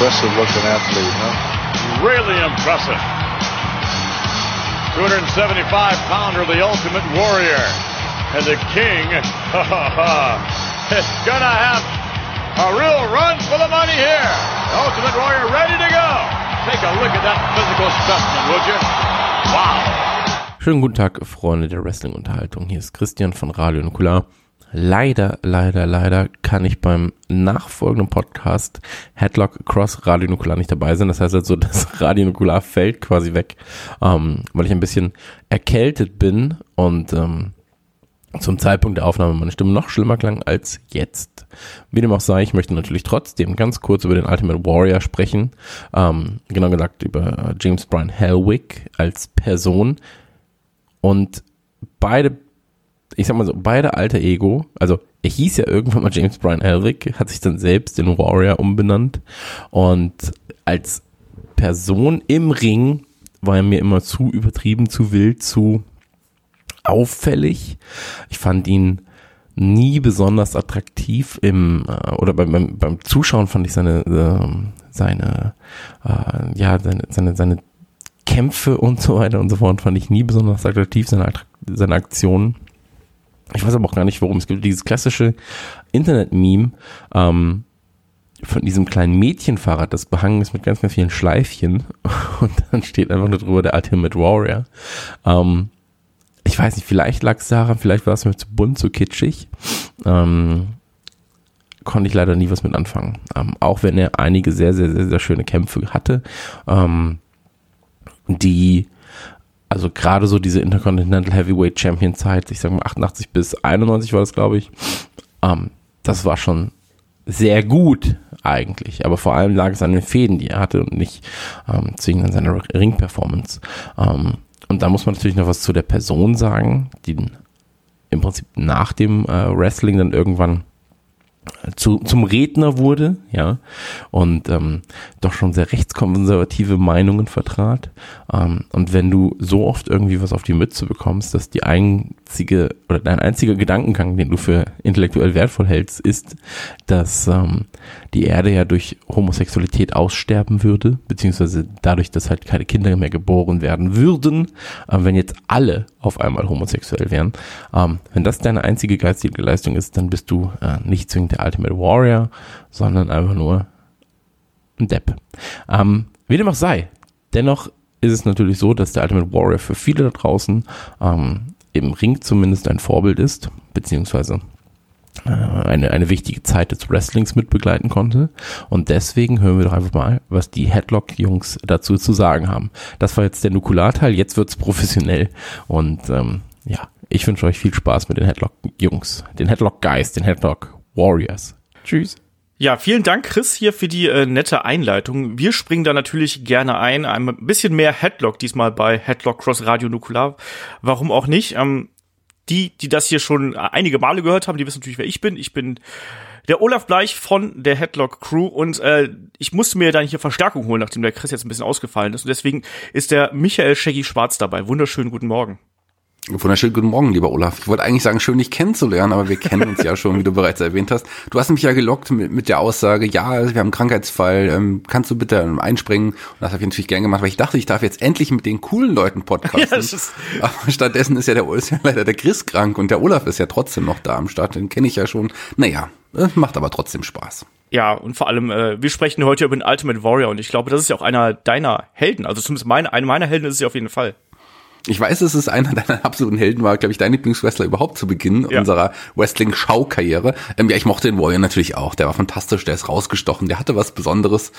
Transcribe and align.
impressive 0.00 0.32
looking 0.32 0.64
athlete, 0.64 1.12
huh? 1.20 2.00
Really 2.00 2.40
impressive. 2.40 2.96
275 4.96 5.28
pounder, 6.08 6.48
the 6.48 6.64
ultimate 6.64 7.04
warrior. 7.12 7.60
And 8.32 8.40
the 8.48 8.56
king, 8.72 9.04
is 10.96 11.04
gonna 11.28 11.52
have 11.52 11.84
a 12.64 12.80
real 12.80 13.12
run 13.12 13.36
for 13.44 13.60
the 13.60 13.68
money 13.68 13.92
here. 13.92 14.32
The 14.72 14.80
ultimate 14.88 15.12
warrior 15.20 15.52
ready 15.52 15.76
to 15.76 15.88
go. 15.92 16.08
Take 16.64 16.80
a 16.80 16.96
look 16.96 17.12
at 17.12 17.20
that 17.20 17.36
physical 17.52 17.92
specimen, 18.00 18.56
would 18.56 18.64
you? 18.72 18.80
Wow. 19.52 19.84
Schönen 20.64 20.80
guten 20.80 20.94
Tag, 20.94 21.20
Freunde 21.26 21.68
der 21.68 21.84
Wrestling-Unterhaltung. 21.84 22.70
Hier 22.70 22.78
ist 22.78 22.94
Christian 22.94 23.34
von 23.34 23.50
Radio 23.50 23.82
Nukular. 23.82 24.24
Leider, 24.72 25.38
leider, 25.42 25.84
leider 25.86 26.28
kann 26.42 26.64
ich 26.64 26.80
beim 26.80 27.12
nachfolgenden 27.28 28.08
Podcast 28.08 28.80
Headlock 29.14 29.66
Cross 29.66 30.06
Radio 30.06 30.30
Nukular 30.30 30.56
nicht 30.56 30.70
dabei 30.70 30.94
sein. 30.94 31.08
Das 31.08 31.20
heißt 31.20 31.34
also, 31.34 31.56
das 31.56 32.00
Radio 32.00 32.26
Nukular 32.26 32.60
fällt 32.60 33.00
quasi 33.00 33.34
weg, 33.34 33.56
ähm, 34.00 34.44
weil 34.52 34.66
ich 34.66 34.72
ein 34.72 34.80
bisschen 34.80 35.12
erkältet 35.48 36.18
bin 36.18 36.54
und 36.76 37.12
ähm, 37.12 37.52
zum 38.38 38.60
Zeitpunkt 38.60 38.98
der 38.98 39.06
Aufnahme 39.06 39.34
meine 39.34 39.50
Stimme 39.50 39.72
noch 39.72 39.88
schlimmer 39.88 40.16
klang 40.16 40.44
als 40.44 40.78
jetzt. 40.92 41.46
Wie 41.90 42.00
dem 42.00 42.12
auch 42.12 42.20
sei, 42.20 42.42
ich 42.42 42.54
möchte 42.54 42.74
natürlich 42.74 43.02
trotzdem 43.02 43.56
ganz 43.56 43.80
kurz 43.80 44.04
über 44.04 44.14
den 44.14 44.24
Ultimate 44.24 44.64
Warrior 44.64 45.00
sprechen. 45.00 45.50
Ähm, 45.92 46.38
genau 46.46 46.70
gesagt 46.70 47.02
über 47.02 47.56
James 47.60 47.86
Bryan 47.86 48.08
Hellwick 48.08 48.88
als 48.96 49.26
Person. 49.26 49.96
Und 51.00 51.42
beide 51.98 52.38
ich 53.16 53.26
sag 53.26 53.36
mal 53.36 53.46
so, 53.46 53.54
beide 53.54 53.94
alter 53.94 54.18
Ego, 54.18 54.66
also 54.78 54.98
er 55.22 55.30
hieß 55.30 55.58
ja 55.58 55.66
irgendwann 55.66 56.02
mal 56.02 56.12
James 56.12 56.38
Bryan 56.38 56.60
Elric, 56.60 57.18
hat 57.18 57.28
sich 57.28 57.40
dann 57.40 57.58
selbst 57.58 57.98
in 57.98 58.18
Warrior 58.18 58.58
umbenannt 58.58 59.20
und 59.70 60.32
als 60.64 61.02
Person 61.56 62.22
im 62.26 62.50
Ring 62.50 63.06
war 63.42 63.56
er 63.56 63.62
mir 63.62 63.78
immer 63.78 64.00
zu 64.00 64.30
übertrieben, 64.30 64.88
zu 64.88 65.12
wild, 65.12 65.42
zu 65.42 65.82
auffällig. 66.84 67.78
Ich 68.28 68.38
fand 68.38 68.66
ihn 68.66 69.02
nie 69.56 70.00
besonders 70.00 70.56
attraktiv 70.56 71.38
im 71.42 71.84
äh, 71.86 72.14
oder 72.14 72.32
beim, 72.32 72.52
beim, 72.52 72.78
beim 72.78 73.04
Zuschauen 73.04 73.46
fand 73.46 73.66
ich 73.66 73.72
seine 73.72 74.00
äh, 74.06 74.68
seine 74.90 75.54
äh, 76.04 76.58
ja 76.58 76.78
seine 76.78 77.02
seine 77.10 77.36
seine 77.36 77.56
Kämpfe 78.24 78.78
und 78.78 79.00
so 79.02 79.16
weiter 79.16 79.40
und 79.40 79.50
so 79.50 79.56
fort 79.56 79.82
fand 79.82 79.98
ich 79.98 80.08
nie 80.08 80.22
besonders 80.22 80.64
attraktiv 80.64 81.08
seine 81.08 81.30
seine 81.68 81.94
Aktionen 81.94 82.56
ich 83.54 83.66
weiß 83.66 83.74
aber 83.74 83.86
auch 83.86 83.94
gar 83.94 84.04
nicht, 84.04 84.22
warum. 84.22 84.36
Es 84.36 84.46
gibt 84.46 84.64
dieses 84.64 84.84
klassische 84.84 85.34
Internet-Meme 85.92 86.72
ähm, 87.14 87.64
von 88.42 88.62
diesem 88.62 88.86
kleinen 88.86 89.18
Mädchenfahrrad, 89.18 89.92
das 89.92 90.06
behangen 90.06 90.40
ist 90.40 90.52
mit 90.52 90.62
ganz, 90.62 90.80
ganz 90.80 90.94
vielen 90.94 91.10
Schleifchen. 91.10 91.84
Und 92.40 92.52
dann 92.70 92.82
steht 92.82 93.10
einfach 93.10 93.28
nur 93.28 93.38
drüber 93.38 93.62
der 93.62 93.74
Ultimate 93.74 94.18
Warrior. 94.18 94.64
Ähm, 95.24 95.70
ich 96.44 96.58
weiß 96.58 96.76
nicht, 96.76 96.86
vielleicht 96.86 97.22
lag 97.22 97.38
es 97.38 97.48
daran, 97.48 97.78
vielleicht 97.78 98.06
war 98.06 98.14
es 98.14 98.24
mir 98.24 98.36
zu 98.36 98.46
bunt, 98.50 98.78
zu 98.78 98.90
kitschig. 98.90 99.48
Ähm, 100.04 100.68
konnte 101.84 102.08
ich 102.08 102.14
leider 102.14 102.36
nie 102.36 102.50
was 102.50 102.62
mit 102.62 102.74
anfangen. 102.74 103.18
Ähm, 103.34 103.54
auch 103.60 103.82
wenn 103.82 103.98
er 103.98 104.18
einige 104.18 104.52
sehr, 104.52 104.72
sehr, 104.72 104.90
sehr, 104.90 105.08
sehr 105.08 105.18
schöne 105.18 105.44
Kämpfe 105.44 105.80
hatte, 105.90 106.22
ähm, 106.66 107.18
die 108.26 108.86
also 109.70 109.88
gerade 109.88 110.26
so 110.26 110.38
diese 110.38 110.60
Intercontinental 110.60 111.32
Heavyweight 111.32 111.78
Champion 111.78 112.14
Zeit, 112.14 112.50
ich 112.50 112.60
sag 112.60 112.72
mal 112.72 112.82
88 112.82 113.30
bis 113.30 113.54
91 113.54 114.12
war 114.12 114.20
das, 114.20 114.34
glaube 114.34 114.58
ich, 114.58 114.70
ähm, 115.42 115.70
das 116.02 116.24
war 116.24 116.36
schon 116.36 116.72
sehr 117.24 117.62
gut 117.62 118.16
eigentlich, 118.42 119.06
aber 119.06 119.16
vor 119.16 119.34
allem 119.34 119.54
lag 119.54 119.70
es 119.70 119.82
an 119.82 119.92
den 119.92 120.02
Fäden, 120.02 120.38
die 120.38 120.48
er 120.48 120.58
hatte 120.58 120.80
und 120.80 120.92
nicht 120.92 121.24
ähm, 121.72 121.92
zwingend 121.96 122.26
an 122.26 122.32
seiner 122.32 122.60
Ring-Performance. 122.74 123.60
Ähm, 123.96 124.38
und 124.68 124.82
da 124.82 124.88
muss 124.88 125.06
man 125.06 125.14
natürlich 125.14 125.36
noch 125.36 125.46
was 125.46 125.62
zu 125.62 125.72
der 125.72 125.82
Person 125.82 126.34
sagen, 126.34 126.90
die 127.06 127.16
im 128.10 128.20
Prinzip 128.20 128.46
nach 128.56 128.92
dem 128.92 129.24
äh, 129.26 129.56
Wrestling 129.56 129.98
dann 129.98 130.12
irgendwann 130.12 130.64
zu, 131.76 131.98
zum 131.98 132.24
Redner 132.24 132.78
wurde, 132.78 133.16
ja, 133.30 133.58
und 134.10 134.48
ähm, 134.48 134.82
doch 135.20 135.32
schon 135.32 135.52
sehr 135.52 135.72
rechtskonservative 135.72 136.78
Meinungen 136.78 137.26
vertrat. 137.26 137.90
Ähm, 138.32 138.64
und 138.72 138.92
wenn 138.92 139.10
du 139.10 139.36
so 139.38 139.66
oft 139.66 139.88
irgendwie 139.88 140.22
was 140.22 140.32
auf 140.32 140.42
die 140.42 140.54
Mütze 140.54 140.86
bekommst, 140.86 141.34
dass 141.34 141.50
die 141.50 141.62
einzige 141.62 142.70
oder 142.88 142.98
dein 142.98 143.18
einziger 143.18 143.54
Gedankengang, 143.54 144.16
den 144.16 144.30
du 144.30 144.36
für 144.36 144.64
intellektuell 144.82 145.34
wertvoll 145.34 145.66
hältst, 145.66 146.00
ist, 146.00 146.36
dass 146.86 147.26
ähm, 147.28 147.66
die 148.14 148.24
Erde 148.24 148.50
ja 148.50 148.64
durch 148.64 148.96
Homosexualität 149.08 149.94
aussterben 149.94 150.62
würde, 150.62 150.98
beziehungsweise 151.08 151.66
dadurch, 151.82 152.10
dass 152.10 152.30
halt 152.30 152.46
keine 152.46 152.64
Kinder 152.64 152.96
mehr 152.96 153.10
geboren 153.10 153.60
werden 153.60 153.96
würden, 153.96 154.46
äh, 154.88 154.98
wenn 155.00 155.14
jetzt 155.14 155.34
alle 155.46 155.86
auf 156.00 156.20
einmal 156.20 156.48
homosexuell 156.48 157.10
wären. 157.10 157.32
Ähm, 157.74 157.98
wenn 158.14 158.24
das 158.24 158.38
deine 158.38 158.64
einzige 158.64 158.96
geistige 158.96 159.42
Leistung 159.42 159.76
ist, 159.76 159.96
dann 159.96 160.10
bist 160.10 160.30
du 160.30 160.50
äh, 160.60 160.78
nicht 160.84 161.10
zwingend 161.10 161.32
der 161.32 161.39
Ultimate 161.44 161.76
Warrior, 161.76 162.30
sondern 162.70 163.10
einfach 163.10 163.34
nur 163.34 163.66
ein 164.78 164.88
Depp. 164.88 165.16
Ähm, 165.68 166.06
wie 166.26 166.36
dem 166.36 166.48
auch 166.48 166.54
sei, 166.54 166.88
dennoch 167.34 167.70
ist 168.00 168.12
es 168.12 168.24
natürlich 168.24 168.58
so, 168.58 168.74
dass 168.74 168.92
der 168.92 169.02
Ultimate 169.02 169.32
Warrior 169.32 169.58
für 169.58 169.74
viele 169.74 170.04
da 170.04 170.10
draußen 170.10 170.64
ähm, 171.00 171.54
im 171.72 171.92
Ring 171.92 172.20
zumindest 172.20 172.68
ein 172.68 172.78
Vorbild 172.78 173.18
ist, 173.18 173.50
beziehungsweise 173.74 174.40
äh, 175.24 175.30
eine, 175.30 175.90
eine 175.90 176.08
wichtige 176.08 176.42
Zeit 176.42 176.72
des 176.72 176.88
Wrestlings 176.88 177.34
mitbegleiten 177.34 177.90
konnte. 177.90 178.30
Und 178.68 178.88
deswegen 178.88 179.40
hören 179.40 179.58
wir 179.58 179.66
doch 179.66 179.72
einfach 179.72 179.92
mal, 179.92 180.20
was 180.28 180.50
die 180.50 180.66
Headlock-Jungs 180.66 181.58
dazu 181.64 181.96
zu 181.96 182.12
sagen 182.12 182.48
haben. 182.48 182.70
Das 182.98 183.16
war 183.16 183.24
jetzt 183.24 183.44
der 183.44 183.50
Nukularteil, 183.50 184.14
jetzt 184.14 184.36
wird's 184.36 184.56
professionell. 184.56 185.28
Und 185.68 186.08
ähm, 186.08 186.40
ja, 186.64 186.88
ich 187.08 187.26
wünsche 187.26 187.46
euch 187.46 187.58
viel 187.58 187.74
Spaß 187.74 188.08
mit 188.08 188.18
den 188.18 188.24
Headlock-Jungs, 188.24 189.24
den 189.38 189.48
Headlock-Guys, 189.48 190.12
den 190.12 190.24
Headlock-Warriors. 190.94 191.56
Tschüss. 191.84 192.16
Ja, 192.58 192.76
vielen 192.76 193.02
Dank, 193.02 193.24
Chris, 193.24 193.54
hier 193.54 193.72
für 193.72 193.88
die 193.88 194.06
äh, 194.08 194.26
nette 194.26 194.66
Einleitung. 194.66 195.38
Wir 195.38 195.52
springen 195.52 195.82
da 195.82 195.94
natürlich 195.94 196.44
gerne 196.44 196.78
ein. 196.78 197.06
Ein 197.06 197.46
bisschen 197.46 197.74
mehr 197.74 197.92
Headlock 197.92 198.38
diesmal 198.38 198.70
bei 198.70 198.98
Headlock 198.98 199.40
Cross 199.40 199.64
Radio 199.64 199.88
Nukular. 199.88 200.36
Warum 200.82 201.10
auch 201.10 201.26
nicht? 201.26 201.56
Ähm, 201.56 201.88
die, 202.50 202.76
die 202.76 202.88
das 202.88 203.06
hier 203.06 203.20
schon 203.20 203.56
einige 203.56 203.98
Male 203.98 204.22
gehört 204.22 204.46
haben, 204.46 204.58
die 204.58 204.66
wissen 204.66 204.80
natürlich, 204.80 204.98
wer 204.98 205.06
ich 205.06 205.20
bin. 205.22 205.36
Ich 205.36 205.54
bin 205.54 205.80
der 206.48 206.60
Olaf 206.60 206.86
Bleich 206.86 207.14
von 207.14 207.62
der 207.62 207.76
Headlock 207.76 208.20
Crew 208.20 208.46
und 208.46 208.80
äh, 208.80 209.08
ich 209.38 209.52
musste 209.52 209.78
mir 209.78 209.92
dann 209.92 210.06
hier 210.06 210.18
Verstärkung 210.18 210.66
holen, 210.66 210.80
nachdem 210.80 211.00
der 211.00 211.12
Chris 211.12 211.30
jetzt 211.30 211.44
ein 211.44 211.48
bisschen 211.48 211.64
ausgefallen 211.64 212.12
ist. 212.12 212.24
Und 212.24 212.28
deswegen 212.28 212.62
ist 212.92 213.10
der 213.10 213.32
Michael 213.32 213.76
Shaggy 213.76 214.04
Schwarz 214.04 214.36
dabei. 214.36 214.66
Wunderschönen 214.66 215.10
guten 215.10 215.28
Morgen. 215.28 215.60
Wunderschönen 216.32 216.72
guten 216.72 216.86
Morgen, 216.86 217.12
lieber 217.12 217.32
Olaf. 217.32 217.58
Ich 217.58 217.66
wollte 217.66 217.82
eigentlich 217.82 218.04
sagen, 218.04 218.20
schön 218.20 218.38
dich 218.38 218.52
kennenzulernen, 218.52 219.12
aber 219.12 219.28
wir 219.28 219.36
kennen 219.36 219.68
uns 219.68 219.82
ja 219.82 219.96
schon, 219.96 220.16
wie 220.16 220.22
du 220.22 220.30
bereits 220.30 220.60
erwähnt 220.60 220.92
hast. 220.92 221.04
Du 221.28 221.40
hast 221.40 221.50
mich 221.50 221.62
ja 221.62 221.72
gelockt 221.72 222.12
mit, 222.12 222.30
mit 222.30 222.48
der 222.48 222.60
Aussage, 222.60 223.06
ja, 223.06 223.30
wir 223.30 223.48
haben 223.48 223.56
einen 223.56 223.70
Krankheitsfall, 223.72 224.48
ähm, 224.52 224.82
kannst 224.86 225.10
du 225.10 225.16
bitte 225.16 225.56
einspringen? 225.58 226.10
Und 226.10 226.16
das 226.38 226.52
habe 226.52 226.62
ich 226.62 226.68
natürlich 226.68 226.86
gern 226.86 227.02
gemacht, 227.02 227.22
weil 227.22 227.28
ich 227.28 227.36
dachte, 227.36 227.58
ich 227.58 227.66
darf 227.66 227.82
jetzt 227.82 228.00
endlich 228.00 228.30
mit 228.30 228.46
den 228.46 228.60
coolen 228.60 228.94
Leuten 228.94 229.22
podcasten. 229.22 230.00
Ja, 230.38 230.44
aber 230.62 230.70
stattdessen 230.70 231.16
ist 231.16 231.26
ja 231.26 231.34
der 231.34 231.48
ist 231.52 231.70
ja 231.70 231.80
leider 231.82 232.04
der 232.04 232.14
Chris 232.14 232.46
krank 232.46 232.78
und 232.78 232.90
der 232.90 233.02
Olaf 233.02 233.26
ist 233.26 233.38
ja 233.38 233.46
trotzdem 233.46 233.84
noch 233.84 233.98
da 233.98 234.16
am 234.16 234.28
Start. 234.28 234.54
Den 234.54 234.68
kenne 234.68 234.86
ich 234.86 234.96
ja 234.96 235.06
schon. 235.06 235.32
Naja, 235.56 235.88
macht 236.34 236.56
aber 236.56 236.70
trotzdem 236.70 237.02
Spaß. 237.02 237.46
Ja, 237.70 237.92
und 237.92 238.14
vor 238.14 238.28
allem, 238.28 238.50
äh, 238.50 238.80
wir 238.80 238.90
sprechen 238.90 239.24
heute 239.24 239.44
über 239.44 239.56
den 239.56 239.62
Ultimate 239.62 240.02
Warrior 240.02 240.30
und 240.30 240.38
ich 240.38 240.48
glaube, 240.48 240.70
das 240.70 240.80
ist 240.80 240.88
ja 240.88 240.96
auch 240.96 241.02
einer 241.02 241.34
deiner 241.34 241.84
Helden. 241.92 242.26
Also 242.26 242.40
zumindest 242.40 242.66
meine, 242.66 242.92
einer 242.92 243.06
meiner 243.06 243.26
Helden 243.26 243.46
ist 243.46 243.54
es 243.54 243.60
ja 243.60 243.66
auf 243.66 243.74
jeden 243.74 243.88
Fall. 243.88 244.14
Ich 244.86 244.98
weiß, 244.98 245.20
dass 245.20 245.34
es 245.34 245.48
einer 245.48 245.74
deiner 245.74 246.04
absoluten 246.04 246.38
Helden 246.38 246.62
war, 246.62 246.76
glaube 246.78 246.92
ich, 246.92 246.98
dein 246.98 247.12
Lieblingswrestler 247.12 247.66
überhaupt 247.66 247.98
zu 247.98 248.06
Beginn 248.06 248.46
ja. 248.48 248.60
unserer 248.60 248.92
Wrestling-Schaukarriere. 249.14 250.34
Ähm, 250.56 250.70
ja, 250.70 250.76
ich 250.76 250.86
mochte 250.86 251.10
den 251.10 251.18
Warrior 251.18 251.38
natürlich 251.38 251.76
auch. 251.76 251.94
Der 251.94 252.06
war 252.06 252.14
fantastisch, 252.14 252.64
der 252.64 252.74
ist 252.74 252.88
rausgestochen, 252.88 253.48
der 253.48 253.58
hatte 253.58 253.76
was 253.76 253.92
Besonderes. 253.92 254.52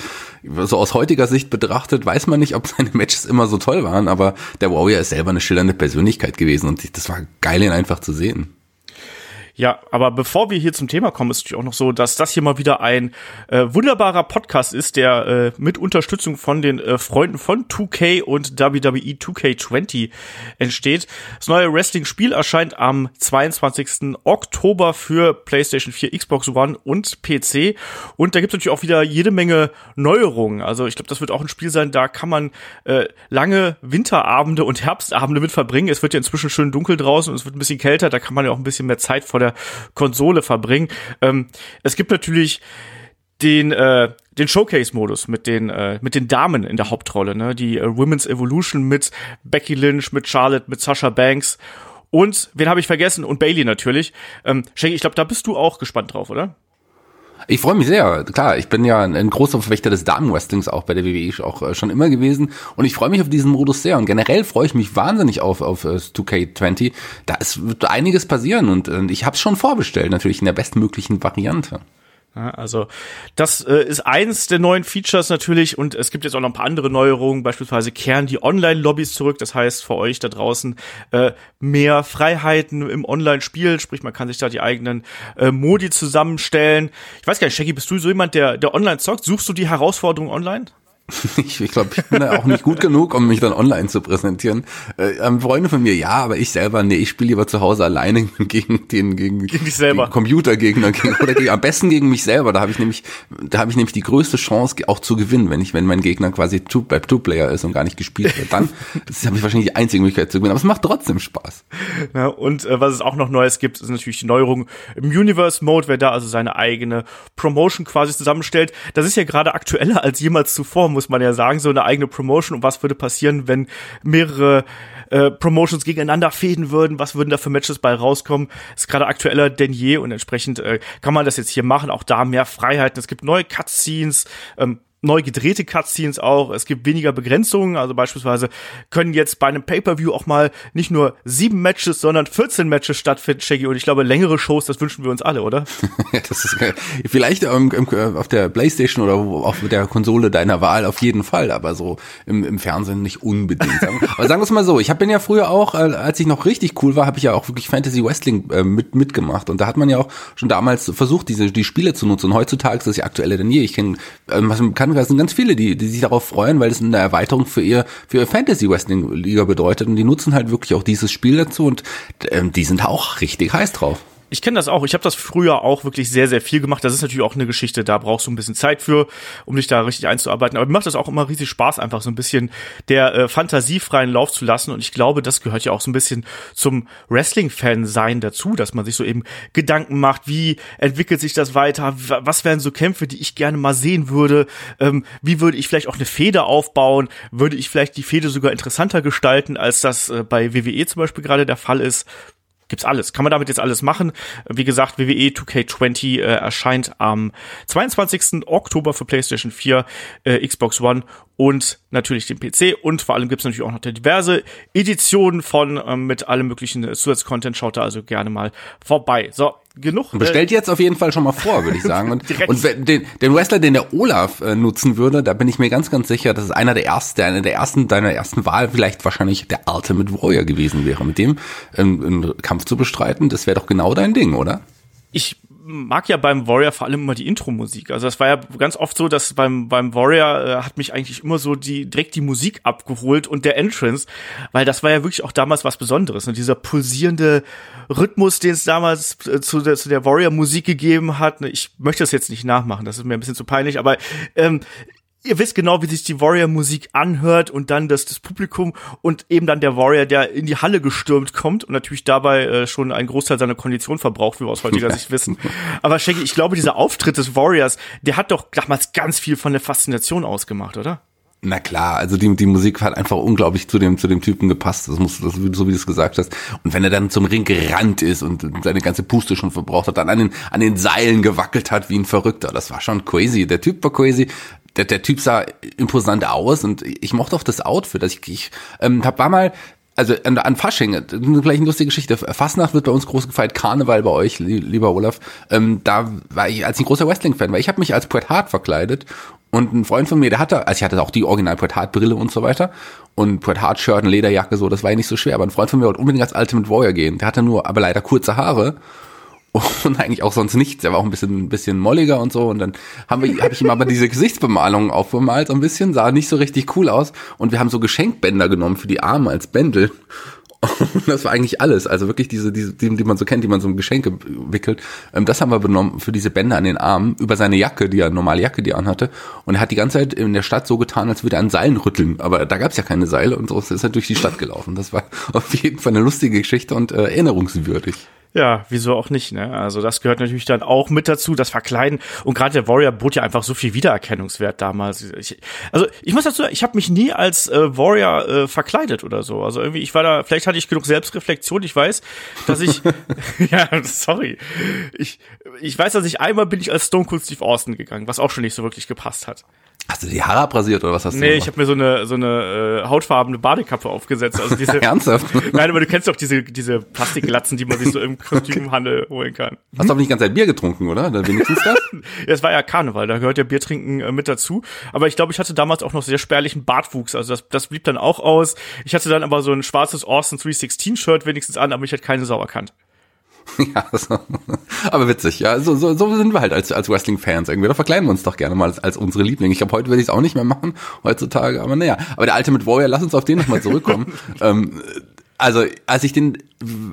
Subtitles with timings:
[0.44, 4.08] So aus heutiger Sicht betrachtet weiß man nicht, ob seine Matches immer so toll waren,
[4.08, 8.00] aber der Warrior ist selber eine schillernde Persönlichkeit gewesen und das war geil, ihn einfach
[8.00, 8.56] zu sehen.
[9.62, 12.32] Ja, aber bevor wir hier zum Thema kommen, ist natürlich auch noch so, dass das
[12.32, 13.14] hier mal wieder ein
[13.48, 18.60] äh, wunderbarer Podcast ist, der äh, mit Unterstützung von den äh, Freunden von 2K und
[18.60, 20.10] WWE 2K20
[20.58, 21.06] entsteht.
[21.38, 24.16] Das neue Wrestling-Spiel erscheint am 22.
[24.24, 27.76] Oktober für PlayStation 4, Xbox One und PC.
[28.16, 30.64] Und da gibt es natürlich auch wieder jede Menge Neuerungen.
[30.64, 32.50] Also ich glaube, das wird auch ein Spiel sein, da kann man
[32.86, 35.90] äh, lange Winterabende und Herbstabende mit verbringen.
[35.90, 38.34] Es wird ja inzwischen schön dunkel draußen und es wird ein bisschen kälter, da kann
[38.34, 39.51] man ja auch ein bisschen mehr Zeit vor der
[39.94, 40.88] Konsole verbringen.
[41.22, 41.48] Ähm,
[41.84, 42.62] es gibt natürlich
[43.42, 47.56] den äh, den Showcase-Modus mit den äh, mit den Damen in der Hauptrolle, ne?
[47.56, 49.12] Die äh, Women's Evolution mit
[49.44, 51.58] Becky Lynch, mit Charlotte, mit Sasha Banks
[52.12, 53.24] und wen habe ich vergessen?
[53.24, 54.14] Und Bailey natürlich.
[54.46, 56.56] Ähm, Shaggy, ich glaube, da bist du auch gespannt drauf, oder?
[57.48, 58.24] Ich freue mich sehr.
[58.26, 61.76] Klar, ich bin ja ein, großer Verfechter des Damenwrestlings auch bei der WWE auch äh,
[61.76, 64.74] schon immer gewesen und ich freue mich auf diesen Modus sehr und generell freue ich
[64.74, 66.88] mich wahnsinnig auf auf 2K20.
[66.88, 66.92] Äh,
[67.26, 70.54] da ist, wird einiges passieren und, und ich habe es schon vorbestellt, natürlich in der
[70.54, 71.80] bestmöglichen Variante.
[72.34, 72.88] Also
[73.36, 76.54] das äh, ist eins der neuen Features natürlich und es gibt jetzt auch noch ein
[76.54, 77.44] paar andere Neuerungen.
[77.44, 79.38] Beispielsweise kehren die Online-Lobbys zurück.
[79.38, 80.78] Das heißt für euch da draußen
[81.12, 83.82] äh, mehr Freiheiten im Online-Spiel.
[83.82, 85.04] Sprich, man kann sich da die eigenen
[85.36, 86.92] äh, Modi zusammenstellen.
[87.20, 89.26] Ich weiß gar nicht, Shaggy, bist du so jemand, der, der online zockt?
[89.26, 90.66] Suchst du die Herausforderung online?
[91.38, 94.02] Ich, ich glaube, ich bin da auch nicht gut genug, um mich dann online zu
[94.02, 94.64] präsentieren.
[94.98, 97.84] Äh, ähm, Freunde von mir, ja, aber ich selber, nee, ich spiele lieber zu Hause
[97.84, 100.10] alleine gegen den gegen, gegen dich selber.
[100.10, 102.54] Computergegner gegen, oder gegen, am besten gegen mich selber.
[102.54, 103.04] Da habe ich nämlich,
[103.42, 106.32] da habe ich nämlich die größte Chance auch zu gewinnen, wenn ich, wenn mein Gegner
[106.32, 108.54] quasi two, bei Two Player ist und gar nicht gespielt wird.
[108.54, 108.70] Dann
[109.26, 110.52] habe ich wahrscheinlich die einzige Möglichkeit zu gewinnen.
[110.52, 111.66] Aber es macht trotzdem Spaß.
[112.14, 115.64] Ja, und äh, was es auch noch Neues gibt, ist natürlich die Neuerung im Universe
[115.64, 117.04] Mode, wer da also seine eigene
[117.36, 118.72] Promotion quasi zusammenstellt.
[118.94, 121.60] Das ist ja gerade aktueller als jemals zuvor, muss man ja sagen.
[121.60, 122.58] So eine eigene Promotion.
[122.58, 123.68] Und was würde passieren, wenn
[124.04, 124.66] mehrere
[125.10, 129.50] äh, Promotions gegeneinander fäden würden, was würden da für Matches bei rauskommen, ist gerade aktueller
[129.50, 129.98] denn je.
[129.98, 133.24] Und entsprechend äh, kann man das jetzt hier machen, auch da mehr Freiheiten, es gibt
[133.24, 134.26] neue Cutscenes,
[134.58, 136.52] ähm, neu gedrehte Cutscenes auch.
[136.52, 137.76] Es gibt weniger Begrenzungen.
[137.76, 138.50] Also beispielsweise
[138.92, 143.42] können jetzt bei einem Pay-Per-View auch mal nicht nur sieben Matches, sondern 14 Matches stattfinden,
[143.42, 143.66] Shaggy.
[143.66, 145.66] Und ich glaube, längere Shows, das wünschen wir uns alle, oder?
[146.30, 146.76] das ist geil.
[147.06, 147.72] Vielleicht ähm,
[148.16, 152.44] auf der Playstation oder auf der Konsole deiner Wahl auf jeden Fall, aber so im,
[152.44, 153.84] im Fernsehen nicht unbedingt.
[153.84, 156.46] aber sagen wir es mal so, ich habe ja früher auch, äh, als ich noch
[156.46, 159.50] richtig cool war, habe ich ja auch wirklich Fantasy Wrestling äh, mit, mitgemacht.
[159.50, 162.28] Und da hat man ja auch schon damals versucht, diese die Spiele zu nutzen.
[162.28, 163.64] Und heutzutage ist das ja aktueller denn je.
[163.64, 164.42] Ich kenn, äh,
[164.76, 167.62] kann es sind ganz viele, die, die sich darauf freuen, weil es eine Erweiterung für
[167.62, 171.38] ihr, für ihr Fantasy Wrestling Liga bedeutet und die nutzen halt wirklich auch dieses Spiel
[171.38, 171.84] dazu und
[172.30, 174.00] ähm, die sind auch richtig heiß drauf.
[174.34, 174.86] Ich kenne das auch.
[174.86, 176.86] Ich habe das früher auch wirklich sehr, sehr viel gemacht.
[176.86, 179.08] Das ist natürlich auch eine Geschichte, da brauchst du ein bisschen Zeit für,
[179.44, 180.58] um dich da richtig einzuarbeiten.
[180.58, 182.50] Aber mir macht das auch immer riesig Spaß, einfach so ein bisschen
[182.88, 184.72] der äh, fantasiefreien Lauf zu lassen.
[184.72, 188.86] Und ich glaube, das gehört ja auch so ein bisschen zum Wrestling-Fan-Sein dazu, dass man
[188.86, 193.20] sich so eben Gedanken macht, wie entwickelt sich das weiter, was wären so Kämpfe, die
[193.20, 194.48] ich gerne mal sehen würde,
[194.80, 198.54] ähm, wie würde ich vielleicht auch eine Feder aufbauen, würde ich vielleicht die Fede sogar
[198.54, 202.08] interessanter gestalten, als das äh, bei WWE zum Beispiel gerade der Fall ist
[202.72, 203.14] gibt's alles.
[203.14, 204.12] Kann man damit jetzt alles machen.
[204.50, 207.32] Wie gesagt, WWE 2K20 äh, erscheint am
[207.68, 208.48] 22.
[208.48, 209.86] Oktober für PlayStation 4,
[210.24, 211.04] äh, Xbox One
[211.38, 212.76] und natürlich den PC.
[212.82, 217.58] Und vor allem gibt's natürlich auch noch diverse Editionen von ähm, mit allem möglichen Zusatzcontent.
[217.58, 218.52] Schaut da also gerne mal
[218.84, 219.30] vorbei.
[219.32, 220.12] So, genug.
[220.18, 222.12] Bestellt äh, jetzt auf jeden Fall schon mal vor, würde ich sagen.
[222.12, 225.70] Und, und den, den Wrestler, den der Olaf äh, nutzen würde, da bin ich mir
[225.70, 229.04] ganz, ganz sicher, dass es einer der ersten, einer der ersten, deiner ersten Wahl vielleicht
[229.06, 231.06] wahrscheinlich der Ultimate Warrior gewesen wäre.
[231.06, 231.38] Mit dem
[231.78, 234.62] ähm, einen Kampf zu bestreiten, das wäre doch genau dein Ding, oder?
[235.12, 237.92] Ich mag ja beim Warrior vor allem immer die Intro-Musik.
[237.92, 241.24] Also das war ja ganz oft so, dass beim beim Warrior äh, hat mich eigentlich
[241.24, 244.08] immer so die direkt die Musik abgeholt und der Entrance,
[244.52, 246.28] weil das war ja wirklich auch damals was Besonderes.
[246.28, 247.44] Und dieser pulsierende
[247.90, 251.42] Rhythmus, den es damals äh, zu der, zu der Warrior-Musik gegeben hat.
[251.42, 253.98] Ne, ich möchte das jetzt nicht nachmachen, das ist mir ein bisschen zu peinlich, aber
[254.36, 254.62] ähm,
[255.24, 259.46] ihr wisst genau, wie sich die Warrior-Musik anhört und dann das, das Publikum und eben
[259.46, 263.08] dann der Warrior, der in die Halle gestürmt kommt und natürlich dabei äh, schon einen
[263.08, 265.38] Großteil seiner Kondition verbraucht, wie wir aus heutiger Sicht wissen.
[265.82, 269.52] Aber Shaggy, ich glaube, dieser Auftritt des Warriors, der hat doch damals ganz viel von
[269.52, 271.02] der Faszination ausgemacht, oder?
[271.44, 274.88] Na klar, also die, die Musik hat einfach unglaublich zu dem, zu dem Typen gepasst.
[274.88, 276.36] Das muss, das, so wie du es gesagt hast.
[276.64, 279.98] Und wenn er dann zum Ring gerannt ist und seine ganze Puste schon verbraucht hat,
[279.98, 282.50] dann an den, an den Seilen gewackelt hat wie ein Verrückter.
[282.50, 283.48] Das war schon crazy.
[283.48, 284.28] Der Typ war crazy
[284.78, 285.46] der, der Typ sah
[285.78, 288.04] imposant aus und ich mochte auch das Outfit.
[288.04, 289.52] Also ich, ich ähm, hab, war mal
[289.96, 290.92] also an, an Fasching,
[291.42, 292.18] gleich eine lustige Geschichte.
[292.18, 295.20] Fastnacht wird bei uns groß gefeiert, Karneval bei euch, lieber Olaf.
[295.50, 298.50] Ähm, da war ich als ein großer Wrestling-Fan, weil ich habe mich als Poet Hart
[298.50, 299.06] verkleidet
[299.52, 301.92] und ein Freund von mir, der hatte, also ich hatte auch die Original Poet Hart
[301.92, 302.72] Brille und so weiter
[303.16, 305.52] und Poet Hart Shirt und Lederjacke so, das war ja nicht so schwer, aber ein
[305.52, 307.18] Freund von mir wollte unbedingt als Ultimate Warrior gehen.
[307.18, 308.78] Der hatte nur aber leider kurze Haare
[309.84, 310.84] und eigentlich auch sonst nichts.
[310.84, 312.50] Er war auch ein bisschen, ein bisschen molliger und so.
[312.50, 312.74] Und dann
[313.08, 316.38] haben wir, habe ich ihm aber diese Gesichtsbemalung aufgemalt, so ein bisschen, sah nicht so
[316.38, 317.12] richtig cool aus.
[317.38, 319.92] Und wir haben so Geschenkbänder genommen für die Arme als Bändel.
[320.94, 321.88] Und das war eigentlich alles.
[321.88, 324.82] Also wirklich diese, diese, die, die man so kennt, die man so um Geschenke wickelt.
[325.14, 328.00] Ähm, das haben wir benommen für diese Bänder an den Armen über seine Jacke, die
[328.00, 329.10] er normale Jacke, die er anhatte.
[329.46, 331.50] Und er hat die ganze Zeit in der Stadt so getan, als würde er an
[331.50, 332.20] Seilen rütteln.
[332.20, 334.76] Aber da gab es ja keine Seile und so ist er durch die Stadt gelaufen.
[334.76, 337.96] Das war auf jeden Fall eine lustige Geschichte und äh, erinnerungswürdig.
[338.34, 339.54] Ja, wieso auch nicht, ne?
[339.54, 342.00] Also das gehört natürlich dann auch mit dazu, das Verkleiden.
[342.24, 345.02] Und gerade der Warrior bot ja einfach so viel Wiedererkennungswert damals.
[345.12, 345.38] Ich,
[345.74, 349.24] also ich muss dazu sagen, ich habe mich nie als äh, Warrior äh, verkleidet oder
[349.24, 349.44] so.
[349.44, 351.62] Also irgendwie, ich war da, vielleicht hatte ich genug Selbstreflexion.
[351.64, 352.02] Ich weiß,
[352.48, 352.82] dass ich,
[353.52, 354.38] ja, sorry,
[354.98, 355.20] ich,
[355.60, 358.32] ich weiß, dass ich einmal bin ich als Stone Cold Steve Austin gegangen, was auch
[358.32, 359.44] schon nicht so wirklich gepasst hat.
[359.88, 362.06] Hast du die Haare abrasiert oder was hast du Nee, ich habe mir so eine
[362.06, 364.40] so eine äh, hautfarbene Badekappe aufgesetzt.
[364.40, 365.28] Also diese Ernsthaft?
[365.54, 369.34] Nein, aber du kennst doch diese diese Plastikglatzen, die man sich so im Kostümhandel holen
[369.34, 369.58] kann.
[369.78, 371.12] Hast du aber nicht ganz Zeit Bier getrunken, oder?
[371.12, 371.78] Dann wenigstens das?
[371.92, 374.62] Ja, es war ja Karneval, da gehört ja Biertrinken äh, mit dazu.
[374.94, 377.16] Aber ich glaube, ich hatte damals auch noch sehr spärlichen Bartwuchs.
[377.16, 378.56] Also das, das blieb dann auch aus.
[378.86, 382.26] Ich hatte dann aber so ein schwarzes Austin 316-Shirt wenigstens an, aber ich hätte keine
[382.26, 382.74] Sau erkannt.
[383.76, 384.20] ja, so.
[384.92, 387.68] aber witzig, ja, so, so, so sind wir halt als, als Wrestling-Fans irgendwie.
[387.68, 389.52] Da verkleiden wir uns doch gerne mal als, als unsere Lieblinge.
[389.52, 391.98] Ich glaube, heute würde ich es auch nicht mehr machen, heutzutage, aber naja.
[392.16, 394.14] Aber der Ultimate Warrior, lass uns auf den nochmal zurückkommen.
[394.42, 394.82] ähm,
[395.42, 396.38] also, als ich den,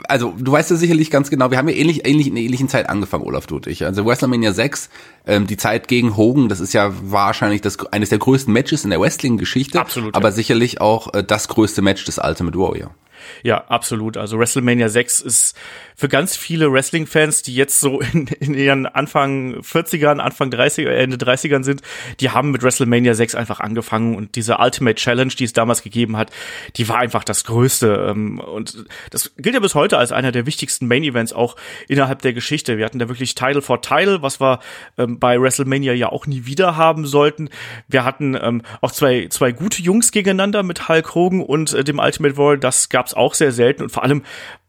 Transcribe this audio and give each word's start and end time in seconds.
also 0.08 0.34
du 0.38 0.50
weißt 0.50 0.70
ja 0.70 0.76
sicherlich 0.76 1.10
ganz 1.10 1.28
genau, 1.28 1.50
wir 1.50 1.58
haben 1.58 1.68
ja 1.68 1.74
ähnlich, 1.74 2.06
ähnlich 2.06 2.28
in 2.28 2.34
der 2.34 2.44
ähnlichen 2.44 2.70
Zeit 2.70 2.88
angefangen, 2.88 3.24
Olaf, 3.24 3.46
du 3.46 3.56
und 3.56 3.66
ich. 3.66 3.84
Also 3.84 4.06
WrestleMania 4.06 4.52
6, 4.52 4.88
ähm, 5.26 5.46
die 5.46 5.58
Zeit 5.58 5.86
gegen 5.86 6.16
Hogan, 6.16 6.48
das 6.48 6.58
ist 6.60 6.72
ja 6.72 6.90
wahrscheinlich 7.02 7.60
das, 7.60 7.78
eines 7.92 8.08
der 8.08 8.18
größten 8.18 8.50
Matches 8.50 8.84
in 8.84 8.90
der 8.90 9.00
Wrestling-Geschichte. 9.00 9.78
Absolut, 9.78 10.14
Aber 10.14 10.28
ja. 10.28 10.32
sicherlich 10.32 10.80
auch 10.80 11.12
äh, 11.12 11.22
das 11.22 11.48
größte 11.48 11.82
Match 11.82 12.06
des 12.06 12.16
Ultimate 12.16 12.58
Warrior. 12.58 12.94
Ja, 13.42 13.64
absolut. 13.68 14.16
Also 14.16 14.38
WrestleMania 14.38 14.88
6 14.88 15.20
ist 15.20 15.54
für 15.98 16.08
ganz 16.08 16.36
viele 16.36 16.72
Wrestling-Fans, 16.72 17.42
die 17.42 17.56
jetzt 17.56 17.80
so 17.80 18.00
in, 18.00 18.28
in 18.28 18.54
ihren 18.54 18.86
Anfang 18.86 19.56
40ern, 19.56 20.20
Anfang 20.20 20.48
30er, 20.48 20.90
Ende 20.90 21.16
30ern 21.16 21.64
sind, 21.64 21.82
die 22.20 22.30
haben 22.30 22.52
mit 22.52 22.62
WrestleMania 22.62 23.14
6 23.14 23.34
einfach 23.34 23.58
angefangen 23.58 24.14
und 24.14 24.36
diese 24.36 24.58
Ultimate 24.58 24.94
Challenge, 24.94 25.32
die 25.36 25.42
es 25.42 25.52
damals 25.52 25.82
gegeben 25.82 26.16
hat, 26.16 26.30
die 26.76 26.88
war 26.88 26.98
einfach 26.98 27.24
das 27.24 27.42
Größte. 27.42 28.06
ähm, 28.10 28.38
Und 28.38 28.84
das 29.10 29.32
gilt 29.38 29.56
ja 29.56 29.60
bis 29.60 29.74
heute 29.74 29.98
als 29.98 30.12
einer 30.12 30.30
der 30.30 30.46
wichtigsten 30.46 30.86
Main-Events 30.86 31.32
auch 31.32 31.56
innerhalb 31.88 32.22
der 32.22 32.32
Geschichte. 32.32 32.78
Wir 32.78 32.84
hatten 32.84 33.00
da 33.00 33.08
wirklich 33.08 33.34
Title 33.34 33.60
for 33.60 33.82
Title, 33.82 34.22
was 34.22 34.40
wir 34.40 34.60
ähm, 34.98 35.18
bei 35.18 35.40
WrestleMania 35.40 35.94
ja 35.94 36.10
auch 36.10 36.28
nie 36.28 36.46
wieder 36.46 36.76
haben 36.76 37.06
sollten. 37.06 37.48
Wir 37.88 38.04
hatten 38.04 38.38
ähm, 38.40 38.62
auch 38.82 38.92
zwei, 38.92 39.26
zwei 39.30 39.50
gute 39.50 39.82
Jungs 39.82 40.12
gegeneinander 40.12 40.62
mit 40.62 40.88
Hulk 40.88 41.16
Hogan 41.16 41.42
und 41.42 41.72
äh, 41.72 41.82
dem 41.82 41.98
Ultimate 41.98 42.36
Warrior. 42.36 42.58
Das 42.58 42.88
gab's 42.88 43.14
auch 43.14 43.34
sehr 43.34 43.50
selten 43.50 43.82
und 43.82 43.90
vor 43.90 44.04
allem 44.04 44.22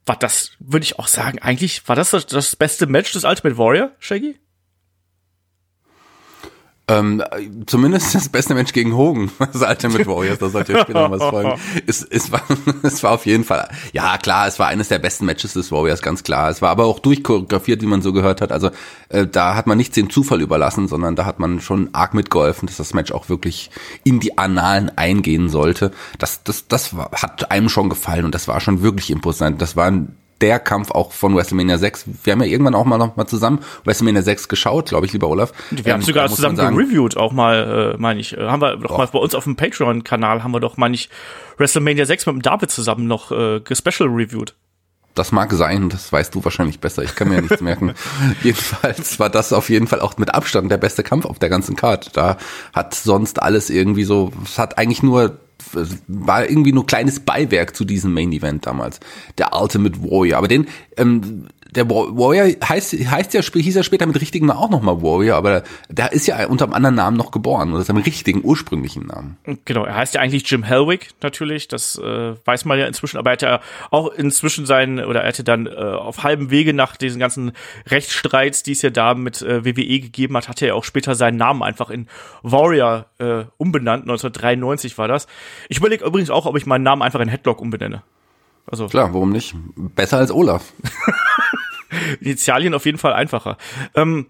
war 0.10 0.18
das, 0.18 0.52
würde 0.60 0.84
ich 0.84 1.00
auch 1.00 1.08
sagen, 1.08 1.40
eigentlich 1.40 1.88
war 1.88 1.96
das, 1.96 2.10
das 2.10 2.26
das 2.26 2.56
beste 2.56 2.88
Match 2.88 3.14
des 3.14 3.24
Ultimate 3.24 3.58
Warrior, 3.58 3.92
Shaggy? 4.00 4.38
Ähm, 6.90 7.24
zumindest 7.68 8.16
das 8.16 8.30
beste 8.30 8.56
Match 8.56 8.74
gegen 8.74 8.98
Hogan, 8.98 9.30
das 9.40 9.62
Ultimate 9.62 10.08
Warriors, 10.08 10.40
da 10.40 10.50
sollte 10.50 10.74
ja 10.74 10.82
später 10.82 11.08
noch 11.08 11.20
was 11.20 11.24
folgen. 11.30 11.54
Es, 11.86 12.02
es, 12.02 12.32
war, 12.32 12.42
es 12.84 13.04
war 13.04 13.12
auf 13.12 13.28
jeden 13.28 13.44
Fall, 13.44 13.70
ja 13.94 14.18
klar, 14.18 14.48
es 14.48 14.58
war 14.58 14.68
eines 14.68 14.88
der 14.88 14.98
besten 14.98 15.26
Matches 15.26 15.54
des 15.54 15.72
Warriors, 15.72 16.02
ganz 16.02 16.24
klar. 16.24 16.50
Es 16.50 16.64
war 16.64 16.72
aber 16.72 16.86
auch 16.86 17.00
durchchoreografiert, 17.00 17.84
wie 17.84 17.86
man 17.86 18.02
so 18.02 18.12
gehört 18.12 18.42
hat. 18.42 18.52
Also 18.52 18.72
äh, 19.10 19.28
da 19.28 19.56
hat 19.56 19.68
man 19.68 19.78
nichts 19.78 19.96
dem 19.96 20.10
Zufall 20.10 20.42
überlassen, 20.42 20.88
sondern 20.88 21.16
da 21.16 21.26
hat 21.26 21.40
man 21.40 21.62
schon 21.62 21.90
arg 21.94 22.16
mitgeholfen, 22.16 22.68
dass 22.68 22.78
das 22.78 22.96
Match 22.96 23.12
auch 23.12 23.30
wirklich 23.30 23.70
in 24.04 24.20
die 24.20 24.40
Annalen 24.40 24.92
eingehen 24.98 25.48
sollte. 25.50 25.92
Das, 26.18 26.44
das, 26.44 26.68
das 26.68 26.98
war, 26.98 27.12
hat 27.14 27.52
einem 27.52 27.70
schon 27.70 27.90
gefallen 27.90 28.26
und 28.26 28.34
das 28.34 28.48
war 28.48 28.60
schon 28.60 28.82
wirklich 28.82 29.12
imposant. 29.12 29.62
Das 29.62 29.76
war 29.76 29.86
ein 29.86 30.16
der 30.42 30.60
Kampf 30.60 30.92
auch 30.92 31.12
von 31.12 31.36
WrestleMania 31.36 31.78
6. 31.78 32.06
Wir 32.24 32.34
haben 32.34 32.42
ja 32.42 32.48
irgendwann 32.48 32.76
auch 32.76 32.86
mal 32.86 32.98
noch 32.98 33.16
mal 33.16 33.28
zusammen 33.28 33.60
WrestleMania 33.86 34.22
6 34.22 34.48
geschaut, 34.48 34.90
glaube 34.90 35.06
ich, 35.06 35.14
lieber 35.14 35.28
Olaf. 35.28 35.52
Wir 35.70 35.94
haben 35.94 36.02
Ähm, 36.02 36.06
sogar 36.06 36.24
da 36.24 36.30
muss 36.30 36.38
zusammen 36.38 36.58
gereviewt, 36.58 37.18
auch 37.18 37.32
mal, 37.32 37.94
äh, 37.96 38.02
meine 38.02 38.20
ich. 38.20 38.38
Äh, 38.38 38.48
haben 38.48 38.62
wir 38.62 38.78
doch 38.78 38.98
mal 38.98 39.08
bei 39.08 39.20
uns 39.20 39.36
auf 39.36 39.44
dem 39.44 39.56
Patreon-Kanal 39.56 40.44
haben 40.44 40.52
wir 40.52 40.60
doch, 40.60 40.78
meine 40.78 40.96
ich, 40.96 41.10
WrestleMania 41.58 42.06
6 42.06 42.26
mit 42.28 42.36
dem 42.36 42.42
David 42.42 42.72
zusammen 42.72 43.08
noch 43.08 43.32
äh, 43.32 43.60
gespecial 43.60 44.10
reviewed. 44.10 44.56
Das 45.16 45.32
mag 45.32 45.52
sein, 45.52 45.90
das 45.90 46.14
weißt 46.14 46.34
du 46.34 46.44
wahrscheinlich 46.44 46.80
besser. 46.80 47.04
Ich 47.04 47.16
kann 47.16 47.28
mir 47.28 47.36
ja 47.36 47.42
nichts 47.42 47.60
merken. 47.62 47.94
Jedenfalls 48.44 49.20
war 49.20 49.30
das 49.30 49.52
auf 49.52 49.70
jeden 49.70 49.88
Fall 49.88 50.00
auch 50.00 50.18
mit 50.18 50.34
Abstand 50.34 50.72
der 50.72 50.78
beste 50.78 51.04
Kampf 51.04 51.26
auf 51.26 51.40
der 51.40 51.50
ganzen 51.50 51.76
Card. 51.76 52.16
Da 52.16 52.38
hat 52.74 52.94
sonst 52.94 53.42
alles 53.42 53.70
irgendwie 53.70 54.06
so, 54.06 54.32
es 54.46 54.58
hat 54.58 54.78
eigentlich 54.78 55.04
nur 55.04 55.38
war 56.08 56.50
irgendwie 56.50 56.72
nur 56.72 56.86
kleines 56.86 57.20
Beiwerk 57.20 57.76
zu 57.76 57.86
diesem 57.86 58.14
Main 58.14 58.32
Event 58.32 58.66
damals. 58.66 59.00
Der 59.38 59.54
Ultimate 59.54 60.02
Warrior. 60.02 60.38
Aber 60.38 60.48
den, 60.48 60.68
ähm, 60.98 61.48
der 61.76 61.90
Warrior 61.90 62.48
heißt, 62.64 62.94
heißt 62.94 63.34
ja, 63.34 63.42
hieß 63.42 63.76
ja 63.76 63.84
später 63.84 64.06
mit 64.06 64.20
richtigen 64.20 64.48
Namen 64.48 64.60
auch 64.60 64.70
nochmal 64.70 65.02
Warrior, 65.02 65.38
aber 65.38 65.64
der 65.90 66.12
ist 66.12 66.26
ja 66.28 66.48
unter 66.48 66.66
einem 66.66 66.74
anderen 66.74 66.96
Namen 66.96 67.18
noch 67.18 67.32
geboren, 67.32 67.74
oder 67.74 67.84
seinem 67.84 68.02
richtigen, 68.02 68.42
ursprünglichen 68.44 69.06
Namen. 69.08 69.38
Genau, 69.66 69.86
er 69.86 69.96
heißt 69.96 70.16
ja 70.16 70.22
eigentlich 70.22 70.50
Jim 70.50 70.64
Hellwig 70.64 71.10
natürlich, 71.22 71.68
das 71.68 71.98
äh, 71.98 72.36
weiß 72.46 72.66
man 72.66 72.80
ja 72.80 72.88
inzwischen, 72.88 73.18
aber 73.18 73.30
er 73.30 73.34
hat 73.34 73.42
ja 73.42 73.62
auch 73.92 74.12
inzwischen 74.14 74.66
seinen, 74.66 75.04
oder 75.04 75.22
er 75.22 75.28
hatte 75.28 75.44
dann 75.44 75.68
äh, 75.68 75.70
auf 75.70 76.24
halbem 76.24 76.50
Wege 76.50 76.74
nach 76.74 76.98
diesen 76.98 77.20
ganzen 77.20 77.52
Rechtsstreits, 77.88 78.64
die 78.64 78.72
es 78.72 78.82
ja 78.82 78.90
da 78.90 79.14
mit 79.14 79.42
äh, 79.42 79.64
WWE 79.64 80.00
gegeben 80.00 80.36
hat, 80.38 80.48
hatte 80.48 80.66
er 80.66 80.76
auch 80.76 80.84
später 80.84 81.14
seinen 81.14 81.38
Namen 81.38 81.62
einfach 81.62 81.90
in 81.90 82.08
Warrior 82.42 83.06
äh, 83.20 83.44
umbenannt, 83.58 84.04
1993 84.04 84.98
war 84.98 85.08
das. 85.08 85.28
Ich 85.70 85.78
überlege 85.78 86.06
übrigens 86.06 86.32
auch, 86.32 86.46
ob 86.46 86.58
ich 86.58 86.66
meinen 86.66 86.84
Namen 86.84 87.04
einfach 87.04 87.20
in 87.20 87.30
Headlock 87.30 87.62
umbenenne. 87.62 88.02
Also 88.66 88.88
Klar, 88.88 89.14
warum 89.14 89.32
nicht? 89.32 89.56
Besser 89.76 90.18
als 90.18 90.32
Olaf. 90.32 90.74
Initialien 92.22 92.74
auf 92.74 92.86
jeden 92.86 92.98
Fall 92.98 93.14
einfacher. 93.14 93.58
Ähm, 93.96 94.28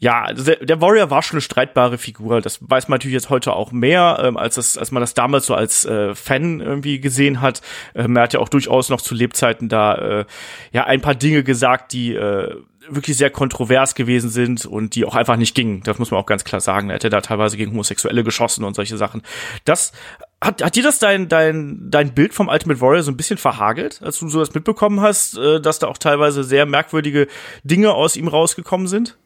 ja, 0.00 0.22
also 0.22 0.54
der, 0.54 0.80
Warrior 0.80 1.10
war 1.10 1.22
schon 1.22 1.36
eine 1.36 1.40
streitbare 1.40 1.98
Figur. 1.98 2.40
Das 2.40 2.58
weiß 2.60 2.86
man 2.86 2.98
natürlich 2.98 3.14
jetzt 3.14 3.30
heute 3.30 3.52
auch 3.52 3.72
mehr, 3.72 4.20
ähm, 4.22 4.36
als, 4.36 4.54
das, 4.54 4.78
als 4.78 4.92
man 4.92 5.00
das 5.00 5.14
damals 5.14 5.46
so 5.46 5.54
als 5.54 5.84
äh, 5.86 6.14
Fan 6.14 6.60
irgendwie 6.60 7.00
gesehen 7.00 7.40
hat. 7.40 7.62
Ähm, 7.96 8.14
er 8.14 8.22
hat 8.22 8.32
ja 8.32 8.38
auch 8.38 8.48
durchaus 8.48 8.90
noch 8.90 9.00
zu 9.00 9.14
Lebzeiten 9.14 9.68
da 9.68 9.94
äh, 9.96 10.24
ja 10.72 10.84
ein 10.84 11.00
paar 11.00 11.16
Dinge 11.16 11.42
gesagt, 11.42 11.92
die 11.92 12.14
äh, 12.14 12.54
wirklich 12.88 13.16
sehr 13.16 13.30
kontrovers 13.30 13.94
gewesen 13.96 14.30
sind 14.30 14.66
und 14.66 14.94
die 14.94 15.04
auch 15.04 15.16
einfach 15.16 15.36
nicht 15.36 15.54
gingen. 15.54 15.82
Das 15.82 15.98
muss 15.98 16.12
man 16.12 16.20
auch 16.20 16.26
ganz 16.26 16.44
klar 16.44 16.60
sagen. 16.60 16.90
Er 16.90 16.94
hätte 16.94 17.10
da 17.10 17.20
teilweise 17.20 17.56
gegen 17.56 17.72
Homosexuelle 17.72 18.22
geschossen 18.22 18.64
und 18.64 18.74
solche 18.74 18.96
Sachen. 18.96 19.22
Das 19.64 19.92
hat, 20.40 20.62
hat 20.62 20.76
dir 20.76 20.82
das 20.82 20.98
dein, 20.98 21.28
dein, 21.28 21.90
dein 21.90 22.14
Bild 22.14 22.32
vom 22.32 22.48
Ultimate 22.48 22.80
Warrior 22.80 23.02
so 23.02 23.10
ein 23.10 23.16
bisschen 23.16 23.38
verhagelt, 23.38 24.00
als 24.02 24.18
du 24.18 24.28
sowas 24.28 24.54
mitbekommen 24.54 25.00
hast, 25.00 25.36
äh, 25.36 25.60
dass 25.60 25.78
da 25.78 25.88
auch 25.88 25.98
teilweise 25.98 26.44
sehr 26.44 26.66
merkwürdige 26.66 27.26
Dinge 27.64 27.92
aus 27.92 28.16
ihm 28.16 28.28
rausgekommen 28.28 28.86
sind? 28.86 29.16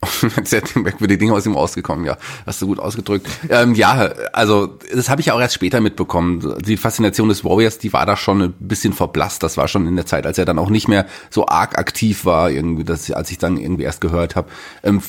Sehr 0.44 0.62
merkwürdige 0.76 1.18
Dinge 1.18 1.32
aus 1.32 1.44
ihm 1.44 1.54
rausgekommen, 1.54 2.04
ja. 2.04 2.16
Hast 2.46 2.62
du 2.62 2.66
gut 2.68 2.78
ausgedrückt. 2.78 3.26
Ähm, 3.48 3.74
ja, 3.74 4.12
also 4.32 4.78
das 4.94 5.08
habe 5.08 5.20
ich 5.20 5.26
ja 5.26 5.34
auch 5.34 5.40
erst 5.40 5.54
später 5.54 5.80
mitbekommen. 5.80 6.54
Die 6.64 6.76
Faszination 6.76 7.28
des 7.28 7.44
Warriors, 7.44 7.78
die 7.78 7.92
war 7.92 8.06
da 8.06 8.16
schon 8.16 8.40
ein 8.42 8.54
bisschen 8.60 8.92
verblasst. 8.92 9.42
Das 9.42 9.56
war 9.56 9.66
schon 9.66 9.88
in 9.88 9.96
der 9.96 10.06
Zeit, 10.06 10.24
als 10.24 10.38
er 10.38 10.44
dann 10.44 10.60
auch 10.60 10.70
nicht 10.70 10.86
mehr 10.86 11.06
so 11.30 11.46
arg 11.46 11.78
aktiv 11.78 12.24
war, 12.24 12.50
irgendwie, 12.50 12.84
das, 12.84 13.10
als 13.10 13.32
ich 13.32 13.38
dann 13.38 13.56
irgendwie 13.56 13.82
erst 13.82 14.00
gehört 14.00 14.36
habe. 14.36 14.48
Ähm, 14.84 15.02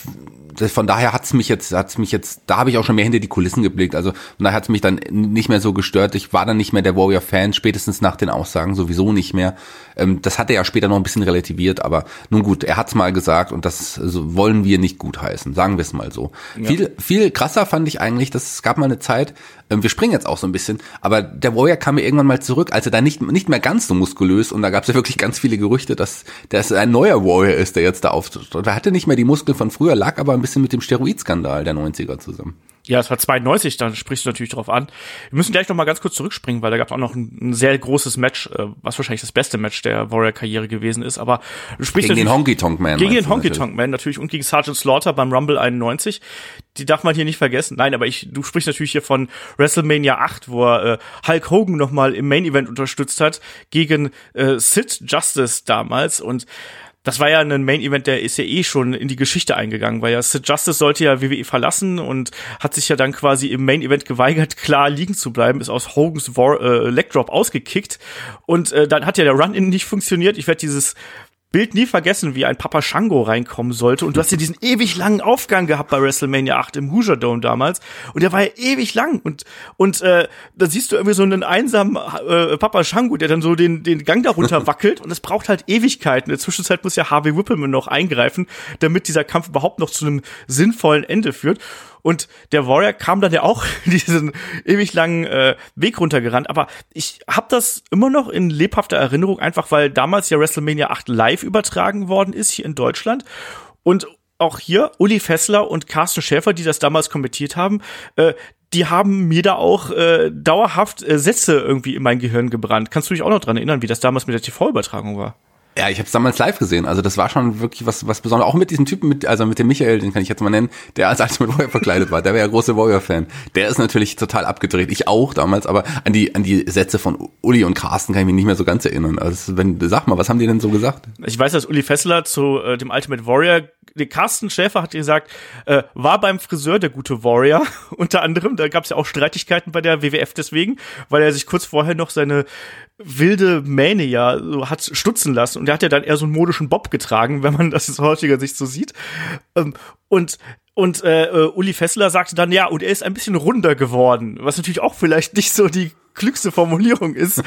von 0.67 0.87
daher 0.87 1.13
hat's 1.13 1.33
mich 1.33 1.47
jetzt, 1.47 1.71
hat's 1.71 1.97
mich 1.97 2.11
jetzt, 2.11 2.41
da 2.47 2.57
habe 2.57 2.69
ich 2.69 2.77
auch 2.77 2.83
schon 2.83 2.95
mehr 2.95 3.03
hinter 3.03 3.19
die 3.19 3.27
Kulissen 3.27 3.63
geblickt. 3.63 3.95
Also 3.95 4.11
von 4.11 4.43
daher 4.43 4.57
hat's 4.57 4.69
mich 4.69 4.81
dann 4.81 4.99
nicht 5.09 5.49
mehr 5.49 5.61
so 5.61 5.73
gestört. 5.73 6.15
Ich 6.15 6.33
war 6.33 6.45
dann 6.45 6.57
nicht 6.57 6.73
mehr 6.73 6.81
der 6.81 6.95
Warrior-Fan, 6.95 7.53
spätestens 7.53 8.01
nach 8.01 8.15
den 8.15 8.29
Aussagen 8.29 8.75
sowieso 8.75 9.13
nicht 9.13 9.33
mehr. 9.33 9.55
Ähm, 9.99 10.21
das 10.21 10.39
hat 10.39 10.49
er 10.49 10.55
ja 10.55 10.65
später 10.65 10.87
noch 10.87 10.95
ein 10.95 11.03
bisschen 11.03 11.23
relativiert, 11.23 11.83
aber 11.83 12.05
nun 12.29 12.43
gut, 12.43 12.63
er 12.63 12.77
hat's 12.77 12.95
mal 12.95 13.13
gesagt 13.13 13.51
und 13.51 13.65
das 13.65 13.99
wollen 14.03 14.63
wir 14.63 14.79
nicht 14.79 14.97
gutheißen, 14.97 15.53
sagen 15.53 15.77
wir 15.77 15.81
es 15.81 15.93
mal 15.93 16.11
so. 16.11 16.31
Ja. 16.57 16.67
Viel, 16.67 16.95
viel 16.97 17.31
krasser 17.31 17.65
fand 17.65 17.87
ich 17.87 18.01
eigentlich, 18.01 18.31
dass 18.31 18.53
es 18.53 18.61
gab 18.61 18.77
mal 18.77 18.85
eine 18.85 18.99
Zeit, 18.99 19.33
ähm, 19.69 19.83
wir 19.83 19.89
springen 19.89 20.13
jetzt 20.13 20.25
auch 20.25 20.37
so 20.37 20.47
ein 20.47 20.51
bisschen, 20.51 20.79
aber 21.01 21.21
der 21.21 21.55
Warrior 21.55 21.77
kam 21.77 21.95
mir 21.95 22.03
irgendwann 22.03 22.27
mal 22.27 22.41
zurück, 22.41 22.73
als 22.73 22.85
er 22.85 22.91
da 22.91 23.01
nicht, 23.01 23.21
nicht 23.21 23.49
mehr 23.49 23.59
ganz 23.59 23.87
so 23.87 23.93
muskulös 23.93 24.51
und 24.51 24.61
da 24.61 24.69
gab's 24.69 24.87
ja 24.87 24.93
wirklich 24.93 25.17
ganz 25.17 25.39
viele 25.39 25.57
Gerüchte, 25.57 25.95
dass 25.95 26.25
das 26.49 26.71
ein 26.71 26.91
neuer 26.91 27.23
Warrior 27.23 27.55
ist, 27.55 27.75
der 27.75 27.83
jetzt 27.83 28.03
da 28.03 28.09
auftritt. 28.09 28.53
Er 28.55 28.75
hatte 28.75 28.91
nicht 28.91 29.07
mehr 29.07 29.15
die 29.15 29.25
Muskeln 29.25 29.57
von 29.57 29.71
früher, 29.71 29.95
lag 29.95 30.17
aber 30.17 30.33
ein 30.33 30.41
bisschen 30.41 30.61
mit 30.61 30.73
dem 30.73 30.81
Steroidskandal 30.81 31.63
der 31.63 31.73
90er 31.73 32.19
zusammen. 32.19 32.55
Ja, 32.89 32.99
es 32.99 33.11
war 33.11 33.19
92, 33.19 33.77
dann 33.77 33.95
sprichst 33.95 34.25
du 34.25 34.29
natürlich 34.29 34.49
drauf 34.49 34.67
an. 34.67 34.87
Wir 35.29 35.37
müssen 35.37 35.51
gleich 35.51 35.69
noch 35.69 35.75
mal 35.75 35.83
ganz 35.83 36.01
kurz 36.01 36.15
zurückspringen, 36.15 36.63
weil 36.63 36.71
da 36.71 36.77
gab 36.77 36.87
es 36.87 36.91
auch 36.91 36.97
noch 36.97 37.13
ein, 37.13 37.37
ein, 37.39 37.53
sehr 37.53 37.77
großes 37.77 38.17
Match, 38.17 38.47
äh, 38.47 38.65
was 38.81 38.97
wahrscheinlich 38.97 39.21
das 39.21 39.31
beste 39.31 39.59
Match 39.59 39.83
der 39.83 40.09
Warrior-Karriere 40.09 40.67
gewesen 40.67 41.03
ist. 41.03 41.19
Aber 41.19 41.39
du 41.77 41.85
sprichst 41.85 42.09
gegen 42.09 42.21
den 42.21 42.31
Honky 42.31 42.55
Tonk 42.55 42.79
Man. 42.79 42.97
Gegen 42.97 43.13
den 43.13 43.29
Honky 43.29 43.51
Tonk 43.51 43.75
Man 43.75 43.91
natürlich 43.91 44.17
und 44.17 44.31
gegen 44.31 44.41
Sergeant 44.41 44.75
Slaughter 44.75 45.13
beim 45.13 45.31
Rumble 45.31 45.59
91. 45.59 46.19
Die 46.77 46.85
darf 46.85 47.03
man 47.03 47.13
hier 47.13 47.25
nicht 47.25 47.37
vergessen. 47.37 47.77
Nein, 47.77 47.93
aber 47.93 48.07
ich, 48.07 48.27
du 48.31 48.41
sprichst 48.41 48.65
natürlich 48.65 48.93
hier 48.93 49.03
von 49.03 49.29
WrestleMania 49.57 50.17
8, 50.17 50.49
wo 50.49 50.65
er 50.65 50.93
äh, 50.93 50.97
Hulk 51.27 51.51
Hogan 51.51 51.75
noch 51.75 51.91
mal 51.91 52.15
im 52.15 52.27
Main 52.27 52.45
Event 52.45 52.67
unterstützt 52.67 53.21
hat 53.21 53.39
gegen 53.69 54.09
äh, 54.33 54.57
Sid 54.57 55.03
Justice 55.05 55.61
damals 55.63 56.21
und 56.21 56.47
das 57.03 57.19
war 57.19 57.29
ja 57.29 57.39
ein 57.39 57.63
Main 57.63 57.81
Event, 57.81 58.07
der 58.07 58.21
ist 58.21 58.37
ja 58.37 58.43
eh 58.43 58.63
schon 58.63 58.93
in 58.93 59.07
die 59.07 59.15
Geschichte 59.15 59.55
eingegangen, 59.55 60.01
weil 60.01 60.11
ja 60.11 60.21
Sid 60.21 60.47
Justice 60.47 60.77
sollte 60.77 61.05
ja 61.05 61.21
WWE 61.21 61.45
verlassen 61.45 61.97
und 61.97 62.31
hat 62.59 62.73
sich 62.73 62.89
ja 62.89 62.95
dann 62.97 63.13
quasi 63.13 63.47
im 63.47 63.63
Main 63.63 63.81
Event 63.81 64.05
geweigert, 64.05 64.57
klar 64.57 64.89
liegen 64.89 65.13
zu 65.13 65.31
bleiben, 65.31 65.61
ist 65.61 65.69
aus 65.69 65.95
Hogans 65.95 66.35
War 66.35 66.59
äh, 66.59 66.89
Leg 66.89 67.09
Drop 67.11 67.29
ausgekickt 67.29 67.99
und 68.45 68.71
äh, 68.73 68.87
dann 68.87 69.05
hat 69.05 69.17
ja 69.17 69.23
der 69.23 69.33
Run-In 69.33 69.69
nicht 69.69 69.85
funktioniert. 69.85 70.37
Ich 70.37 70.47
werde 70.47 70.59
dieses 70.59 70.95
Bild 71.51 71.73
nie 71.73 71.87
vergessen, 71.87 72.35
wie 72.35 72.45
ein 72.45 72.57
Papa 72.57 72.81
Shango 72.83 73.23
reinkommen 73.23 73.73
sollte. 73.73 74.05
Und 74.05 74.15
du 74.15 74.19
hast 74.19 74.31
ja 74.31 74.37
diesen 74.37 74.55
ewig 74.61 74.95
langen 74.95 75.19
Aufgang 75.19 75.65
gehabt 75.65 75.89
bei 75.89 75.99
WrestleMania 75.99 76.57
8 76.57 76.77
im 76.77 76.91
Hoosier 76.91 77.17
Dome 77.17 77.41
damals. 77.41 77.79
Und 78.13 78.21
der 78.21 78.31
war 78.31 78.43
ja 78.43 78.49
ewig 78.55 78.93
lang. 78.93 79.19
Und, 79.23 79.45
und 79.75 79.99
äh, 80.01 80.27
da 80.55 80.65
siehst 80.67 80.91
du 80.91 80.95
irgendwie 80.95 81.15
so 81.15 81.23
einen 81.23 81.41
einsamen 81.41 81.97
äh, 82.27 82.55
Papa 82.57 82.83
Shango, 82.83 83.17
der 83.17 83.29
dann 83.29 83.41
so 83.41 83.55
den, 83.55 83.81
den 83.81 84.05
Gang 84.05 84.23
darunter 84.23 84.67
wackelt. 84.67 85.01
Und 85.01 85.09
es 85.09 85.21
braucht 85.21 85.49
halt 85.49 85.63
Ewigkeiten. 85.65 86.29
In 86.29 86.37
der 86.37 86.39
Zwischenzeit 86.39 86.83
muss 86.83 86.95
ja 86.95 87.09
Harvey 87.09 87.35
Whippleman 87.35 87.71
noch 87.71 87.87
eingreifen, 87.87 88.45
damit 88.77 89.07
dieser 89.07 89.23
Kampf 89.23 89.47
überhaupt 89.47 89.79
noch 89.79 89.89
zu 89.89 90.05
einem 90.05 90.21
sinnvollen 90.45 91.03
Ende 91.03 91.33
führt. 91.33 91.59
Und 92.01 92.27
der 92.51 92.67
Warrior 92.67 92.93
kam 92.93 93.21
dann 93.21 93.31
ja 93.31 93.43
auch 93.43 93.65
diesen 93.85 94.31
ewig 94.65 94.93
langen 94.93 95.25
äh, 95.25 95.55
Weg 95.75 95.99
runtergerannt. 95.99 96.49
Aber 96.49 96.67
ich 96.93 97.19
habe 97.29 97.47
das 97.49 97.83
immer 97.91 98.09
noch 98.09 98.29
in 98.29 98.49
lebhafter 98.49 98.97
Erinnerung, 98.97 99.39
einfach 99.39 99.71
weil 99.71 99.89
damals 99.89 100.29
ja 100.29 100.39
WrestleMania 100.39 100.89
8 100.89 101.09
live 101.09 101.43
übertragen 101.43 102.07
worden 102.07 102.33
ist 102.33 102.51
hier 102.51 102.65
in 102.65 102.75
Deutschland. 102.75 103.25
Und 103.83 104.07
auch 104.37 104.59
hier 104.59 104.91
Uli 104.97 105.19
Fessler 105.19 105.69
und 105.69 105.87
Carsten 105.87 106.21
Schäfer, 106.21 106.53
die 106.53 106.63
das 106.63 106.79
damals 106.79 107.09
kommentiert 107.09 107.55
haben, 107.55 107.81
äh, 108.15 108.33
die 108.73 108.85
haben 108.85 109.27
mir 109.27 109.41
da 109.41 109.55
auch 109.55 109.91
äh, 109.91 110.31
dauerhaft 110.31 111.03
äh, 111.03 111.17
Sätze 111.17 111.59
irgendwie 111.59 111.95
in 111.95 112.03
mein 112.03 112.19
Gehirn 112.19 112.49
gebrannt. 112.49 112.91
Kannst 112.91 113.09
du 113.09 113.13
dich 113.13 113.23
auch 113.23 113.29
noch 113.29 113.39
dran 113.39 113.57
erinnern, 113.57 113.81
wie 113.81 113.87
das 113.87 113.99
damals 113.99 114.27
mit 114.27 114.33
der 114.33 114.41
TV-Übertragung 114.41 115.17
war? 115.17 115.35
Ja, 115.79 115.87
ich 115.89 115.97
habe 115.97 116.07
es 116.07 116.11
damals 116.11 116.37
live 116.37 116.59
gesehen. 116.59 116.85
Also 116.85 117.01
das 117.01 117.15
war 117.15 117.29
schon 117.29 117.61
wirklich 117.61 117.85
was 117.85 118.05
was 118.05 118.19
Besonderes. 118.19 118.51
Auch 118.51 118.57
mit 118.57 118.69
diesem 118.69 118.85
Typen, 118.85 119.07
mit, 119.07 119.25
also 119.25 119.45
mit 119.45 119.59
dem 119.59 119.67
Michael, 119.67 119.99
den 119.99 120.11
kann 120.11 120.21
ich 120.21 120.27
jetzt 120.27 120.41
mal 120.41 120.49
nennen, 120.49 120.69
der 120.97 121.07
als 121.07 121.21
Ultimate 121.21 121.53
Warrior 121.53 121.69
verkleidet 121.69 122.11
war. 122.11 122.21
Der 122.21 122.33
war 122.33 122.39
ja 122.39 122.47
großer 122.47 122.75
Warrior-Fan. 122.75 123.27
Der 123.55 123.69
ist 123.69 123.77
natürlich 123.77 124.17
total 124.17 124.43
abgedreht. 124.43 124.91
Ich 124.91 125.07
auch 125.07 125.33
damals, 125.33 125.65
aber 125.65 125.85
an 126.03 126.11
die 126.11 126.35
an 126.35 126.43
die 126.43 126.69
Sätze 126.69 126.99
von 126.99 127.29
Uli 127.39 127.63
und 127.63 127.75
Carsten 127.75 128.11
kann 128.11 128.23
ich 128.23 128.25
mich 128.25 128.35
nicht 128.35 128.45
mehr 128.45 128.55
so 128.55 128.65
ganz 128.65 128.83
erinnern. 128.83 129.19
Also 129.19 129.55
wenn, 129.55 129.79
sag 129.79 130.07
mal, 130.07 130.17
was 130.17 130.27
haben 130.27 130.39
die 130.39 130.47
denn 130.47 130.59
so 130.59 130.67
gesagt? 130.67 131.07
Ich 131.25 131.39
weiß, 131.39 131.53
dass 131.53 131.65
Uli 131.65 131.81
Fessler 131.81 132.25
zu 132.25 132.59
äh, 132.59 132.77
dem 132.77 132.89
Ultimate 132.89 133.25
Warrior 133.25 133.61
Carsten 134.09 134.49
Schäfer 134.49 134.81
hat 134.81 134.91
gesagt, 134.91 135.31
äh, 135.65 135.83
war 135.93 136.19
beim 136.19 136.39
Friseur 136.39 136.79
der 136.79 136.89
gute 136.89 137.23
Warrior, 137.23 137.65
unter 137.91 138.21
anderem. 138.21 138.55
Da 138.55 138.67
gab 138.67 138.83
es 138.83 138.91
ja 138.91 138.97
auch 138.97 139.05
Streitigkeiten 139.05 139.71
bei 139.71 139.81
der 139.81 140.01
WWF 140.01 140.33
deswegen, 140.33 140.77
weil 141.09 141.23
er 141.23 141.33
sich 141.33 141.45
kurz 141.45 141.65
vorher 141.65 141.95
noch 141.95 142.09
seine 142.09 142.45
wilde 143.01 143.61
Mähne 143.61 144.03
ja 144.03 144.37
so 144.37 144.69
hat 144.69 144.89
stutzen 144.91 145.33
lassen. 145.33 145.59
Und 145.59 145.68
der 145.69 145.75
hat 145.75 145.83
ja 145.83 145.89
dann 145.89 146.03
eher 146.03 146.17
so 146.17 146.25
einen 146.25 146.33
modischen 146.33 146.67
Bob 146.67 146.89
getragen, 146.89 147.43
wenn 147.43 147.53
man 147.53 147.69
das 147.69 147.87
aus 147.91 147.99
heutiger 147.99 148.39
Sicht 148.39 148.57
so 148.57 148.65
sieht. 148.65 148.93
Ähm, 149.55 149.75
und 150.07 150.39
und 150.73 151.03
äh, 151.03 151.25
äh, 151.25 151.51
Uli 151.53 151.73
Fessler 151.73 152.09
sagte 152.09 152.33
dann, 152.33 152.51
ja, 152.51 152.65
und 152.65 152.81
er 152.81 152.89
ist 152.89 153.03
ein 153.03 153.13
bisschen 153.13 153.35
runder 153.35 153.75
geworden, 153.75 154.39
was 154.41 154.57
natürlich 154.57 154.79
auch 154.79 154.95
vielleicht 154.95 155.35
nicht 155.35 155.51
so 155.51 155.67
die 155.67 155.91
klügste 156.15 156.51
Formulierung 156.51 157.13
ist. 157.13 157.43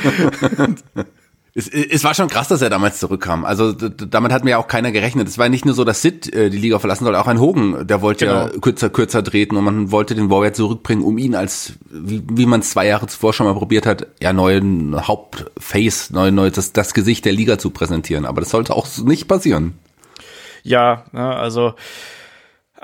Es, 1.55 1.69
es 1.69 2.03
war 2.03 2.15
schon 2.15 2.29
krass, 2.29 2.49
dass 2.49 2.63
er 2.63 2.71
damals 2.71 2.99
zurückkam. 2.99 3.45
Also 3.45 3.73
damit 3.73 4.33
hat 4.33 4.43
mir 4.43 4.53
ja 4.53 4.59
auch 4.59 4.69
keiner 4.69 4.91
gerechnet. 4.91 5.29
Es 5.29 5.37
war 5.37 5.51
nicht 5.51 5.67
nur 5.67 5.75
so, 5.75 5.85
dass 5.85 6.01
Sid 6.01 6.33
äh, 6.35 6.49
die 6.49 6.57
Liga 6.57 6.79
verlassen 6.79 7.05
soll, 7.05 7.15
auch 7.15 7.27
ein 7.27 7.41
Hogan, 7.41 7.87
der 7.87 8.01
wollte 8.01 8.25
genau. 8.25 8.47
ja 8.47 8.49
kürzer, 8.49 8.89
kürzer 8.89 9.23
treten 9.23 9.57
und 9.57 9.65
man 9.65 9.91
wollte 9.91 10.15
den 10.15 10.31
Warrior 10.31 10.55
zurückbringen, 10.55 11.05
um 11.05 11.19
ihn 11.19 11.35
als, 11.35 11.75
wie, 11.91 12.23
wie 12.31 12.47
man 12.47 12.61
es 12.61 12.71
zwei 12.71 12.87
Jahre 12.87 13.07
zuvor 13.07 13.35
schon 13.35 13.47
mal 13.47 13.55
probiert 13.55 13.85
hat, 13.85 14.07
ja, 14.21 14.33
neuen 14.33 15.07
Hauptface, 15.07 16.11
neu, 16.11 16.31
neu, 16.31 16.51
das, 16.51 16.73
das 16.73 16.95
Gesicht 16.95 17.27
der 17.27 17.33
Liga 17.35 17.59
zu 17.59 17.69
präsentieren. 17.69 18.25
Aber 18.25 18.41
das 18.41 18.51
sollte 18.51 18.75
auch 18.75 18.87
nicht 19.05 19.29
passieren. 19.29 19.75
Ja, 20.63 21.05
also 21.13 21.75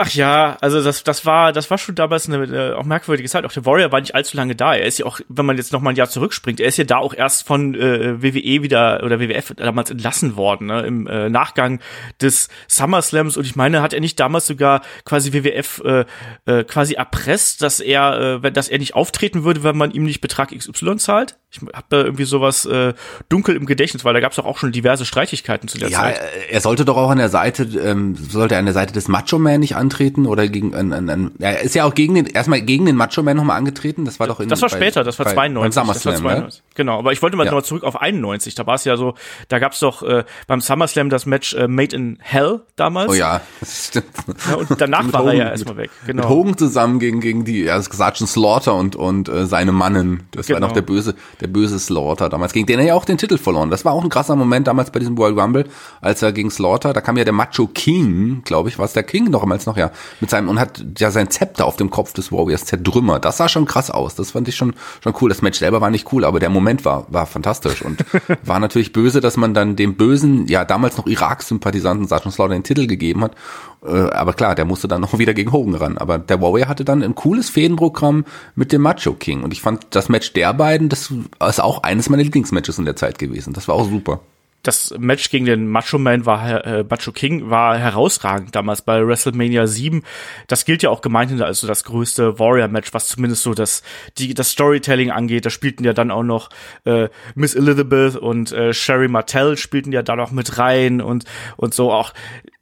Ach 0.00 0.12
ja, 0.12 0.56
also 0.60 0.80
das, 0.80 1.02
das 1.02 1.26
war, 1.26 1.52
das 1.52 1.72
war 1.72 1.76
schon 1.76 1.96
damals 1.96 2.28
eine 2.28 2.44
äh, 2.44 2.72
auch 2.72 2.84
merkwürdige 2.84 3.28
Zeit. 3.28 3.44
Auch 3.44 3.50
der 3.50 3.66
Warrior 3.66 3.90
war 3.90 4.00
nicht 4.00 4.14
allzu 4.14 4.36
lange 4.36 4.54
da. 4.54 4.76
Er 4.76 4.86
ist 4.86 4.98
ja 4.98 5.06
auch, 5.06 5.18
wenn 5.28 5.44
man 5.44 5.56
jetzt 5.56 5.72
noch 5.72 5.80
mal 5.80 5.90
ein 5.90 5.96
Jahr 5.96 6.08
zurückspringt, 6.08 6.60
er 6.60 6.68
ist 6.68 6.78
ja 6.78 6.84
da 6.84 6.98
auch 6.98 7.14
erst 7.14 7.44
von 7.44 7.74
äh, 7.74 8.22
WWE 8.22 8.62
wieder 8.62 9.02
oder 9.02 9.18
WWF 9.18 9.54
damals 9.56 9.90
entlassen 9.90 10.36
worden 10.36 10.68
ne, 10.68 10.82
im 10.82 11.08
äh, 11.08 11.28
Nachgang 11.28 11.80
des 12.20 12.48
SummerSlams. 12.68 13.36
Und 13.36 13.44
ich 13.44 13.56
meine, 13.56 13.82
hat 13.82 13.92
er 13.92 13.98
nicht 13.98 14.20
damals 14.20 14.46
sogar 14.46 14.82
quasi 15.04 15.32
WWF 15.32 15.82
äh, 15.84 16.04
äh, 16.46 16.62
quasi 16.62 16.94
erpresst, 16.94 17.62
dass 17.62 17.80
er, 17.80 18.40
äh, 18.44 18.52
dass 18.52 18.68
er 18.68 18.78
nicht 18.78 18.94
auftreten 18.94 19.42
würde, 19.42 19.64
wenn 19.64 19.76
man 19.76 19.90
ihm 19.90 20.04
nicht 20.04 20.20
Betrag 20.20 20.56
XY 20.56 20.98
zahlt? 20.98 21.38
Ich 21.50 21.60
habe 21.62 21.86
da 21.88 22.04
irgendwie 22.04 22.24
sowas 22.24 22.66
äh, 22.66 22.92
dunkel 23.30 23.56
im 23.56 23.64
Gedächtnis, 23.64 24.04
weil 24.04 24.12
da 24.12 24.20
gab 24.20 24.32
es 24.32 24.36
doch 24.36 24.44
auch 24.44 24.58
schon 24.58 24.70
diverse 24.70 25.06
Streitigkeiten 25.06 25.66
zu 25.66 25.78
der 25.78 25.88
ja, 25.88 25.98
Zeit. 25.98 26.16
Ja, 26.16 26.22
er 26.50 26.60
sollte 26.60 26.84
doch 26.84 26.98
auch 26.98 27.08
an 27.08 27.16
der 27.16 27.30
Seite, 27.30 27.62
ähm, 27.62 28.16
sollte 28.16 28.54
er 28.54 28.58
an 28.58 28.66
der 28.66 28.74
Seite 28.74 28.92
des 28.92 29.08
Macho 29.08 29.38
Man 29.38 29.60
nicht 29.60 29.74
antreten 29.74 30.26
oder 30.26 30.46
gegen 30.48 30.74
an, 30.74 30.92
an, 30.92 31.08
an, 31.08 31.32
er 31.38 31.62
ist 31.62 31.74
ja 31.74 31.84
auch 31.84 31.94
gegen 31.94 32.16
den 32.16 32.26
erstmal 32.26 32.60
gegen 32.60 32.84
den 32.84 32.96
Macho 32.96 33.22
Man 33.22 33.38
nochmal 33.38 33.56
angetreten. 33.56 34.04
Das 34.04 34.20
war 34.20 34.26
doch 34.26 34.40
in 34.40 34.50
Das 34.50 34.60
war 34.60 34.68
bei, 34.68 34.76
später, 34.76 35.04
das 35.04 35.18
war 35.18 35.24
bei, 35.24 35.32
92. 35.32 35.74
Beim 35.74 35.86
SummerSlam, 35.86 36.14
das 36.14 36.22
war 36.22 36.32
92. 36.32 36.62
Genau, 36.78 36.98
aber 36.98 37.12
ich 37.12 37.20
wollte 37.20 37.36
mal 37.36 37.44
ja. 37.44 37.50
nochmal 37.50 37.64
zurück 37.64 37.84
auf 37.84 38.00
91. 38.00 38.54
Da 38.54 38.66
war 38.66 38.76
es 38.76 38.84
ja 38.84 38.96
so, 38.96 39.14
da 39.48 39.58
gab 39.58 39.72
es 39.72 39.80
doch 39.80 40.02
äh, 40.02 40.24
beim 40.46 40.62
SummerSlam 40.62 41.10
das 41.10 41.26
Match 41.26 41.52
äh, 41.52 41.68
Made 41.68 41.94
in 41.94 42.18
Hell 42.20 42.62
damals. 42.76 43.10
Oh 43.10 43.14
ja, 43.14 43.42
das 43.60 43.88
stimmt. 43.88 44.06
Ja, 44.48 44.56
und 44.56 44.80
danach 44.80 45.12
war 45.12 45.20
Hogan, 45.22 45.34
er 45.34 45.44
ja 45.44 45.50
erstmal 45.50 45.76
weg. 45.76 45.90
Genau. 46.06 46.22
Mit 46.22 46.30
Hogan 46.30 46.56
zusammen 46.56 46.98
gegen 46.98 47.20
gegen 47.20 47.44
die 47.44 47.64
ja, 47.64 47.80
Sergeant 47.82 48.30
Slaughter 48.30 48.74
und 48.74 48.96
und 48.96 49.28
äh, 49.28 49.44
seine 49.44 49.72
Mannen. 49.72 50.22
Das 50.30 50.46
genau. 50.46 50.60
war 50.60 50.68
noch 50.68 50.72
der 50.72 50.82
böse 50.82 51.14
der 51.42 51.48
böse 51.48 51.78
Slaughter. 51.78 51.98
Slaughter 51.98 52.28
damals, 52.28 52.52
gegen 52.52 52.66
den 52.66 52.78
er 52.78 52.86
ja 52.86 52.94
auch 52.94 53.04
den 53.04 53.18
Titel 53.18 53.38
verloren. 53.38 53.70
Das 53.70 53.84
war 53.84 53.92
auch 53.92 54.02
ein 54.02 54.08
krasser 54.08 54.36
Moment 54.36 54.66
damals 54.66 54.90
bei 54.90 55.00
diesem 55.00 55.18
World 55.18 55.36
Rumble, 55.36 55.64
als 56.00 56.22
er 56.22 56.32
gegen 56.32 56.50
Slaughter, 56.50 56.92
da 56.92 57.00
kam 57.00 57.16
ja 57.16 57.24
der 57.24 57.32
Macho 57.32 57.66
King, 57.66 58.42
glaube 58.44 58.68
ich, 58.68 58.78
war 58.78 58.84
es 58.84 58.92
der 58.92 59.02
King 59.02 59.32
damals 59.32 59.66
noch, 59.66 59.76
ja, 59.76 59.90
mit 60.20 60.30
seinem, 60.30 60.48
und 60.48 60.60
hat 60.60 60.84
ja 60.98 61.10
sein 61.10 61.30
Zepter 61.30 61.66
auf 61.66 61.76
dem 61.76 61.90
Kopf 61.90 62.12
des 62.12 62.30
Warriors 62.30 62.64
zertrümmert. 62.64 63.24
Das 63.24 63.36
sah 63.36 63.48
schon 63.48 63.66
krass 63.66 63.90
aus. 63.90 64.14
Das 64.14 64.30
fand 64.30 64.48
ich 64.48 64.56
schon, 64.56 64.74
schon 65.02 65.14
cool. 65.20 65.28
Das 65.28 65.42
Match 65.42 65.58
selber 65.58 65.80
war 65.80 65.90
nicht 65.90 66.12
cool, 66.12 66.24
aber 66.24 66.40
der 66.40 66.50
Moment 66.50 66.67
war, 66.84 67.06
war 67.08 67.26
fantastisch 67.26 67.82
und 67.82 68.04
war 68.44 68.60
natürlich 68.60 68.92
böse, 68.92 69.20
dass 69.20 69.36
man 69.36 69.54
dann 69.54 69.76
dem 69.76 69.94
bösen, 69.94 70.46
ja, 70.46 70.64
damals 70.64 70.96
noch 70.96 71.06
Irak-Sympathisanten 71.06 72.06
Sergeant 72.06 72.34
Slaughter 72.34 72.54
den 72.54 72.64
Titel 72.64 72.86
gegeben 72.86 73.24
hat. 73.24 73.34
Äh, 73.84 74.10
aber 74.10 74.32
klar, 74.32 74.54
der 74.54 74.64
musste 74.64 74.88
dann 74.88 75.00
noch 75.00 75.18
wieder 75.18 75.34
gegen 75.34 75.52
Hogan 75.52 75.74
ran. 75.74 75.98
Aber 75.98 76.18
der 76.18 76.40
Warrior 76.40 76.68
hatte 76.68 76.84
dann 76.84 77.02
ein 77.02 77.14
cooles 77.14 77.50
Fädenprogramm 77.50 78.24
mit 78.54 78.72
dem 78.72 78.82
Macho 78.82 79.14
King. 79.14 79.42
Und 79.42 79.52
ich 79.52 79.60
fand 79.60 79.86
das 79.90 80.08
Match 80.08 80.32
der 80.32 80.54
beiden, 80.54 80.88
das 80.88 81.12
ist 81.48 81.60
auch 81.60 81.82
eines 81.82 82.08
meiner 82.08 82.22
Lieblingsmatches 82.22 82.78
in 82.78 82.84
der 82.84 82.96
Zeit 82.96 83.18
gewesen. 83.18 83.52
Das 83.52 83.68
war 83.68 83.74
auch 83.74 83.88
super 83.88 84.20
das 84.62 84.94
Match 84.98 85.30
gegen 85.30 85.44
den 85.44 85.68
Macho 85.68 85.98
Man 85.98 86.26
war 86.26 86.64
äh, 86.66 86.84
Macho 86.88 87.12
King 87.12 87.50
war 87.50 87.78
herausragend 87.78 88.54
damals 88.54 88.82
bei 88.82 89.06
WrestleMania 89.06 89.66
7. 89.66 90.02
Das 90.46 90.64
gilt 90.64 90.82
ja 90.82 90.90
auch 90.90 91.00
gemeinhin 91.00 91.40
als 91.42 91.60
so 91.60 91.66
das 91.66 91.84
größte 91.84 92.38
Warrior 92.38 92.68
Match, 92.68 92.92
was 92.92 93.08
zumindest 93.08 93.42
so 93.42 93.54
das 93.54 93.82
die 94.18 94.34
das 94.34 94.50
Storytelling 94.50 95.10
angeht. 95.10 95.46
Da 95.46 95.50
spielten 95.50 95.84
ja 95.84 95.92
dann 95.92 96.10
auch 96.10 96.24
noch 96.24 96.50
äh, 96.84 97.08
Miss 97.34 97.54
Elizabeth 97.54 98.16
und 98.16 98.52
äh, 98.52 98.72
Sherry 98.74 99.08
Martell 99.08 99.56
spielten 99.56 99.92
ja 99.92 100.02
da 100.02 100.16
noch 100.16 100.32
mit 100.32 100.58
rein 100.58 101.00
und 101.00 101.24
und 101.56 101.74
so 101.74 101.92
auch 101.92 102.12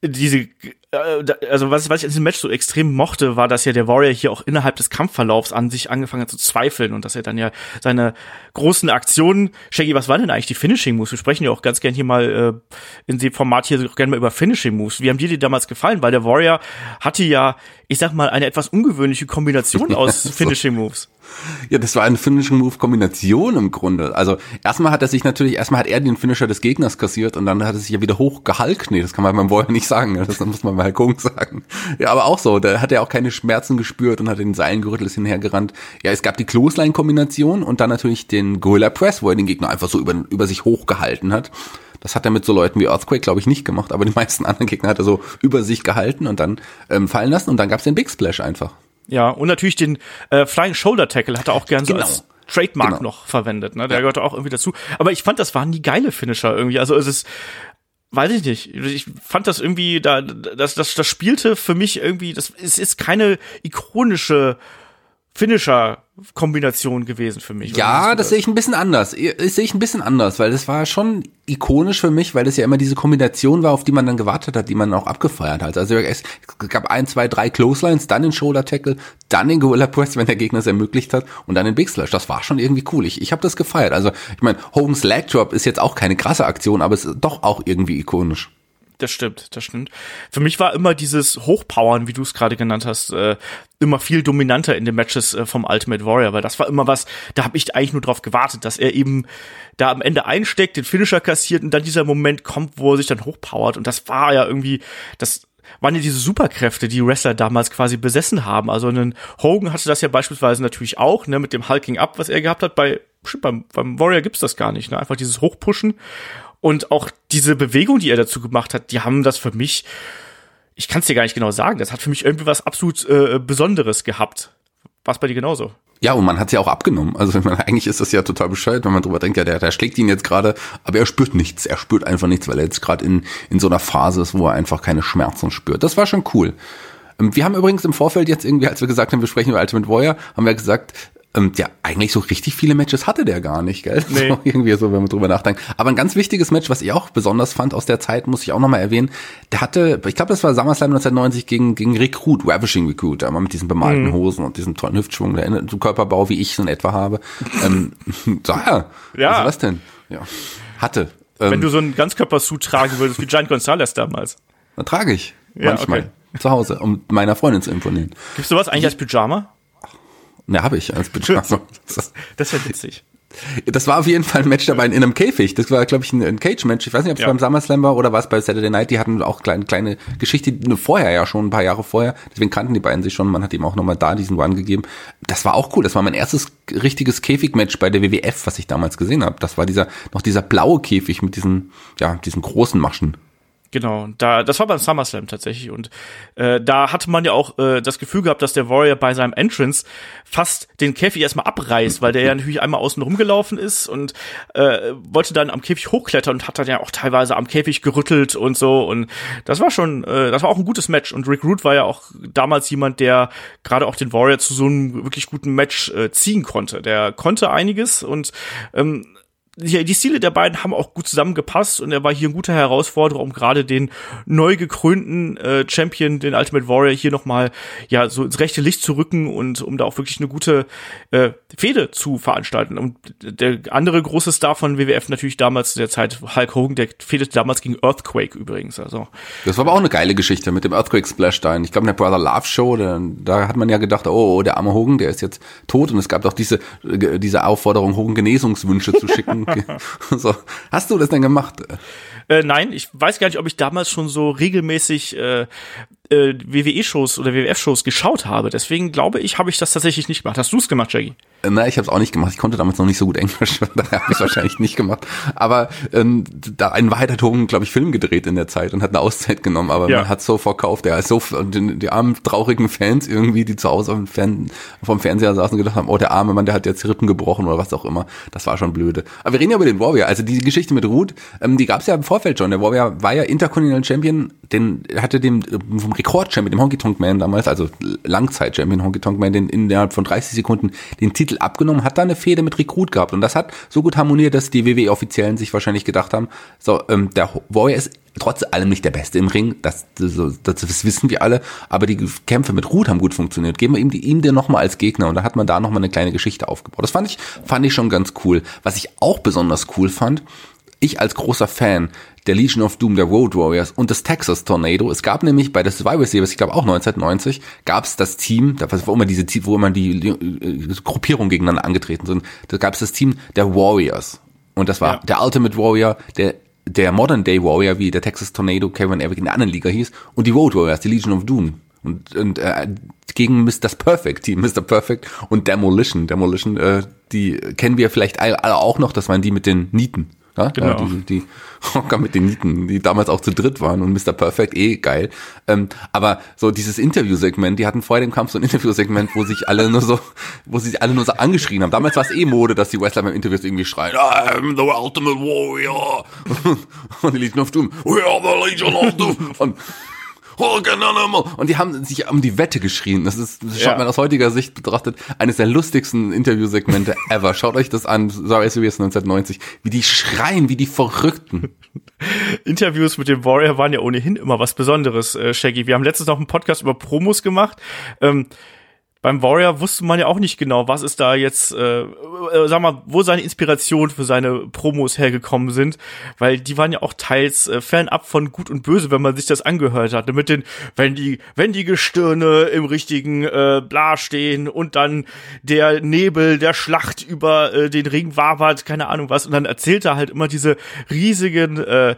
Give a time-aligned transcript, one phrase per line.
[0.02, 0.48] diese
[0.90, 3.88] äh, also was, was ich an diesem Match so extrem mochte, war, dass ja der
[3.88, 7.22] Warrior hier auch innerhalb des Kampfverlaufs an sich angefangen hat zu zweifeln und dass er
[7.22, 8.14] dann ja seine
[8.56, 11.12] großen Aktionen, Shaggy, was waren denn eigentlich die Finishing Moves?
[11.12, 12.24] Wir sprechen ja auch ganz gern hier mal
[12.66, 12.72] äh,
[13.06, 15.00] in dem Format hier auch gerne mal über Finishing Moves.
[15.00, 16.02] Wie haben dir die damals gefallen?
[16.02, 16.60] Weil der Warrior
[17.00, 21.08] hatte ja, ich sag mal, eine etwas ungewöhnliche Kombination aus Finishing Moves.
[21.68, 24.14] Ja, das war eine Finishing Move Kombination im Grunde.
[24.14, 27.46] Also erstmal hat er sich natürlich, erstmal hat er den Finisher des Gegners kassiert und
[27.46, 28.90] dann hat er sich ja wieder hochgehalkt.
[28.90, 30.14] Nee, das kann man beim Warrior nicht sagen.
[30.26, 31.64] Das muss man mal Kong sagen.
[31.98, 32.58] Ja, aber auch so.
[32.58, 35.72] Da hat er auch keine Schmerzen gespürt und hat den Seilen gerüttelt, ist hinhergerannt.
[36.02, 39.68] Ja, es gab die Clothesline-Kombination und dann natürlich den Gorilla Press, wo er den Gegner
[39.68, 41.50] einfach so über, über sich hochgehalten hat.
[42.00, 44.44] Das hat er mit so Leuten wie Earthquake, glaube ich, nicht gemacht, aber die meisten
[44.46, 47.68] anderen Gegner hat er so über sich gehalten und dann ähm, fallen lassen und dann
[47.68, 48.72] gab's den Big Splash einfach.
[49.08, 49.98] Ja, und natürlich den
[50.30, 52.04] äh, Flying Shoulder Tackle hat er auch gern so Genau.
[52.06, 53.02] als Trademark Genau.
[53.02, 53.88] noch verwendet, ne?
[53.88, 54.72] Der gehört auch irgendwie dazu.
[54.98, 56.78] Aber ich fand, das waren nie geile Finisher irgendwie.
[56.78, 57.26] Also es ist,
[58.12, 58.74] weiß ich nicht.
[58.74, 62.98] Ich fand das irgendwie, da, das, das, das spielte für mich irgendwie, das es ist
[62.98, 64.58] keine ikonische
[66.16, 67.76] Finisher-Kombination gewesen für mich.
[67.76, 69.10] Ja, du das sehe ich ein bisschen anders.
[69.10, 72.56] Das sehe ich ein bisschen anders, weil das war schon ikonisch für mich, weil das
[72.56, 75.62] ja immer diese Kombination war, auf die man dann gewartet hat, die man auch abgefeiert
[75.62, 75.76] hat.
[75.76, 76.22] Also es
[76.68, 78.96] gab ein, zwei, drei Clotheslines, dann den Shoulder Tackle,
[79.28, 82.10] dann den Gorilla Press, wenn der Gegner es ermöglicht hat, und dann den Big Slash.
[82.10, 83.04] Das war schon irgendwie cool.
[83.06, 83.92] Ich, ich habe das gefeiert.
[83.92, 87.16] Also ich meine, Hogan's Leg Drop ist jetzt auch keine krasse Aktion, aber es ist
[87.20, 88.50] doch auch irgendwie ikonisch.
[88.98, 89.90] Das stimmt, das stimmt.
[90.30, 93.36] Für mich war immer dieses Hochpowern, wie du es gerade genannt hast, äh,
[93.78, 97.04] immer viel dominanter in den Matches äh, vom Ultimate Warrior, weil das war immer was,
[97.34, 99.26] da habe ich eigentlich nur drauf gewartet, dass er eben
[99.76, 103.06] da am Ende einsteckt, den Finisher kassiert und dann dieser Moment kommt, wo er sich
[103.06, 104.80] dann hochpowert und das war ja irgendwie,
[105.18, 105.46] das
[105.80, 108.70] waren ja diese Superkräfte, die Wrestler damals quasi besessen haben.
[108.70, 112.28] Also ein Hogan hatte das ja beispielsweise natürlich auch, ne, mit dem Hulking Up, was
[112.28, 112.74] er gehabt hat.
[112.74, 113.00] Bei,
[113.40, 114.98] beim, beim Warrior gibt's das gar nicht, ne?
[114.98, 115.94] Einfach dieses Hochpushen.
[116.60, 119.84] Und auch diese Bewegung, die er dazu gemacht hat, die haben das für mich,
[120.74, 123.08] ich kann es dir gar nicht genau sagen, das hat für mich irgendwie was absolut
[123.08, 124.50] äh, Besonderes gehabt.
[125.04, 125.72] War bei dir genauso?
[126.00, 127.16] Ja, und man hat ja auch abgenommen.
[127.16, 129.70] Also meine, eigentlich ist das ja total bescheuert, wenn man drüber denkt, ja, der, der
[129.70, 131.64] schlägt ihn jetzt gerade, aber er spürt nichts.
[131.64, 134.46] Er spürt einfach nichts, weil er jetzt gerade in, in so einer Phase ist, wo
[134.48, 135.82] er einfach keine Schmerzen spürt.
[135.82, 136.52] Das war schon cool.
[137.18, 139.60] Ähm, Wir haben übrigens im Vorfeld jetzt irgendwie, als wir gesagt haben, wir sprechen über
[139.60, 140.92] Ultimate Warrior, haben wir gesagt,
[141.36, 144.04] ähm, ja, eigentlich so richtig viele Matches hatte der gar nicht, gell?
[144.08, 144.28] Nee.
[144.28, 145.60] So, irgendwie so, wenn man drüber nachdenkt.
[145.76, 148.52] Aber ein ganz wichtiges Match, was ich auch besonders fand aus der Zeit, muss ich
[148.52, 149.10] auch nochmal erwähnen,
[149.52, 153.52] der hatte, ich glaube, das war SummerSlam 1990 gegen, gegen Recruit, Ravishing Recruit, aber mit
[153.52, 156.92] diesen bemalten Hosen und diesem tollen Hüftschwung, der so Körperbau, wie ich so in etwa
[156.92, 157.20] habe.
[157.64, 157.92] ähm,
[158.46, 159.30] so, ja, Ja.
[159.30, 159.80] was ist das denn?
[160.08, 160.20] Ja,
[160.78, 161.10] hatte.
[161.38, 164.36] Ähm, Wenn du so einen Ganzkörpersuit tragen würdest, wie Giant Gonzalez damals.
[164.76, 165.34] dann trage ich.
[165.54, 165.98] Ja, manchmal.
[166.00, 166.08] okay.
[166.38, 168.10] Zu Hause, um meiner Freundin zu imponieren.
[168.36, 169.52] Gibst du was eigentlich als Pyjama?
[170.46, 171.42] Ne, habe ich als Pyjama.
[172.36, 173.04] Das- wäre witzig.
[173.66, 175.54] Das war auf jeden Fall ein Match dabei in einem Käfig.
[175.54, 176.86] Das war, glaube ich, ein, Cage-Match.
[176.86, 177.26] Ich weiß nicht, ob es Ja.
[177.26, 178.90] beim SummerSlam war oder was bei Saturday Night.
[178.90, 182.14] Die hatten auch kleine, kleine Geschichte vorher ja schon, ein paar Jahre vorher.
[182.32, 183.26] Deswegen kannten die beiden sich schon.
[183.26, 184.82] Man hat ihm auch nochmal da diesen Run gegeben.
[185.26, 185.82] Das war auch cool.
[185.84, 189.36] Das war mein erstes richtiges Käfig-Match bei der WWF, was ich damals gesehen habe.
[189.40, 193.18] Das war dieser, noch dieser blaue Käfig mit diesen, ja, diesen großen Maschen.
[193.76, 195.90] Genau, da das war beim SummerSlam tatsächlich und
[196.36, 199.34] äh, da hatte man ja auch äh, das Gefühl gehabt, dass der Warrior bei seinem
[199.34, 199.84] Entrance
[200.24, 204.14] fast den Käfig erstmal abreißt, weil der ja natürlich einmal außen rumgelaufen ist und
[204.54, 208.34] äh, wollte dann am Käfig hochklettern und hat dann ja auch teilweise am Käfig gerüttelt
[208.34, 209.10] und so und
[209.44, 211.84] das war schon, äh, das war auch ein gutes Match und Rick Root war ja
[211.84, 213.28] auch damals jemand, der
[213.62, 216.80] gerade auch den Warrior zu so einem wirklich guten Match äh, ziehen konnte.
[216.80, 218.32] Der konnte einiges und
[218.72, 219.15] ähm,
[219.56, 222.52] die, die Stile der beiden haben auch gut zusammengepasst und er war hier ein guter
[222.52, 223.90] Herausforderer, um gerade den
[224.26, 227.50] neu gekrönten äh, Champion, den Ultimate Warrior, hier nochmal
[227.88, 230.66] ja so ins rechte Licht zu rücken und um da auch wirklich eine gute
[231.10, 232.76] äh, Fehde zu veranstalten.
[232.76, 236.88] Und der andere große Star von WWF natürlich damals zu der Zeit, Hulk Hogan, der
[236.98, 238.78] fehlte damals gegen Earthquake übrigens.
[238.78, 239.08] Also
[239.46, 241.64] Das war aber auch eine geile Geschichte mit dem Earthquake Splashdown.
[241.64, 244.42] Ich glaube, in der Brother Love Show, da, da hat man ja gedacht, oh, oh,
[244.42, 245.92] der arme Hogan, der ist jetzt tot.
[245.92, 249.45] Und es gab doch diese, äh, diese Aufforderung, Hogan Genesungswünsche zu schicken.
[250.10, 250.34] so.
[250.70, 251.62] Hast du das denn gemacht?
[252.28, 255.46] Äh, nein, ich weiß gar nicht, ob ich damals schon so regelmäßig äh,
[256.10, 258.50] äh, WWE-Shows oder WWF-Shows geschaut habe.
[258.50, 260.38] Deswegen glaube ich, habe ich das tatsächlich nicht gemacht.
[260.38, 261.14] Hast du es gemacht, Jackie?
[261.42, 262.32] Äh, Nein, ich habe es auch nicht gemacht.
[262.32, 265.06] Ich konnte damals noch nicht so gut Englisch, daher habe ich wahrscheinlich nicht gemacht.
[265.34, 266.24] Aber ähm,
[266.56, 269.00] da in Wahrheit hat Hogan, glaube ich, Film gedreht in der Zeit und hat eine
[269.00, 269.70] Auszeit genommen.
[269.70, 269.98] Aber Ja.
[269.98, 273.92] man hat so verkauft, ist so die, die armen traurigen Fans irgendwie, die zu Hause
[273.92, 274.50] am Fern,
[274.82, 277.06] vom Fernseher saßen und gedacht haben, oh der arme Mann, der hat jetzt die Rippen
[277.06, 278.06] gebrochen oder was auch immer.
[278.30, 279.04] Das war schon blöde.
[279.22, 280.06] Aber wir reden ja über den Warrior.
[280.06, 282.50] Also die Geschichte mit Ruth, ähm, die gab es ja im Vorfeld schon.
[282.50, 287.00] Der Warrior war ja Intercontinental Champion, den hatte dem äh, vom Rekord-Champion, dem Honky Tonk
[287.00, 287.68] Man damals, also
[288.04, 292.16] Langzeit-Champion Honky Tonk Man, den innerhalb von 30 Sekunden den Titel abgenommen, hat da eine
[292.16, 293.12] Fehde mit Recruit gehabt.
[293.12, 296.28] Und das hat so gut harmoniert, dass die WWE-Offiziellen sich wahrscheinlich gedacht haben,
[296.58, 300.84] so, ähm, der Warrior ist trotz allem nicht der Beste im Ring, das, das, das
[300.84, 303.58] wissen wir alle, aber die Kämpfe mit Ruth haben gut funktioniert.
[303.58, 305.90] Geben wir ihm, ihm den nochmal als Gegner und dann hat man da nochmal eine
[305.90, 306.82] kleine Geschichte aufgebaut.
[306.82, 308.42] Das fand ich, fand ich schon ganz cool.
[308.62, 310.22] Was ich auch besonders cool fand,
[310.80, 311.90] ich als großer Fan
[312.26, 314.90] der Legion of Doom, der Road Warriors und des Texas Tornado.
[314.90, 318.56] Es gab nämlich bei der Survivor Series, ich glaube auch 1990, gab es das Team,
[318.58, 322.80] da wo immer diese wo immer die äh, Gruppierungen gegeneinander angetreten sind, da gab es
[322.80, 324.20] das Team der Warriors.
[324.54, 325.00] Und das war Ja.
[325.06, 326.34] der Ultimate Warrior, der
[326.68, 329.92] der Modern Day Warrior, wie der Texas Tornado, Kevin Eric in der anderen Liga hieß,
[330.16, 331.60] und die Road Warriors, die Legion of Doom.
[331.84, 332.66] Und, und äh,
[333.14, 333.52] gegen Mr.
[333.60, 334.62] das Perfect Team, Mr.
[334.62, 336.08] Perfect und Demolition.
[336.08, 340.10] Demolition, äh, die kennen wir vielleicht alle auch noch, das waren die mit den Nieten
[340.36, 340.82] Ja, Genau.
[340.82, 341.22] äh, die, die
[341.74, 344.12] Rocker mit den Nieten, die damals auch zu dritt waren und Mr.
[344.12, 345.10] Perfect, eh geil.
[345.48, 349.48] Ähm, aber so dieses Interviewsegment, die hatten vor dem Kampf so ein Interviewsegment, wo sich
[349.48, 349.98] alle nur so,
[350.44, 351.70] wo sie sich alle nur so angeschrien haben.
[351.70, 355.16] Damals war es eh Mode, dass die Wrestler beim Interviews irgendwie schreien, I'm the ultimate
[355.16, 356.04] warrior.
[357.02, 359.32] Und die Legion of Doom, we are the Legion of Doom.
[359.38, 359.56] Und.
[361.36, 363.04] Und die haben sich um die Wette geschrien.
[363.04, 363.78] Das ist, das schaut Ja.
[363.78, 367.34] man aus heutiger Sicht betrachtet, eines der lustigsten Interviewsegmente ever.
[367.34, 371.54] Schaut euch das an, Sorry SBS 1990, wie die schreien, wie die Verrückten.
[372.44, 375.66] Interviews mit dem Warrior waren ja ohnehin immer was Besonderes, äh, Shaggy.
[375.66, 377.58] Wir haben letztens noch einen Podcast über Promos gemacht.
[378.00, 378.26] Ähm,
[379.02, 381.86] beim Warrior wusste man ja auch nicht genau, was ist da jetzt, äh, äh,
[382.46, 385.78] sag mal, wo seine Inspiration für seine Promos hergekommen sind,
[386.18, 389.26] weil die waren ja auch teils äh, fernab von Gut und Böse, wenn man sich
[389.26, 390.12] das angehört hat.
[390.12, 395.04] Mit den, wenn die, wenn die Gestirne im richtigen äh, Bla stehen und dann
[395.42, 399.84] der Nebel der Schlacht über äh, den Ring wabert, keine Ahnung was, und dann erzählt
[399.84, 400.56] er halt immer diese
[400.90, 401.96] riesigen äh,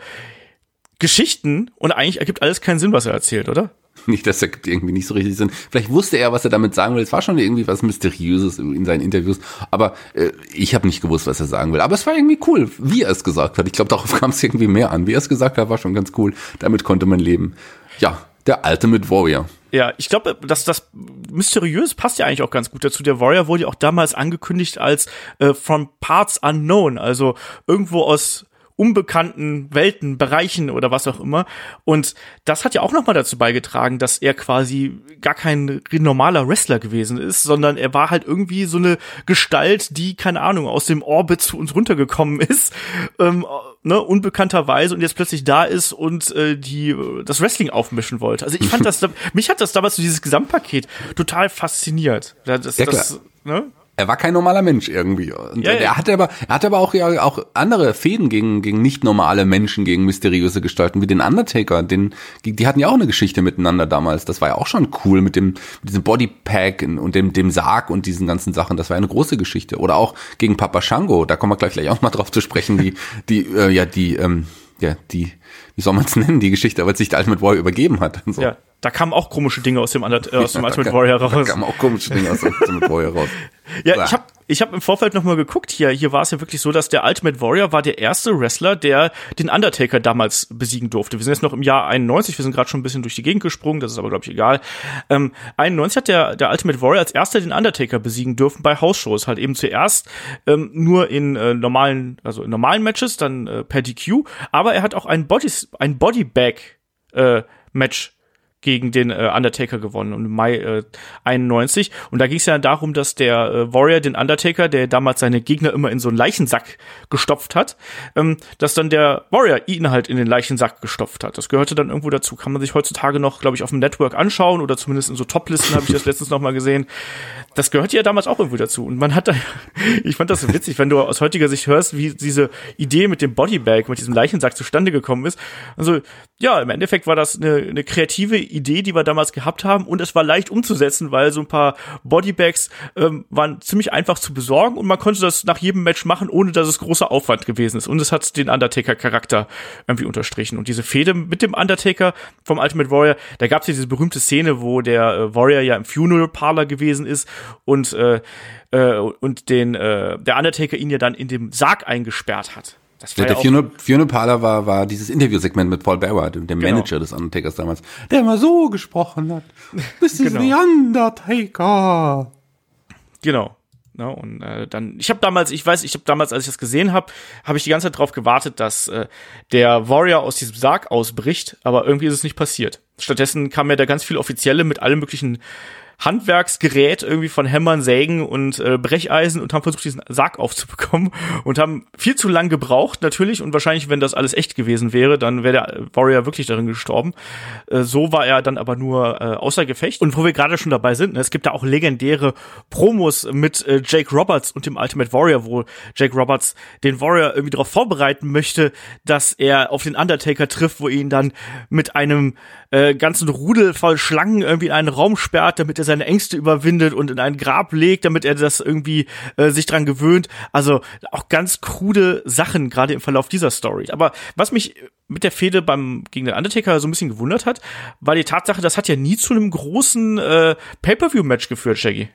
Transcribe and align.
Geschichten 0.99 1.71
und 1.77 1.93
eigentlich 1.93 2.19
ergibt 2.19 2.43
alles 2.43 2.61
keinen 2.61 2.81
Sinn, 2.81 2.93
was 2.93 3.07
er 3.07 3.13
erzählt, 3.13 3.49
oder? 3.49 3.71
Nicht, 4.07 4.27
dass 4.27 4.43
er 4.43 4.51
irgendwie 4.67 4.93
nicht 4.93 5.07
so 5.07 5.15
richtig 5.15 5.37
Sinn. 5.37 5.51
Vielleicht 5.71 5.91
wusste 5.91 6.17
er, 6.17 6.33
was 6.33 6.45
er 6.45 6.51
damit 6.51 6.75
sagen 6.75 6.97
will. 6.97 7.03
Es 7.03 7.13
war 7.13 7.23
schon 7.23 7.39
irgendwie 7.39 7.67
was 7.67 7.83
Mysteriöses 7.83 8.59
in 8.59 8.85
seinen 8.85 9.01
Interviews. 9.01 9.39
Aber 9.71 9.95
äh, 10.15 10.31
ich 10.53 10.75
habe 10.75 10.87
nicht 10.87 11.01
gewusst, 11.01 11.27
was 11.27 11.41
er 11.41 11.47
sagen 11.47 11.73
will. 11.73 11.81
Aber 11.81 11.95
es 11.95 12.07
war 12.07 12.15
irgendwie 12.15 12.39
cool, 12.47 12.71
wie 12.79 13.03
er 13.03 13.11
es 13.11 13.25
gesagt 13.25 13.59
hat. 13.59 13.67
Ich 13.67 13.73
glaube, 13.73 13.89
darauf 13.89 14.13
kam 14.21 14.31
es 14.31 14.43
irgendwie 14.43 14.69
mehr 14.69 14.91
an. 14.91 15.07
Wie 15.07 15.13
er 15.13 15.19
es 15.19 15.29
gesagt 15.29 15.59
hat, 15.59 15.69
war 15.69 15.79
schon 15.79 15.95
ganz 15.95 16.13
cool. 16.17 16.35
Damit 16.59 16.85
konnte 16.85 17.07
man 17.07 17.21
leben. 17.21 17.55
Ja, 17.99 18.27
der 18.47 18.63
Ultimate 18.65 19.09
Warrior. 19.11 19.47
Ja, 19.71 19.93
ich 19.99 20.09
glaube, 20.09 20.35
dass 20.35 20.65
das 20.65 20.89
mysteriös 21.31 21.95
passt 21.95 22.19
ja 22.19 22.27
eigentlich 22.27 22.43
auch 22.43 22.51
ganz 22.51 22.71
gut 22.71 22.85
dazu. 22.85 23.03
Der 23.03 23.21
Warrior 23.21 23.47
wurde 23.47 23.63
ja 23.63 23.69
auch 23.69 23.75
damals 23.75 24.15
angekündigt 24.15 24.79
als 24.79 25.07
äh, 25.39 25.53
from 25.53 25.91
parts 26.01 26.39
unknown, 26.39 26.97
also 26.97 27.35
irgendwo 27.67 28.03
aus 28.03 28.47
unbekannten 28.79 29.75
Welten, 29.75 30.19
Bereichen 30.19 30.71
oder 30.71 30.93
was 30.93 31.09
auch 31.09 31.19
immer. 31.19 31.47
Und 31.85 32.15
das 32.45 32.65
hat 32.65 32.75
ja 32.75 32.81
auch 32.81 32.93
nochmal 32.93 33.15
dazu 33.15 33.37
beigetragen, 33.37 33.99
dass 33.99 34.19
er 34.19 34.35
quasi 34.35 34.97
gar 35.21 35.35
kein 35.35 35.83
normaler 35.91 36.47
Wrestler 36.47 36.79
gewesen 36.79 37.19
ist, 37.19 37.43
sondern 37.43 37.77
er 37.77 37.93
war 37.93 38.11
halt 38.11 38.25
irgendwie 38.25 38.67
so 38.67 38.79
eine 38.79 38.97
Gestalt, 39.27 39.97
die, 39.97 40.15
keine 40.15 40.41
Ahnung, 40.43 40.69
aus 40.69 40.87
dem 40.87 41.03
Orbit 41.03 41.43
zu 41.43 41.59
uns 41.59 41.75
runtergekommen 41.75 42.41
ist, 42.49 42.73
ähm, 43.19 43.45
ne, 43.83 44.01
unbekannterweise 44.01 44.95
und 44.95 45.01
jetzt 45.01 45.17
plötzlich 45.17 45.43
da 45.43 45.65
ist 45.65 45.93
und 45.93 46.31
äh, 46.37 46.57
die 46.57 46.91
äh, 46.91 47.25
das 47.25 47.41
Wrestling 47.41 47.71
aufmischen 47.71 48.21
wollte. 48.21 48.45
Also 48.45 48.59
ich 48.61 48.69
fand 48.69 48.87
das, 48.87 49.05
mich 49.33 49.51
hat 49.51 49.61
das 49.61 49.73
damals 49.73 49.97
so 49.97 50.03
dieses 50.03 50.23
Gesamtpaket 50.23 50.87
total 51.17 51.49
fasziniert. 51.49 52.37
Das, 52.45 52.77
Ja, 52.77 52.87
das, 52.87 53.21
ne? 53.43 53.65
Er 53.99 54.07
war 54.07 54.17
kein 54.17 54.33
normaler 54.33 54.63
Mensch 54.63 54.89
irgendwie. 54.89 55.33
Und 55.33 55.65
Ja, 55.65 55.73
ja. 55.73 55.79
er 55.79 55.97
hatte 55.97 56.13
aber, 56.13 56.29
er 56.47 56.55
hatte 56.55 56.69
aber 56.69 56.79
auch 56.79 56.95
ja 56.95 57.21
auch 57.21 57.45
andere 57.53 57.95
Fäden 57.95 58.29
gegen 58.29 58.63
gegen 58.63 58.81
nicht 58.81 59.03
normale 59.03 59.45
Menschen, 59.45 59.85
gegen 59.85 60.05
mysteriöse 60.05 60.61
Gestalten 60.61 61.03
wie 61.03 61.09
den 61.09 61.21
Undertaker. 61.21 61.83
Den, 61.83 62.15
die 62.45 62.65
hatten 62.65 62.79
ja 62.79 62.87
auch 62.87 62.95
eine 62.95 63.09
Geschichte 63.09 63.43
miteinander 63.43 63.87
damals. 63.87 64.25
Das 64.25 64.41
war 64.41 64.51
ja 64.51 64.55
auch 64.55 64.69
schon 64.69 64.91
cool 65.05 65.21
mit 65.21 65.35
dem 65.35 65.47
mit 65.47 65.89
diesem 65.91 66.05
Bodypack 66.05 66.83
und 66.83 67.17
dem 67.17 67.33
dem 67.33 67.51
Sarg 67.51 67.91
und 67.91 68.07
diesen 68.07 68.29
ganzen 68.29 68.53
Sachen. 68.53 68.77
Das 68.77 68.89
war 68.89 68.95
ja 68.95 68.99
eine 68.99 69.09
große 69.09 69.37
Geschichte. 69.37 69.79
Oder 69.79 69.97
auch 69.97 70.15
gegen 70.39 70.57
Papa 70.57 70.81
Shango. 70.81 71.25
Da 71.25 71.35
kommen 71.35 71.51
wir 71.51 71.57
gleich 71.57 71.73
gleich 71.73 71.91
auch 71.91 72.01
mal 72.01 72.11
drauf 72.11 72.31
zu 72.31 72.41
sprechen. 72.41 72.79
Die 72.79 72.95
die 73.29 73.49
äh, 73.53 73.69
ja 73.69 73.85
die 73.85 74.15
ähm, 74.15 74.47
ja 74.79 74.97
die 75.11 75.33
wie 75.75 75.83
soll 75.83 75.95
man 75.95 76.05
es 76.05 76.15
nennen? 76.17 76.39
Die 76.39 76.51
Geschichte, 76.51 76.87
weil 76.87 76.95
sich 76.95 77.09
der 77.09 77.19
Ultimate 77.19 77.43
Warrior 77.43 77.61
übergeben 77.61 77.99
hat. 77.99 78.25
Und 78.27 78.35
so. 78.35 78.43
Ja, 78.43 78.57
da 78.81 78.91
kamen 78.91 79.13
auch 79.13 79.29
komische 79.31 79.61
Dinge 79.61 79.81
aus 79.81 79.93
dem, 79.93 80.03
äh, 80.05 80.07
aus 80.07 80.53
dem 80.53 80.63
Da 80.63 80.69
Ultimate 80.69 80.93
Warrior 80.93 81.19
Da 81.19 81.27
raus. 81.27 81.49
kamen 81.49 81.65
auch 81.65 81.77
komische 81.79 82.15
Dinge 82.15 82.31
aus 82.31 82.41
dem 82.41 82.55
Ultimate 82.61 82.91
Warrior 82.91 83.13
raus. 83.15 83.29
Ja, 83.85 84.03
ich 84.03 84.13
habe 84.15 84.25
ich 84.47 84.63
hab 84.63 84.73
im 84.73 84.81
Vorfeld 84.81 85.13
noch 85.13 85.25
mal 85.25 85.37
geguckt. 85.37 85.71
Hier, 85.71 85.91
hier 85.91 86.11
war 86.11 86.23
es 86.23 86.31
ja 86.31 86.41
wirklich 86.41 86.63
so, 86.63 86.73
dass 86.73 86.89
der 86.89 87.05
Ultimate 87.05 87.43
Warrior 87.43 87.71
war 87.71 87.83
der 87.83 87.99
erste 87.99 88.41
Wrestler, 88.41 88.77
der 88.77 89.13
den 89.39 89.51
Undertaker 89.51 90.01
damals 90.01 90.47
besiegen 90.51 90.89
durfte. 90.89 91.19
Wir 91.19 91.25
sind 91.25 91.35
jetzt 91.35 91.43
noch 91.43 91.53
im 91.53 91.61
Jahr 91.61 91.87
91, 91.87 92.39
wir 92.39 92.43
sind 92.43 92.55
gerade 92.55 92.71
schon 92.71 92.81
ein 92.81 92.83
bisschen 92.83 93.03
durch 93.03 93.15
die 93.15 93.23
Gegend 93.23 93.43
gesprungen, 93.43 93.81
das 93.81 93.93
ist 93.93 93.99
aber, 93.99 94.09
glaube 94.09 94.25
ich, 94.25 94.31
egal. 94.31 94.63
Ähm, 95.11 95.33
91 95.59 95.97
hat 95.99 96.09
der, 96.09 96.35
der 96.35 96.51
Ultimate 96.51 96.81
Warrior 96.81 97.01
als 97.01 97.13
erster 97.13 97.43
den 97.43 97.53
Undertaker 97.53 97.99
besiegen 97.99 98.37
dürfen 98.37 98.63
bei 98.63 98.75
House-Shows. 98.75 99.29
Halt 99.29 99.39
eben 99.39 99.55
zuerst 99.55 100.09
ähm, 100.47 100.71
nur 100.73 101.11
in 101.11 101.37
äh, 101.37 101.53
normalen, 101.53 102.19
also 102.25 102.43
in 102.43 102.49
normalen 102.49 102.83
Matches, 102.83 103.19
dann 103.19 103.47
äh, 103.49 103.65
per 103.65 103.83
DQ. 103.83 104.25
Aber 104.51 104.73
er 104.73 104.81
hat 104.81 104.95
auch 104.95 105.05
ein, 105.05 105.27
Body, 105.27 105.53
ein 105.79 105.99
Bodybag 105.99 106.55
äh, 107.13 107.43
Match 107.73 108.18
gegen 108.61 108.91
den 108.91 109.11
äh, 109.11 109.31
Undertaker 109.35 109.79
gewonnen 109.79 110.13
im 110.13 110.31
Mai 110.31 110.57
äh, 110.57 110.83
91 111.25 111.93
und 112.11 112.19
da 112.19 112.27
ging 112.27 112.39
es 112.39 112.47
ja 112.47 112.59
darum, 112.59 112.93
dass 112.93 113.15
der 113.15 113.51
äh, 113.51 113.73
Warrior 113.73 114.01
den 114.01 114.17
Undertaker, 114.17 114.69
der 114.69 114.89
damals 114.89 115.21
seine 115.21 115.41
Gegner 115.41 115.73
immer 115.73 115.91
in 115.91 116.01
so 116.01 116.09
einen 116.09 116.19
Leichensack 116.19 116.79
gestopft 117.09 117.55
hat, 117.55 117.77
ähm, 118.17 118.37
dass 118.59 118.75
dann 118.75 118.91
der 118.91 119.27
Warrior 119.31 119.61
ihn 119.67 119.91
halt 119.91 120.09
in 120.09 120.17
den 120.17 120.27
Leichensack 120.27 120.81
gestopft 120.81 121.23
hat. 121.23 121.39
Das 121.39 121.49
gehörte 121.49 121.75
dann 121.75 121.89
irgendwo 121.89 122.11
dazu. 122.11 122.35
Kann 122.35 122.53
man 122.53 122.61
sich 122.61 122.75
heutzutage 122.75 123.21
noch, 123.21 123.41
glaube 123.41 123.57
ich, 123.57 123.63
auf 123.63 123.71
dem 123.71 123.79
Network 123.79 124.15
anschauen 124.15 124.61
oder 124.61 124.77
zumindest 124.77 125.11
in 125.11 125.17
so 125.17 125.25
Toplisten 125.25 125.77
habe 125.77 125.85
ich 125.87 125.93
das 125.93 126.05
letztens 126.05 126.31
noch 126.31 126.41
mal 126.41 126.53
gesehen. 126.53 126.87
Das 127.55 127.71
gehörte 127.71 127.97
ja 127.97 128.03
damals 128.03 128.27
auch 128.27 128.39
irgendwo 128.39 128.57
dazu 128.57 128.85
und 128.87 128.99
man 128.99 129.15
hat 129.15 129.29
da, 129.29 129.35
ich 130.05 130.17
fand 130.17 130.31
das 130.31 130.41
so 130.41 130.53
witzig, 130.53 130.79
wenn 130.79 130.89
du 130.89 131.01
aus 131.01 131.21
heutiger 131.21 131.49
Sicht 131.49 131.67
hörst, 131.69 131.97
wie 131.97 132.15
diese 132.15 132.51
Idee 132.77 133.07
mit 133.07 133.23
dem 133.23 133.35
Bodybag, 133.35 133.89
mit 133.89 133.99
diesem 133.99 134.15
Leichensack 134.15 134.57
zustande 134.57 134.91
gekommen 134.91 135.27
ist. 135.27 135.39
Also 135.77 136.01
ja, 136.41 136.61
im 136.61 136.71
Endeffekt 136.71 137.07
war 137.07 137.17
das 137.17 137.41
eine, 137.41 137.57
eine 137.57 137.85
kreative 137.85 138.37
Idee, 138.49 138.83
die 138.83 138.95
wir 138.95 139.05
damals 139.05 139.33
gehabt 139.33 139.65
haben 139.65 139.87
und 139.87 140.01
es 140.01 140.15
war 140.15 140.25
leicht 140.25 140.51
umzusetzen, 140.51 141.11
weil 141.11 141.33
so 141.33 141.41
ein 141.41 141.47
paar 141.47 141.77
Bodybags 142.05 142.71
ähm, 142.97 143.25
waren 143.31 143.61
ziemlich 143.61 143.93
einfach 143.93 144.19
zu 144.19 144.35
besorgen 144.35 144.77
und 144.77 144.87
man 144.87 144.99
konnte 144.99 145.21
das 145.21 145.45
nach 145.45 145.59
jedem 145.59 145.83
Match 145.83 146.05
machen, 146.05 146.29
ohne 146.29 146.53
dass 146.53 146.69
es 146.69 146.79
großer 146.79 147.11
Aufwand 147.11 147.47
gewesen 147.47 147.77
ist. 147.77 147.87
Und 147.87 148.01
es 148.01 148.13
hat 148.13 148.37
den 148.37 148.49
Undertaker-Charakter 148.49 149.49
irgendwie 149.87 150.05
unterstrichen. 150.05 150.59
Und 150.59 150.69
diese 150.69 150.83
Fehde 150.83 151.15
mit 151.15 151.43
dem 151.43 151.55
Undertaker 151.55 152.15
vom 152.45 152.59
Ultimate 152.59 152.91
Warrior, 152.91 153.17
da 153.39 153.47
gab 153.47 153.63
es 153.63 153.69
ja 153.69 153.75
diese 153.75 153.87
berühmte 153.87 154.21
Szene, 154.21 154.61
wo 154.61 154.81
der 154.81 155.15
äh, 155.15 155.35
Warrior 155.35 155.61
ja 155.61 155.77
im 155.77 155.85
Funeral 155.85 156.29
Parlor 156.29 156.67
gewesen 156.67 157.07
ist 157.07 157.29
und 157.65 157.93
äh, 157.93 158.21
äh, 158.71 158.99
und 158.99 159.49
den 159.49 159.75
äh, 159.75 160.19
der 160.19 160.37
Undertaker 160.37 160.77
ihn 160.77 160.91
ja 160.91 160.99
dann 160.99 161.15
in 161.15 161.29
dem 161.29 161.53
Sarg 161.53 161.87
eingesperrt 161.87 162.57
hat. 162.57 162.77
Das 162.99 163.15
Der, 163.15 163.23
war 163.23 163.27
der 163.29 163.37
ja 163.37 163.43
Funeral, 163.43 163.71
Funeral 163.79 164.07
Parlor 164.07 164.43
war, 164.43 164.67
war 164.67 164.87
dieses 164.87 165.09
Interviewsegment 165.09 165.71
mit 165.71 165.83
Paul 165.85 165.99
Bearer, 165.99 166.31
dem, 166.31 166.47
Genau. 166.47 166.63
Manager 166.63 166.99
des 166.99 167.13
Undertakers 167.13 167.55
damals, 167.55 167.81
der 168.11 168.21
immer 168.21 168.39
so 168.39 168.69
gesprochen 168.71 169.33
hat. 169.33 169.45
This 170.01 170.19
is 170.21 170.33
Genau. 170.33 170.41
the 170.41 170.53
Undertaker. 170.55 172.33
Genau. 173.23 173.57
Ne, 173.95 174.09
und 174.15 174.43
äh, 174.43 174.69
dann, 174.69 174.95
ich 175.01 175.11
habe 175.11 175.19
damals, 175.21 175.51
ich 175.51 175.67
weiß, 175.67 175.83
ich 175.83 175.93
habe 175.95 176.05
damals, 176.05 176.33
als 176.33 176.45
ich 176.45 176.47
das 176.49 176.59
gesehen 176.59 176.93
habe, 176.93 177.13
habe 177.43 177.59
ich 177.59 177.65
die 177.65 177.71
ganze 177.71 177.87
Zeit 177.87 177.97
darauf 177.97 178.13
gewartet, 178.13 178.61
dass 178.61 178.87
äh, 178.87 179.07
der 179.51 179.89
Warrior 179.89 180.23
aus 180.23 180.37
diesem 180.37 180.55
Sarg 180.55 180.93
ausbricht, 180.93 181.57
aber 181.65 181.85
irgendwie 181.85 182.07
ist 182.07 182.15
es 182.15 182.23
nicht 182.23 182.37
passiert. 182.37 182.81
Stattdessen 183.01 183.51
kam 183.51 183.69
ja 183.71 183.77
da 183.77 183.87
ganz 183.87 184.05
viel 184.05 184.17
Offizielle 184.17 184.63
mit 184.63 184.81
allem 184.83 185.01
möglichen 185.01 185.39
Handwerksgerät 185.99 187.03
irgendwie 187.03 187.29
von 187.29 187.47
Hämmern, 187.47 187.83
Sägen 187.83 188.25
und 188.25 188.61
äh, 188.61 188.79
Brecheisen 188.79 189.43
und 189.43 189.53
haben 189.53 189.63
versucht, 189.63 189.85
diesen 189.85 190.01
Sarg 190.09 190.39
aufzubekommen 190.39 191.11
und 191.45 191.59
haben 191.59 191.87
viel 191.97 192.15
zu 192.15 192.29
lang 192.29 192.49
gebraucht 192.49 193.03
natürlich 193.03 193.43
und 193.43 193.53
wahrscheinlich, 193.53 193.89
wenn 193.89 194.01
das 194.01 194.15
alles 194.15 194.35
echt 194.35 194.55
gewesen 194.55 194.93
wäre, 194.93 195.19
dann 195.19 195.43
wäre 195.43 195.53
der 195.53 195.87
Warrior 195.93 196.25
wirklich 196.25 196.47
darin 196.47 196.67
gestorben. 196.67 197.15
Äh, 197.67 197.83
so 197.83 198.13
war 198.13 198.27
er 198.27 198.43
dann 198.43 198.59
aber 198.59 198.77
nur 198.77 199.21
äh, 199.21 199.25
außer 199.25 199.67
Gefecht. 199.67 200.01
Und 200.01 200.17
wo 200.17 200.25
wir 200.25 200.33
gerade 200.33 200.57
schon 200.59 200.71
dabei 200.71 200.95
sind, 200.95 201.15
ne, 201.15 201.21
es 201.21 201.31
gibt 201.31 201.47
da 201.47 201.51
auch 201.51 201.65
legendäre 201.65 202.35
Promos 202.71 203.29
mit 203.33 203.67
äh, 203.67 203.83
Jake 203.85 204.15
Roberts 204.15 204.53
und 204.53 204.67
dem 204.67 204.77
Ultimate 204.77 205.13
Warrior, 205.13 205.45
wo 205.45 205.65
Jake 205.97 206.15
Roberts 206.15 206.55
den 206.85 207.01
Warrior 207.01 207.31
irgendwie 207.31 207.51
darauf 207.51 207.69
vorbereiten 207.69 208.31
möchte, 208.31 208.73
dass 209.05 209.33
er 209.33 209.73
auf 209.73 209.83
den 209.83 209.97
Undertaker 209.97 210.49
trifft, 210.49 210.81
wo 210.81 210.89
ihn 210.89 211.11
dann 211.11 211.33
mit 211.71 211.97
einem 211.97 212.35
äh, 212.71 212.95
ganzen 212.95 213.29
Rudel 213.29 213.75
voll 213.75 213.99
Schlangen 213.99 214.43
irgendwie 214.43 214.67
in 214.67 214.73
einen 214.73 214.89
Raum 214.89 215.17
sperrt, 215.17 215.59
damit 215.59 215.79
er 215.79 215.85
seine 215.85 216.07
Ängste 216.07 216.37
überwindet 216.37 216.95
und 216.95 217.11
in 217.11 217.19
ein 217.19 217.37
Grab 217.37 217.73
legt, 217.73 218.05
damit 218.05 218.25
er 218.25 218.35
das 218.35 218.61
irgendwie 218.61 219.07
äh, 219.37 219.51
sich 219.51 219.67
dran 219.67 219.87
gewöhnt. 219.87 220.29
Also 220.53 220.81
auch 221.11 221.29
ganz 221.29 221.61
krude 221.61 222.23
Sachen, 222.25 222.71
gerade 222.71 222.95
im 222.95 223.01
Verlauf 223.01 223.29
dieser 223.29 223.51
Story. 223.51 223.87
Aber 223.91 224.13
was 224.37 224.53
mich 224.53 224.75
mit 225.09 225.25
der 225.25 225.33
Fehde 225.33 225.63
beim 225.63 226.05
gegen 226.11 226.27
den 226.27 226.35
Undertaker 226.35 226.79
so 226.81 226.87
ein 226.87 226.91
bisschen 226.91 227.09
gewundert 227.09 227.47
hat, 227.47 227.61
war 228.01 228.15
die 228.15 228.25
Tatsache, 228.25 228.61
das 228.61 228.77
hat 228.77 228.89
ja 228.89 228.97
nie 228.97 229.17
zu 229.17 229.35
einem 229.35 229.51
großen 229.51 230.19
äh, 230.19 230.57
Pay-per-view-Match 230.83 231.49
geführt, 231.49 231.79
Shaggy. 231.79 232.09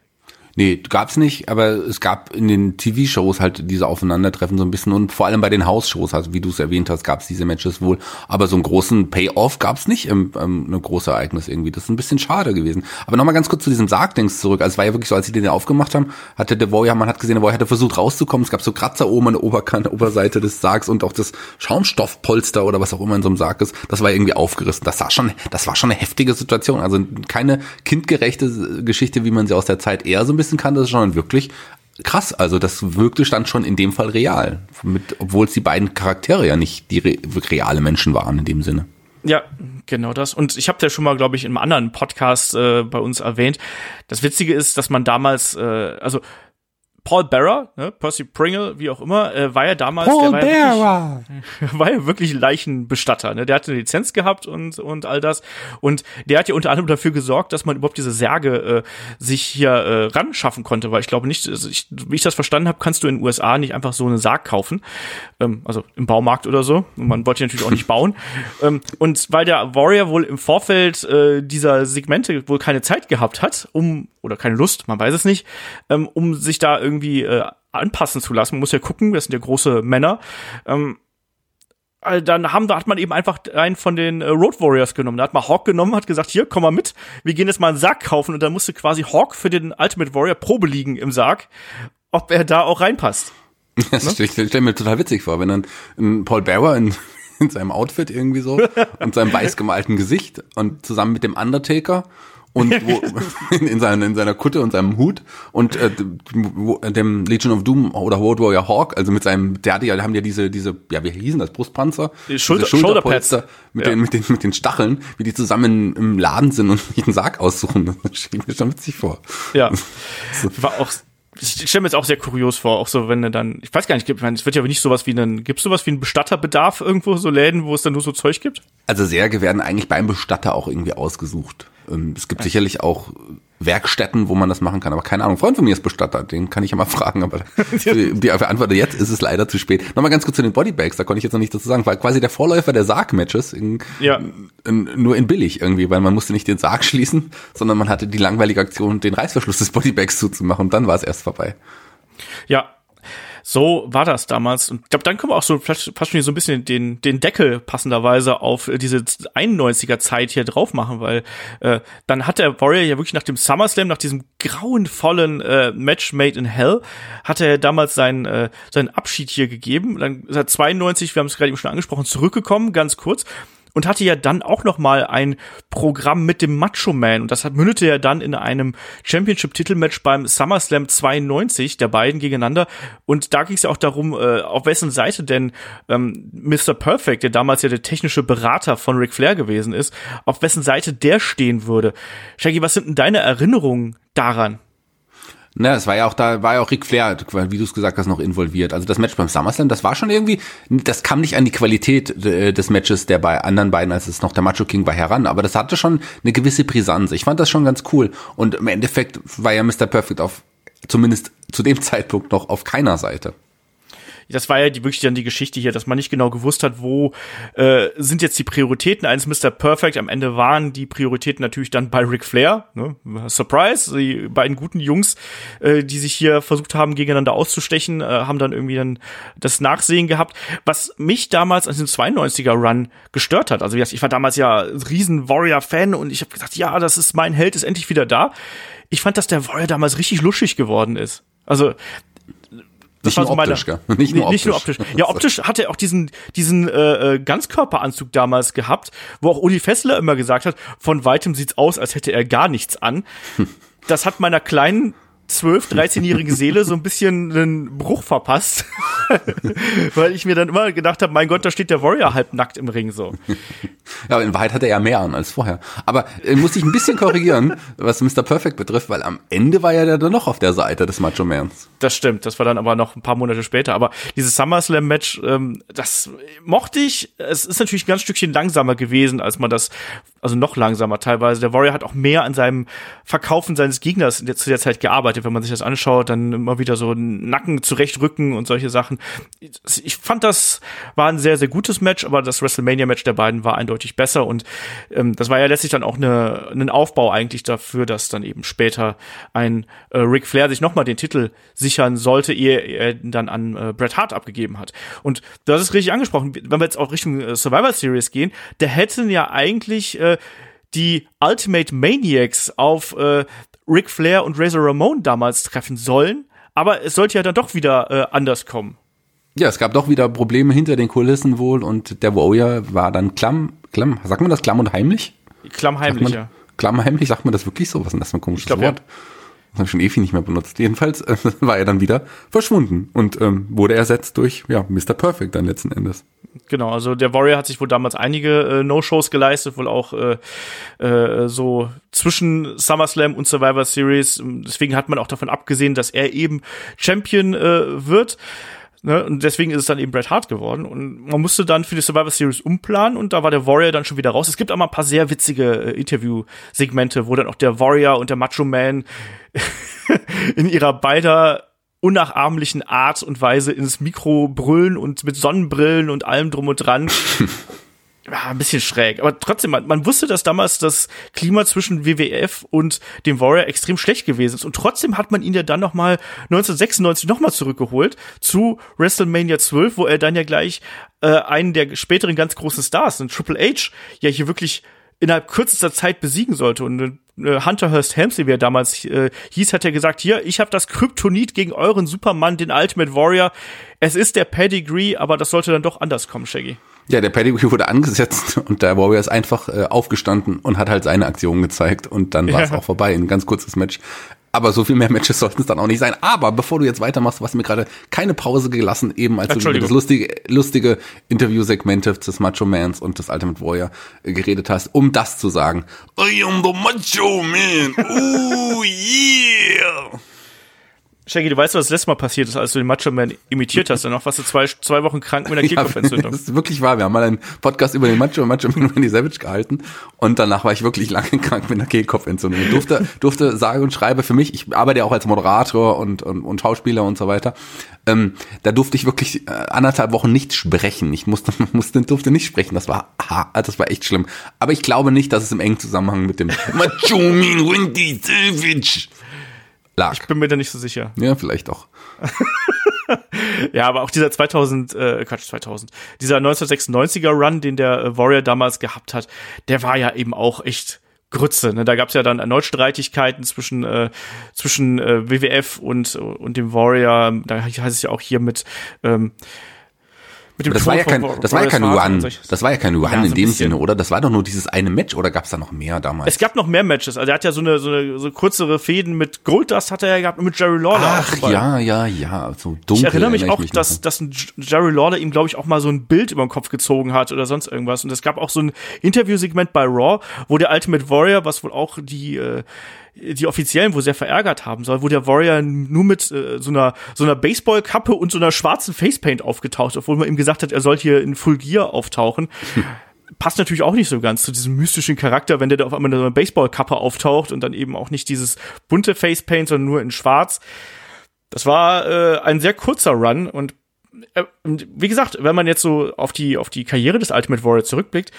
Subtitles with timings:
[0.56, 4.94] Nee, gab's nicht, aber es gab in den TV-Shows halt diese Aufeinandertreffen so ein bisschen
[4.94, 7.82] und vor allem bei den House-Shows, also wie du es erwähnt hast, gab's diese Matches
[7.82, 11.72] wohl, aber so einen großen Payoff gab's nicht im, ähm, ein großes Ereignis irgendwie.
[11.72, 12.84] Das ist ein bisschen schade gewesen.
[13.08, 14.62] Aber nochmal ganz kurz zu diesem Sargdings zurück.
[14.62, 17.10] Also es war ja wirklich so, als sie den aufgemacht haben, hatte der Warrior, man
[17.10, 18.46] hat gesehen, der Warrior hatte versucht rauszukommen.
[18.46, 22.63] Es gab so Kratzer oben an der Oberkante, Oberseite des Sargs und auch das Schaumstoffpolster
[22.63, 23.74] oder was auch immer in so einem Sarg ist.
[23.89, 24.84] Das war irgendwie aufgerissen.
[24.86, 26.80] Das war schon, das war schon eine heftige Situation.
[26.80, 30.86] Also keine kindgerechte Geschichte, wie man sie aus der Zeit eher so ein bisschen kannte,
[30.86, 31.49] sondern wirklich
[32.03, 32.34] krass.
[32.34, 34.60] Also das wirkte dann schon in dem Fall real.
[34.82, 37.17] Mit, obwohl es die beiden Charaktere ja nicht die re
[37.51, 38.86] reale Menschen waren in dem Sinne.
[39.23, 39.43] Ja,
[39.86, 40.34] genau das.
[40.34, 43.21] Und ich habe ja schon mal, glaube ich, in einem anderen Podcast äh, bei uns
[43.21, 43.58] erwähnt.
[44.08, 46.19] Das Witzige ist, dass man damals, äh, also
[47.04, 50.42] Paul Bearer, ne, Percy Pringle, wie auch immer, äh, war ja damals Paul der war.
[50.42, 53.34] Ja wirklich, war ja wirklich Leichenbestatter.
[53.34, 53.46] Ne?
[53.46, 55.42] Der hatte eine Lizenz gehabt und und all das.
[55.82, 58.84] Und der hat ja unter anderem dafür gesorgt, dass man überhaupt diese Särge äh,
[59.20, 62.36] sich hier äh, ran schaffen konnte, weil ich glaube nicht, also ich, wie ich das
[62.36, 64.82] verstanden habe, kannst du in den USA nicht einfach so einen Sarg kaufen,
[65.42, 66.86] ähm, also im Baumarkt oder so.
[66.96, 68.16] Und man wollte natürlich auch nicht bauen.
[68.62, 73.42] Ähm, und weil der Warrior wohl im Vorfeld äh, dieser Segmente wohl keine Zeit gehabt
[73.42, 75.46] hat, um oder keine Lust, man weiß es nicht,
[75.90, 78.56] ähm, um sich da irgendwie äh, anpassen zu lassen.
[78.56, 80.20] Man muss ja gucken, das sind ja große Männer.
[80.66, 80.98] Ähm,
[82.02, 85.18] äh, dann haben, da hat man eben einfach einen von den äh, Road Warriors genommen.
[85.18, 87.70] Da hat man Hawk genommen, hat gesagt, hier, komm mal mit, wir gehen jetzt mal
[87.70, 91.12] einen Sarg kaufen und dann musste quasi Hawk für den Ultimate Warrior Probe liegen im
[91.12, 91.48] Sarg,
[92.12, 93.34] ob er da auch reinpasst.
[93.92, 95.66] Das stelle ich stell mir total witzig vor, wenn dann
[95.98, 96.94] ein Paul Bearer in,
[97.40, 98.62] in seinem Outfit irgendwie so
[99.00, 102.04] und seinem weiß gemalten Gesicht und zusammen mit dem Undertaker
[102.54, 103.02] und wo,
[103.56, 105.89] in, in, seiner, in seiner Kutte und seinem Hut und äh,
[106.34, 110.02] wo, dem Legion of Doom oder Road Warrior Hawk, also mit seinem, der hatte ja,
[110.02, 112.12] haben ja diese, diese, ja, wie hießen das, Brustpanzer?
[112.28, 113.92] Die Schulter- Diese Schulterpolster mit, Ja.
[113.92, 117.13] den, mit, den, mit den Stacheln, wie die zusammen im Laden sind und sich einen
[117.13, 117.96] Sarg aussuchen.
[118.04, 119.20] Das stelle mir schon witzig vor.
[119.54, 119.72] Ja.
[120.58, 120.92] War auch,
[121.39, 123.88] ich stelle mir jetzt auch sehr kurios vor, auch so, wenn du dann, ich weiß
[123.88, 125.92] gar nicht, ich meine, es wird ja nicht sowas wie einen, gibt es sowas wie
[125.92, 128.62] einen Bestatterbedarf irgendwo, so Läden, wo es dann nur so Zeug gibt?
[128.86, 131.68] Also Särge werden eigentlich beim Bestatter auch irgendwie ausgesucht.
[131.89, 133.10] Ähm, Es gibt sicherlich auch
[133.60, 135.38] Werkstätten, wo man das machen kann, aber keine Ahnung.
[135.38, 137.41] Ein Freund von mir ist Bestatter, den kann ich ja mal fragen, aber
[137.86, 139.96] die Antwort jetzt ist es leider zu spät.
[139.96, 141.96] Nochmal ganz kurz zu den Bodybags, da konnte ich jetzt noch nicht dazu sagen, war
[141.96, 144.19] quasi der Vorläufer der Sarg-Matches, in, Ja.
[144.65, 148.08] in, nur in billig irgendwie, weil man musste nicht den Sarg schließen, sondern man hatte
[148.08, 151.56] die langweilige Aktion, den Reißverschluss des Bodybags zuzumachen und dann war es erst vorbei.
[152.48, 152.69] Ja.
[153.45, 154.71] So war das damals.
[154.71, 157.01] Und ich glaube, dann können wir auch so fast schon hier so ein bisschen den,
[157.01, 161.23] den Deckel passenderweise auf äh, diese 91er Zeit hier drauf machen, weil
[161.60, 166.13] äh, dann hat der Warrior ja wirklich nach dem SummerSlam, nach diesem grauenvollen äh, Match
[166.13, 166.82] Made in Hell,
[167.25, 169.99] hat er damals seinen, äh, seinen Abschied hier gegeben.
[169.99, 173.25] Dann seit 92, wir haben es gerade eben schon angesprochen, zurückgekommen, ganz kurz
[173.74, 175.36] und hatte ja dann auch noch mal ein
[175.70, 177.24] Programm mit dem Macho Man.
[177.24, 182.20] Und das hat mündete ja dann in einem Championship Titelmatch beim SummerSlam 92 der beiden
[182.20, 182.68] gegeneinander.
[183.06, 185.52] Und da ging es ja auch darum äh, auf wessen Seite denn
[185.90, 186.74] ähm, Mr.
[186.74, 189.94] Perfect der damals ja der technische Berater von Ric Flair gewesen ist
[190.26, 191.94] auf wessen Seite der stehen würde.
[192.38, 194.60] Shaggy was sind denn deine Erinnerungen daran
[195.56, 198.00] Na, es war ja auch da, war ja auch Ric Flair, wie du es gesagt
[198.00, 198.74] hast, noch involviert.
[198.74, 200.39] Also das Match beim SummerSlam, das war schon irgendwie,
[200.70, 204.24] das kam nicht an die Qualität äh, des Matches der bei anderen beiden, als es
[204.24, 205.28] noch der Macho King war, heran.
[205.28, 207.12] Aber das hatte schon eine gewisse Brisanz.
[207.12, 208.12] Ich fand das schon ganz cool.
[208.36, 209.86] Und im Endeffekt war ja Mr.
[209.86, 210.42] Perfect auf,
[210.88, 213.36] zumindest zu dem Zeitpunkt noch auf keiner Seite.
[214.34, 216.82] Das war ja die, wirklich dann die Geschichte hier, dass man nicht genau gewusst hat,
[216.82, 217.13] wo
[217.54, 219.52] äh, sind jetzt die Prioritäten eines Mr.
[219.52, 219.98] Perfect.
[219.98, 222.65] Am Ende waren die Prioritäten natürlich dann bei Ric Flair.
[222.74, 222.96] Ne?
[223.28, 225.15] Surprise, die beiden guten Jungs,
[225.60, 229.00] äh, die sich hier versucht haben, gegeneinander auszustechen, äh, haben dann irgendwie dann
[229.38, 230.36] das Nachsehen gehabt.
[230.65, 233.62] Was mich damals an diesem 92er-Run gestört hat.
[233.62, 237.34] Also ich war damals ja riesen Warrior-Fan und ich habe gesagt, ja, das ist mein
[237.34, 238.34] Held, ist endlich wieder da.
[238.89, 241.24] Ich fand, dass der Warrior damals richtig luschig geworden ist.
[241.46, 241.74] Also
[243.04, 243.80] Nicht war nur so meine- optisch, gell?
[243.98, 244.80] Nicht nur Nee, nicht nur optisch.
[244.80, 244.96] optisch.
[244.98, 249.60] Ja, optisch hat er auch diesen, diesen äh, äh, Ganzkörperanzug damals gehabt, wo auch Uli
[249.60, 253.04] Fessler immer gesagt hat, von weitem sieht's aus, als hätte er gar nichts an.
[253.88, 254.94] Das hat meiner kleinen
[255.28, 258.66] 12, 13-jährige Seele so ein bisschen einen Bruch verpasst,
[259.96, 262.68] weil ich mir dann immer gedacht habe, mein Gott, da steht der Warrior halbnackt im
[262.68, 263.14] Ring so.
[264.10, 265.60] Ja, aber in Wahrheit hat er ja mehr an als vorher.
[265.86, 268.24] Aber äh, muss ich ein bisschen korrigieren, was Mr.
[268.24, 271.26] Perfect betrifft, weil am Ende war ja der dann noch auf der Seite des Macho
[271.26, 271.70] Mans.
[271.80, 273.74] Das stimmt, das war dann aber noch ein paar Monate später.
[273.74, 276.10] Aber dieses SummerSlam-Match, ähm, das
[276.44, 277.14] mochte ich.
[277.18, 279.70] Es ist natürlich ein ganz Stückchen langsamer gewesen, als man das
[280.24, 281.42] also noch langsamer teilweise.
[281.42, 282.66] Der Warrior hat auch mehr an seinem
[283.04, 286.76] Verkaufen seines Gegners zu der Zeit gearbeitet, wenn man sich das anschaut, dann immer wieder
[286.76, 289.00] so Nacken zurechtrücken und solche Sachen.
[289.84, 290.62] Ich fand, das
[290.96, 294.44] war ein sehr, sehr gutes Match, aber das WrestleMania-Match der beiden war eindeutig besser und
[294.92, 298.44] ähm, das war ja letztlich dann auch eine, ein Aufbau eigentlich dafür, dass dann eben
[298.44, 298.96] später
[299.34, 303.74] ein äh, Ric Flair sich nochmal den Titel sichern sollte, ehe er dann an äh,
[303.74, 304.71] Bret Hart abgegeben hat.
[305.04, 308.69] Und das ist richtig angesprochen, wenn wir jetzt auch Richtung äh, Survivor Series gehen, der
[308.69, 310.13] hätten ja eigentlich äh,
[310.74, 313.26] die Ultimate Maniacs auf äh,
[313.68, 317.90] Ric Flair und Razor Ramon damals treffen sollen, aber es sollte ja dann doch wieder
[317.90, 318.78] äh, anders kommen.
[319.36, 323.16] Ja, es gab doch wieder Probleme hinter den Kulissen wohl und der Warrior war dann
[323.16, 325.18] klamm, klamm, sagt man das klamm und heimlich?
[325.50, 326.30] Klammheimlich, ja.
[326.58, 327.80] Klammheimlich, sagt man das wirklich so?
[327.80, 328.80] Was ist denn das für ein komisches glaub, Wort?
[328.80, 328.86] Ja.
[329.52, 330.60] Das habe ich schon ewig nicht mehr benutzt.
[330.60, 334.94] Jedenfalls äh, war er dann wieder verschwunden und ähm, wurde ersetzt durch ja, Mr.
[334.94, 336.06] Perfect dann letzten Endes.
[336.50, 340.17] Genau, also der Warrior hat sich wohl damals einige äh, No-Shows geleistet, wohl auch äh,
[340.84, 344.21] äh, so zwischen SummerSlam und Survivor Series.
[344.23, 346.42] Deswegen hat man auch davon abgesehen, dass er eben
[346.77, 348.17] Champion äh, wird.
[348.81, 349.04] Ne?
[349.06, 350.65] Und deswegen ist es dann eben Bret Hart geworden.
[350.65, 353.86] Und man musste dann für die Survivor Series umplanen und da war der Warrior dann
[353.86, 354.27] schon wieder raus.
[354.27, 357.98] Es gibt auch mal ein paar sehr witzige äh, Interview-Segmente, wo dann auch der Warrior
[357.98, 358.84] und der Macho Man
[360.36, 361.52] in ihrer beider
[361.84, 366.90] unnachahmlichen Art und Weise ins Mikro brüllen und mit Sonnenbrillen und allem drum und dran.
[368.06, 369.00] Ja, ein bisschen schräg.
[369.00, 373.77] Aber trotzdem, man, man wusste, dass damals das Klima zwischen WWF und dem Warrior extrem
[373.77, 374.44] schlecht gewesen ist.
[374.44, 379.40] Und trotzdem hat man ihn ja dann noch mal 1996 noch mal zurückgeholt zu WrestleMania
[379.40, 380.60] 12, wo er dann ja gleich
[381.00, 383.71] äh, einen der späteren ganz großen Stars, den Triple H,
[384.02, 384.63] ja hier wirklich
[385.04, 386.63] innerhalb kürzester Zeit besiegen sollte.
[386.63, 390.39] Und äh, Hunter Hearst Helmsley, wie er damals äh, hieß, hat er gesagt, hier, ich
[390.39, 393.31] habe das Kryptonit gegen euren Supermann, den Ultimate Warrior.
[393.79, 396.58] Es ist der Pedigree, aber das sollte dann doch anders kommen, Shaggy.
[396.87, 400.83] Ja, der Pedigree wurde angesetzt und der Warrior ist einfach äh, aufgestanden und hat halt
[400.83, 402.58] seine Aktion gezeigt und dann war es Ja.
[402.58, 402.93] auch vorbei.
[402.93, 403.79] Ein ganz kurzes Match.
[404.36, 405.96] Aber so viel mehr Matches sollten es dann auch nicht sein.
[406.02, 409.50] Aber bevor du jetzt weitermachst, du hast mir gerade keine Pause gelassen, eben als du
[409.50, 413.69] über das lustige, lustige Interviewsegmente des Macho Mans und des Ultimate Warrior
[414.02, 415.65] äh, geredet hast, um das zu sagen.
[416.00, 417.75] I am the Macho Man.
[417.77, 420.00] Oh yeah.
[421.06, 423.69] Shaggy, du weißt, was das letzte Mal passiert ist, als du den Macho Man imitiert
[423.69, 423.83] hast.
[423.83, 426.12] Danach warst du zwei, zwei Wochen krank mit einer Ja, Kehlkopfentzündung.
[426.13, 426.77] das ist wirklich wahr.
[426.77, 429.60] Wir haben mal einen Podcast über den Macho, Macho Man Randy Savage gehalten
[429.97, 432.41] und danach war ich wirklich lange krank mit einer Kehlkopfentzündung.
[432.41, 436.04] Ich durfte, durfte sage und schreibe für mich, ich arbeite ja auch als Moderator und,
[436.04, 437.33] und, und Schauspieler und so weiter.
[437.85, 440.93] Ähm, da durfte ich wirklich äh, anderthalb Wochen nicht sprechen.
[440.93, 442.56] Ich musste, musste, durfte nicht sprechen.
[442.56, 444.06] Das war, ha, das war echt schlimm.
[444.39, 448.87] Aber ich glaube nicht, dass es im engen Zusammenhang mit dem Macho Man Randy Savage
[449.76, 449.94] lag.
[449.94, 450.92] Ich bin mir da nicht so sicher.
[450.98, 451.67] Ja, vielleicht auch.
[453.54, 455.71] Ja, aber auch dieser 2000, äh, Quatsch, 2000,
[456.02, 459.08] dieser 1996er Run, den der äh, Warrior damals gehabt hat,
[459.48, 461.54] der war ja eben auch echt Grütze.
[461.54, 461.63] Ne?
[461.63, 463.90] Da gab es ja dann erneut Streitigkeiten zwischen äh,
[464.34, 467.13] zwischen äh, WWF und und dem Warrior.
[467.26, 468.44] Da heißt es ja auch hier mit
[468.84, 469.12] ähm,
[470.38, 472.27] mit dem Das war ja kein, das war ja kein solches.
[472.27, 473.34] Das war ja kein Run Ja, so in dem bisschen.
[473.34, 473.75] Sinne, oder?
[473.75, 476.12] Das war doch nur dieses eine Match oder gab es da noch mehr damals?
[476.12, 476.98] Es gab noch mehr Matches.
[476.98, 479.90] Also er hat ja so eine so eine so kürzere Fäden mit Goldust hat er
[479.90, 480.79] ja gehabt und mit Jerry Lawler.
[480.81, 482.75] Ach ja, ja, ja, so dunkel.
[482.75, 485.62] Ich erinnere mich auch, noch dass, dass ein Jerry Lawler ihm, glaube ich, auch mal
[485.62, 487.84] so ein Bild über den Kopf gezogen hat oder sonst irgendwas.
[487.84, 491.52] Und es gab auch so ein Interviewsegment bei Raw, wo der Ultimate Warrior, was wohl
[491.52, 492.44] auch die, äh,
[492.96, 496.73] die Offiziellen wohl sehr verärgert haben soll, wo der Warrior nur mit äh, so einer
[496.94, 500.62] so einer Baseballkappe und so einer schwarzen Facepaint aufgetaucht, obwohl man ihm gesagt hat, er
[500.62, 502.29] soll hier in Full Gear auftauchen.
[503.19, 505.91] Passt natürlich auch nicht so ganz zu diesem mystischen Charakter, wenn der da auf einmal
[505.91, 508.37] in so einer Baseballkappe auftaucht und dann eben auch nicht dieses
[508.67, 510.39] bunte Facepaint, sondern nur in schwarz.
[511.29, 513.56] Das war äh, ein sehr kurzer Run und
[514.13, 517.63] äh, wie gesagt, wenn man jetzt so auf die auf die Karriere des Ultimate Warrior
[517.63, 518.12] zurückblickt,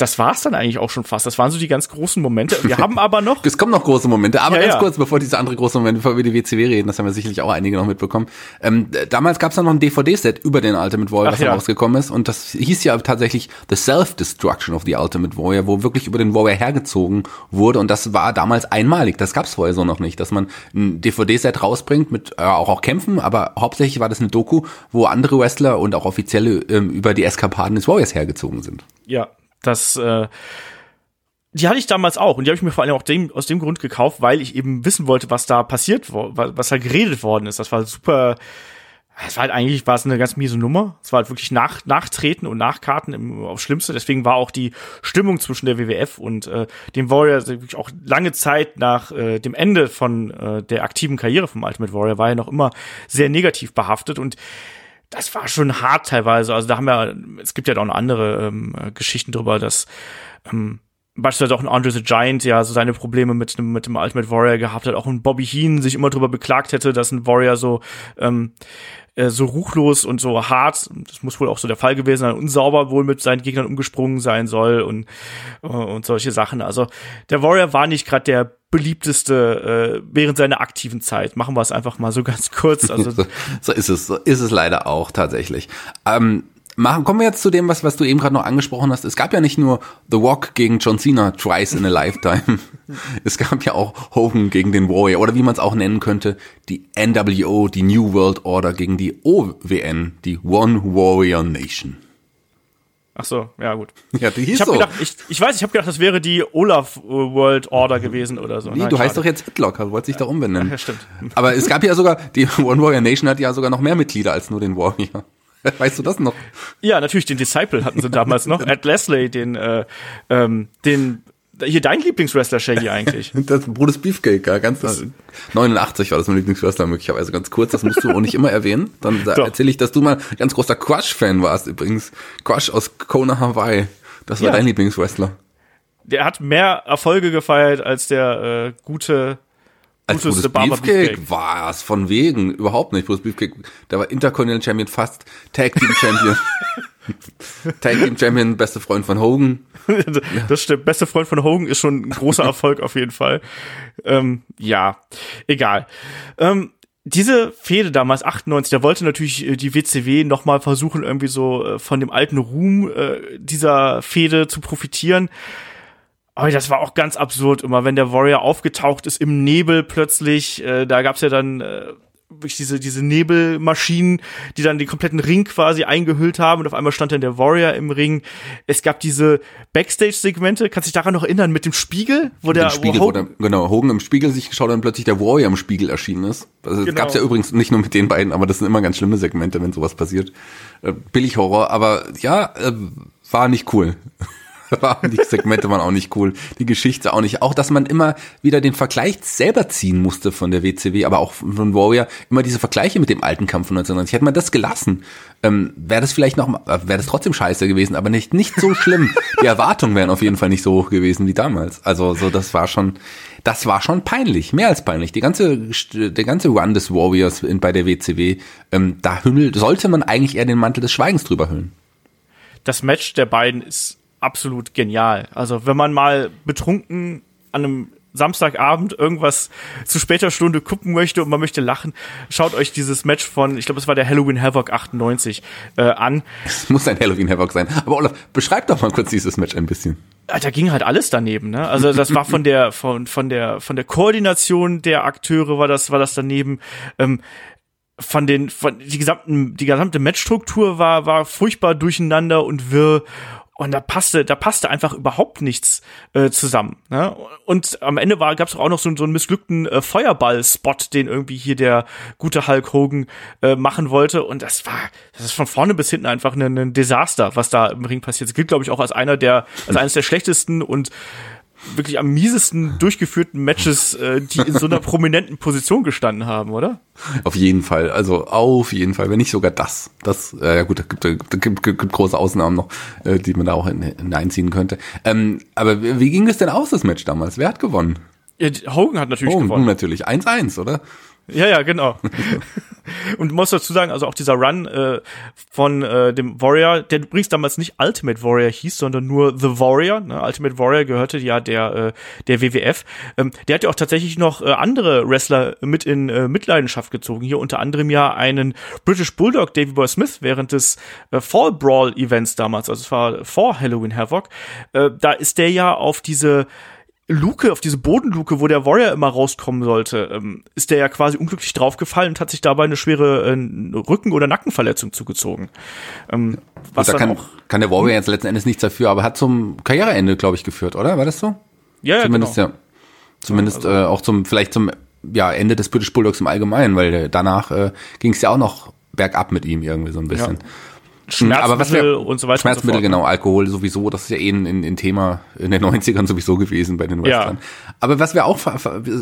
[0.00, 1.26] das war's dann eigentlich auch schon fast.
[1.26, 2.56] Das waren so die ganz großen Momente.
[2.62, 4.80] Wir haben aber noch Es kommen noch große Momente, aber Ja, ganz ja.
[4.80, 7.42] kurz, bevor diese andere große Momente, bevor wir die WCW reden, das haben wir sicherlich
[7.42, 8.26] auch einige noch mitbekommen.
[8.62, 11.52] Ähm, damals gab es dann noch ein DVD-Set über den Ultimate Warrior, Ach was ja.
[11.52, 12.10] rausgekommen ist.
[12.10, 16.34] Und das hieß ja tatsächlich The Self-Destruction of the Ultimate Warrior, wo wirklich über den
[16.34, 17.78] Warrior hergezogen wurde.
[17.78, 19.18] Und das war damals einmalig.
[19.18, 22.68] Das gab es vorher so noch nicht, dass man ein DVD-Set rausbringt mit äh, auch,
[22.68, 26.90] auch Kämpfen, aber hauptsächlich war das eine Doku, wo andere Wrestler und auch Offizielle ähm,
[26.90, 28.84] über die Eskapaden des Warriors hergezogen sind.
[29.06, 29.28] Ja,
[29.62, 30.28] das, äh,
[31.52, 33.46] die hatte ich damals auch und die habe ich mir vor allem auch dem, aus
[33.46, 37.46] dem Grund gekauft, weil ich eben wissen wollte, was da passiert, was da geredet worden
[37.46, 37.58] ist.
[37.58, 38.36] Das war super,
[39.26, 40.98] es war halt eigentlich, war es eine ganz miese Nummer.
[41.02, 43.92] Es war halt wirklich nach, Nachtreten und Nachkarten im, aufs Schlimmste.
[43.92, 48.32] Deswegen war auch die Stimmung zwischen der WWF und äh, dem Warrior wirklich auch lange
[48.32, 52.34] Zeit nach äh, dem Ende von äh, der aktiven Karriere vom Ultimate Warrior war ja
[52.34, 52.70] noch immer
[53.08, 54.36] sehr negativ behaftet und
[55.10, 56.54] das war schon hart teilweise.
[56.54, 59.86] Also da haben wir, es gibt ja auch noch andere ähm, äh, Geschichten drüber, dass
[60.50, 60.80] ähm,
[61.16, 64.30] beispielsweise auch ein Andre the Giant ja so seine Probleme mit dem, mit dem Ultimate
[64.30, 67.56] Warrior gehabt hat, auch ein Bobby Heen sich immer darüber beklagt hätte, dass ein Warrior
[67.56, 67.80] so,
[68.18, 68.52] ähm,
[69.16, 72.36] äh, so ruchlos und so hart, das muss wohl auch so der Fall gewesen sein,
[72.36, 75.06] unsauber wohl mit seinen Gegnern umgesprungen sein soll und,
[75.62, 76.62] äh, und solche Sachen.
[76.62, 76.86] Also
[77.28, 81.36] der Warrior war nicht gerade der beliebteste äh, während seiner aktiven Zeit.
[81.36, 82.90] Machen wir es einfach mal so ganz kurz.
[82.90, 83.26] Also so,
[83.60, 85.68] so ist es, so ist es leider auch tatsächlich.
[86.06, 86.44] Ähm,
[86.76, 89.04] machen, kommen wir jetzt zu dem, was, was du eben gerade noch angesprochen hast.
[89.04, 92.58] Es gab ja nicht nur The Rock gegen John Cena twice in a lifetime.
[93.24, 96.36] es gab ja auch Hogan gegen den Warrior oder wie man es auch nennen könnte,
[96.68, 101.96] die NWO, die New World Order gegen die OWN, die One Warrior Nation.
[103.20, 103.90] Ach so, ja gut.
[104.18, 104.78] Ja, die hieß Ich habe so.
[104.78, 108.62] gedacht, ich, ich weiß, ich habe gedacht, das wäre die Olaf World Order gewesen oder
[108.62, 108.70] so.
[108.70, 109.20] Nee, Nein, du heißt schade.
[109.20, 110.70] doch jetzt Hitlocker, du wolltest dich doch umbenennen.
[110.70, 111.00] Ja, stimmt.
[111.34, 114.32] Aber es gab ja sogar, die One Warrior Nation hat ja sogar noch mehr Mitglieder
[114.32, 115.24] als nur den Warrior.
[115.78, 116.32] Weißt du das noch?
[116.80, 118.60] Ja, natürlich, den Disciple hatten sie damals noch.
[118.66, 119.84] Ed Leslie, den, äh,
[120.30, 121.22] ähm, den,
[121.66, 123.32] hier dein Lieblingswrestler, Shaggy, eigentlich.
[123.46, 124.80] Das Brutus Beefcake, ja, ganz
[125.52, 128.90] 89 war das mein Lieblingswrestler möglicherweise ganz kurz, das musst du auch nicht immer erwähnen.
[129.00, 129.38] Dann Doch.
[129.38, 132.12] erzähle ich, dass du mal ganz großer Crush-Fan warst übrigens.
[132.44, 133.86] Crush aus Kona, Hawaii.
[134.26, 134.52] Das war Ja.
[134.56, 135.32] dein Lieblingswrestler.
[136.04, 139.38] Der hat mehr Erfolge gefeiert als der äh, gute,
[140.10, 143.06] Als gute Brutus Barber Beefcake war es von wegen, überhaupt nicht.
[143.06, 143.54] Brutus Beefcake,
[143.90, 146.36] der war Intercontinental Champion fast, Tag Team Champion.
[147.80, 149.60] Tag Team Champion, beste Freund von Hogan.
[150.48, 150.84] Das stimmt.
[150.84, 153.40] Beste Freund von Hogan ist schon ein großer Erfolg auf jeden Fall.
[154.04, 154.98] Ähm, ja,
[155.46, 155.86] egal.
[156.38, 156.72] Ähm,
[157.04, 161.78] diese Fehde damals, 98, da wollte natürlich äh, die WCW nochmal versuchen, irgendwie so äh,
[161.78, 165.30] von dem alten Ruhm äh, dieser Fehde zu profitieren.
[166.40, 170.64] Aber das war auch ganz absurd immer, wenn der Warrior aufgetaucht ist im Nebel plötzlich.
[170.64, 171.82] Äh, da gab's ja dann äh,
[172.30, 174.22] diese, diese Nebelmaschinen,
[174.56, 177.74] die dann den kompletten Ring quasi eingehüllt haben und auf einmal stand dann der Warrior
[177.74, 178.22] im Ring.
[178.66, 179.40] Es gab diese
[179.74, 183.12] Backstage-Segmente, kannst du dich daran noch erinnern, mit dem Spiegel, wo der Spiegel, wo wo
[183.12, 186.24] der, genau, Hogan im Spiegel sich geschaut hat und plötzlich der Warrior im Spiegel erschienen
[186.24, 186.48] ist.
[186.62, 186.96] Also, das Genau.
[186.96, 189.60] gab's ja übrigens nicht nur mit den beiden, aber das sind immer ganz schlimme Segmente,
[189.60, 190.32] wenn sowas passiert.
[190.80, 192.72] Äh, billig Horror, aber ja, äh,
[193.30, 193.96] war nicht cool.
[194.80, 197.42] War- die Segmente waren auch nicht cool, die Geschichte auch nicht.
[197.42, 201.32] Auch, dass man immer wieder den Vergleich selber ziehen musste von der WCW, aber auch
[201.32, 204.12] von Warrior, immer diese Vergleiche mit dem alten Kampf von 1990.
[204.14, 205.04] Hätte man das gelassen,
[205.42, 208.74] ähm, wäre das vielleicht noch, äh, wäre das trotzdem scheiße gewesen, aber nicht, nicht so
[208.74, 209.10] schlimm.
[209.42, 211.84] Die Erwartungen wären auf jeden Fall nicht so hoch gewesen wie damals.
[211.84, 212.94] Also, so, das war schon,
[213.44, 215.12] das war schon peinlich, mehr als peinlich.
[215.12, 215.56] Die ganze,
[215.94, 218.36] der ganze Run des Warriors in, bei der WCW,
[218.70, 221.72] ähm, da hümmelt, sollte man eigentlich eher den Mantel des Schweigens drüber hüllen.
[222.64, 225.28] das Match der beiden ist absolut genial.
[225.34, 229.50] Also wenn man mal betrunken an einem Samstagabend irgendwas
[229.84, 231.94] zu später Stunde gucken möchte und man möchte lachen,
[232.28, 235.42] schaut euch dieses Match von, ich glaube, es war der Halloween Havoc 98
[235.76, 236.22] äh, an.
[236.44, 237.68] Es muss ein Halloween Havoc sein.
[237.86, 239.96] Aber Olaf, beschreib doch mal kurz dieses Match ein bisschen.
[240.26, 241.68] Ah, Da ging halt alles daneben, ne?
[241.68, 245.90] Also das war von der von von der von der Koordination der Akteure war das
[245.90, 246.60] war das daneben.
[246.98, 247.20] Ähm,
[247.98, 253.04] von den von die gesamten die gesamte Matchstruktur war war furchtbar durcheinander und wirr
[253.60, 255.82] und da passte da passte einfach überhaupt nichts
[256.14, 257.14] äh, zusammen ne?
[257.44, 261.36] und am Ende war gab's auch noch so, so einen missglückten äh, Feuerball-Spot den irgendwie
[261.36, 261.84] hier der
[262.16, 263.06] gute Hulk Hogan
[263.42, 264.80] äh, machen wollte und das war
[265.12, 268.30] das ist von vorne bis hinten einfach ein, ein Desaster was da im Ring passiert
[268.30, 270.88] das gilt glaube ich auch als einer der als eines der schlechtesten und
[271.76, 276.80] wirklich am miesesten durchgeführten Matches, äh, die in so einer prominenten Position gestanden haben, oder?
[277.24, 279.90] Auf jeden Fall, also auf jeden Fall, wenn nicht sogar das.
[280.02, 282.68] Das, äh, ja gut, da gibt, da gibt, gibt, gibt große Ausnahmen noch,
[283.04, 284.78] äh, die man da auch hin- hineinziehen könnte.
[285.04, 287.38] Ähm, aber wie ging es denn aus, das Match damals?
[287.38, 287.98] Wer hat gewonnen?
[288.38, 289.66] Ja, Hogan hat natürlich Oh, gewonnen.
[289.66, 290.08] natürlich.
[290.08, 290.80] 1-1, oder?
[291.28, 291.98] Ja, ja, genau.
[293.18, 295.00] Und du musst dazu sagen, also auch dieser Run äh,
[295.50, 300.00] von äh, dem Warrior, der übrigens damals nicht Ultimate Warrior hieß, sondern nur The Warrior.
[300.00, 300.20] Ne?
[300.22, 301.92] Ultimate Warrior gehörte ja der äh,
[302.26, 302.84] der WWF.
[303.16, 307.24] Ähm, der hat ja auch tatsächlich noch äh, andere Wrestler mit in äh, Mitleidenschaft gezogen.
[307.24, 310.76] Hier unter anderem ja einen British Bulldog, Davy Boy Smith, während des
[311.10, 314.28] äh, Fall Brawl Events damals, also es war vor Halloween Havoc.
[314.72, 316.46] Äh, da ist der ja auf diese
[317.12, 321.16] Luke, auf diese Bodenluke, wo der Warrior immer rauskommen sollte, ähm, ist der ja quasi
[321.16, 325.48] unglücklich draufgefallen und hat sich dabei eine schwere äh, Rücken- oder Nackenverletzung zugezogen.
[326.12, 326.38] Ähm,
[326.72, 329.16] was da dann kann, auch, kann der Warrior jetzt letzten Endes nichts dafür, aber hat
[329.16, 330.96] zum Karriereende, glaube ich, geführt, oder?
[330.96, 331.34] War das so?
[331.82, 332.48] ja, ja, Zumindest, genau.
[332.48, 332.54] ja.
[333.20, 334.70] Zumindest äh, auch zum, vielleicht zum
[335.02, 338.72] ja, Ende des British Bulldogs im Allgemeinen, weil danach äh, ging es ja auch noch
[338.92, 340.38] bergab mit ihm irgendwie so ein bisschen.
[341.10, 344.16] Schmerzmittel Aber was wir- und so weiter Schmerzmittel, so genau, Alkohol sowieso, das ist ja
[344.16, 347.18] eh ein, ein, ein Thema in den 90ern sowieso gewesen bei den Ja.
[347.18, 347.38] Wrestlern.
[347.80, 348.38] Aber was wir auch,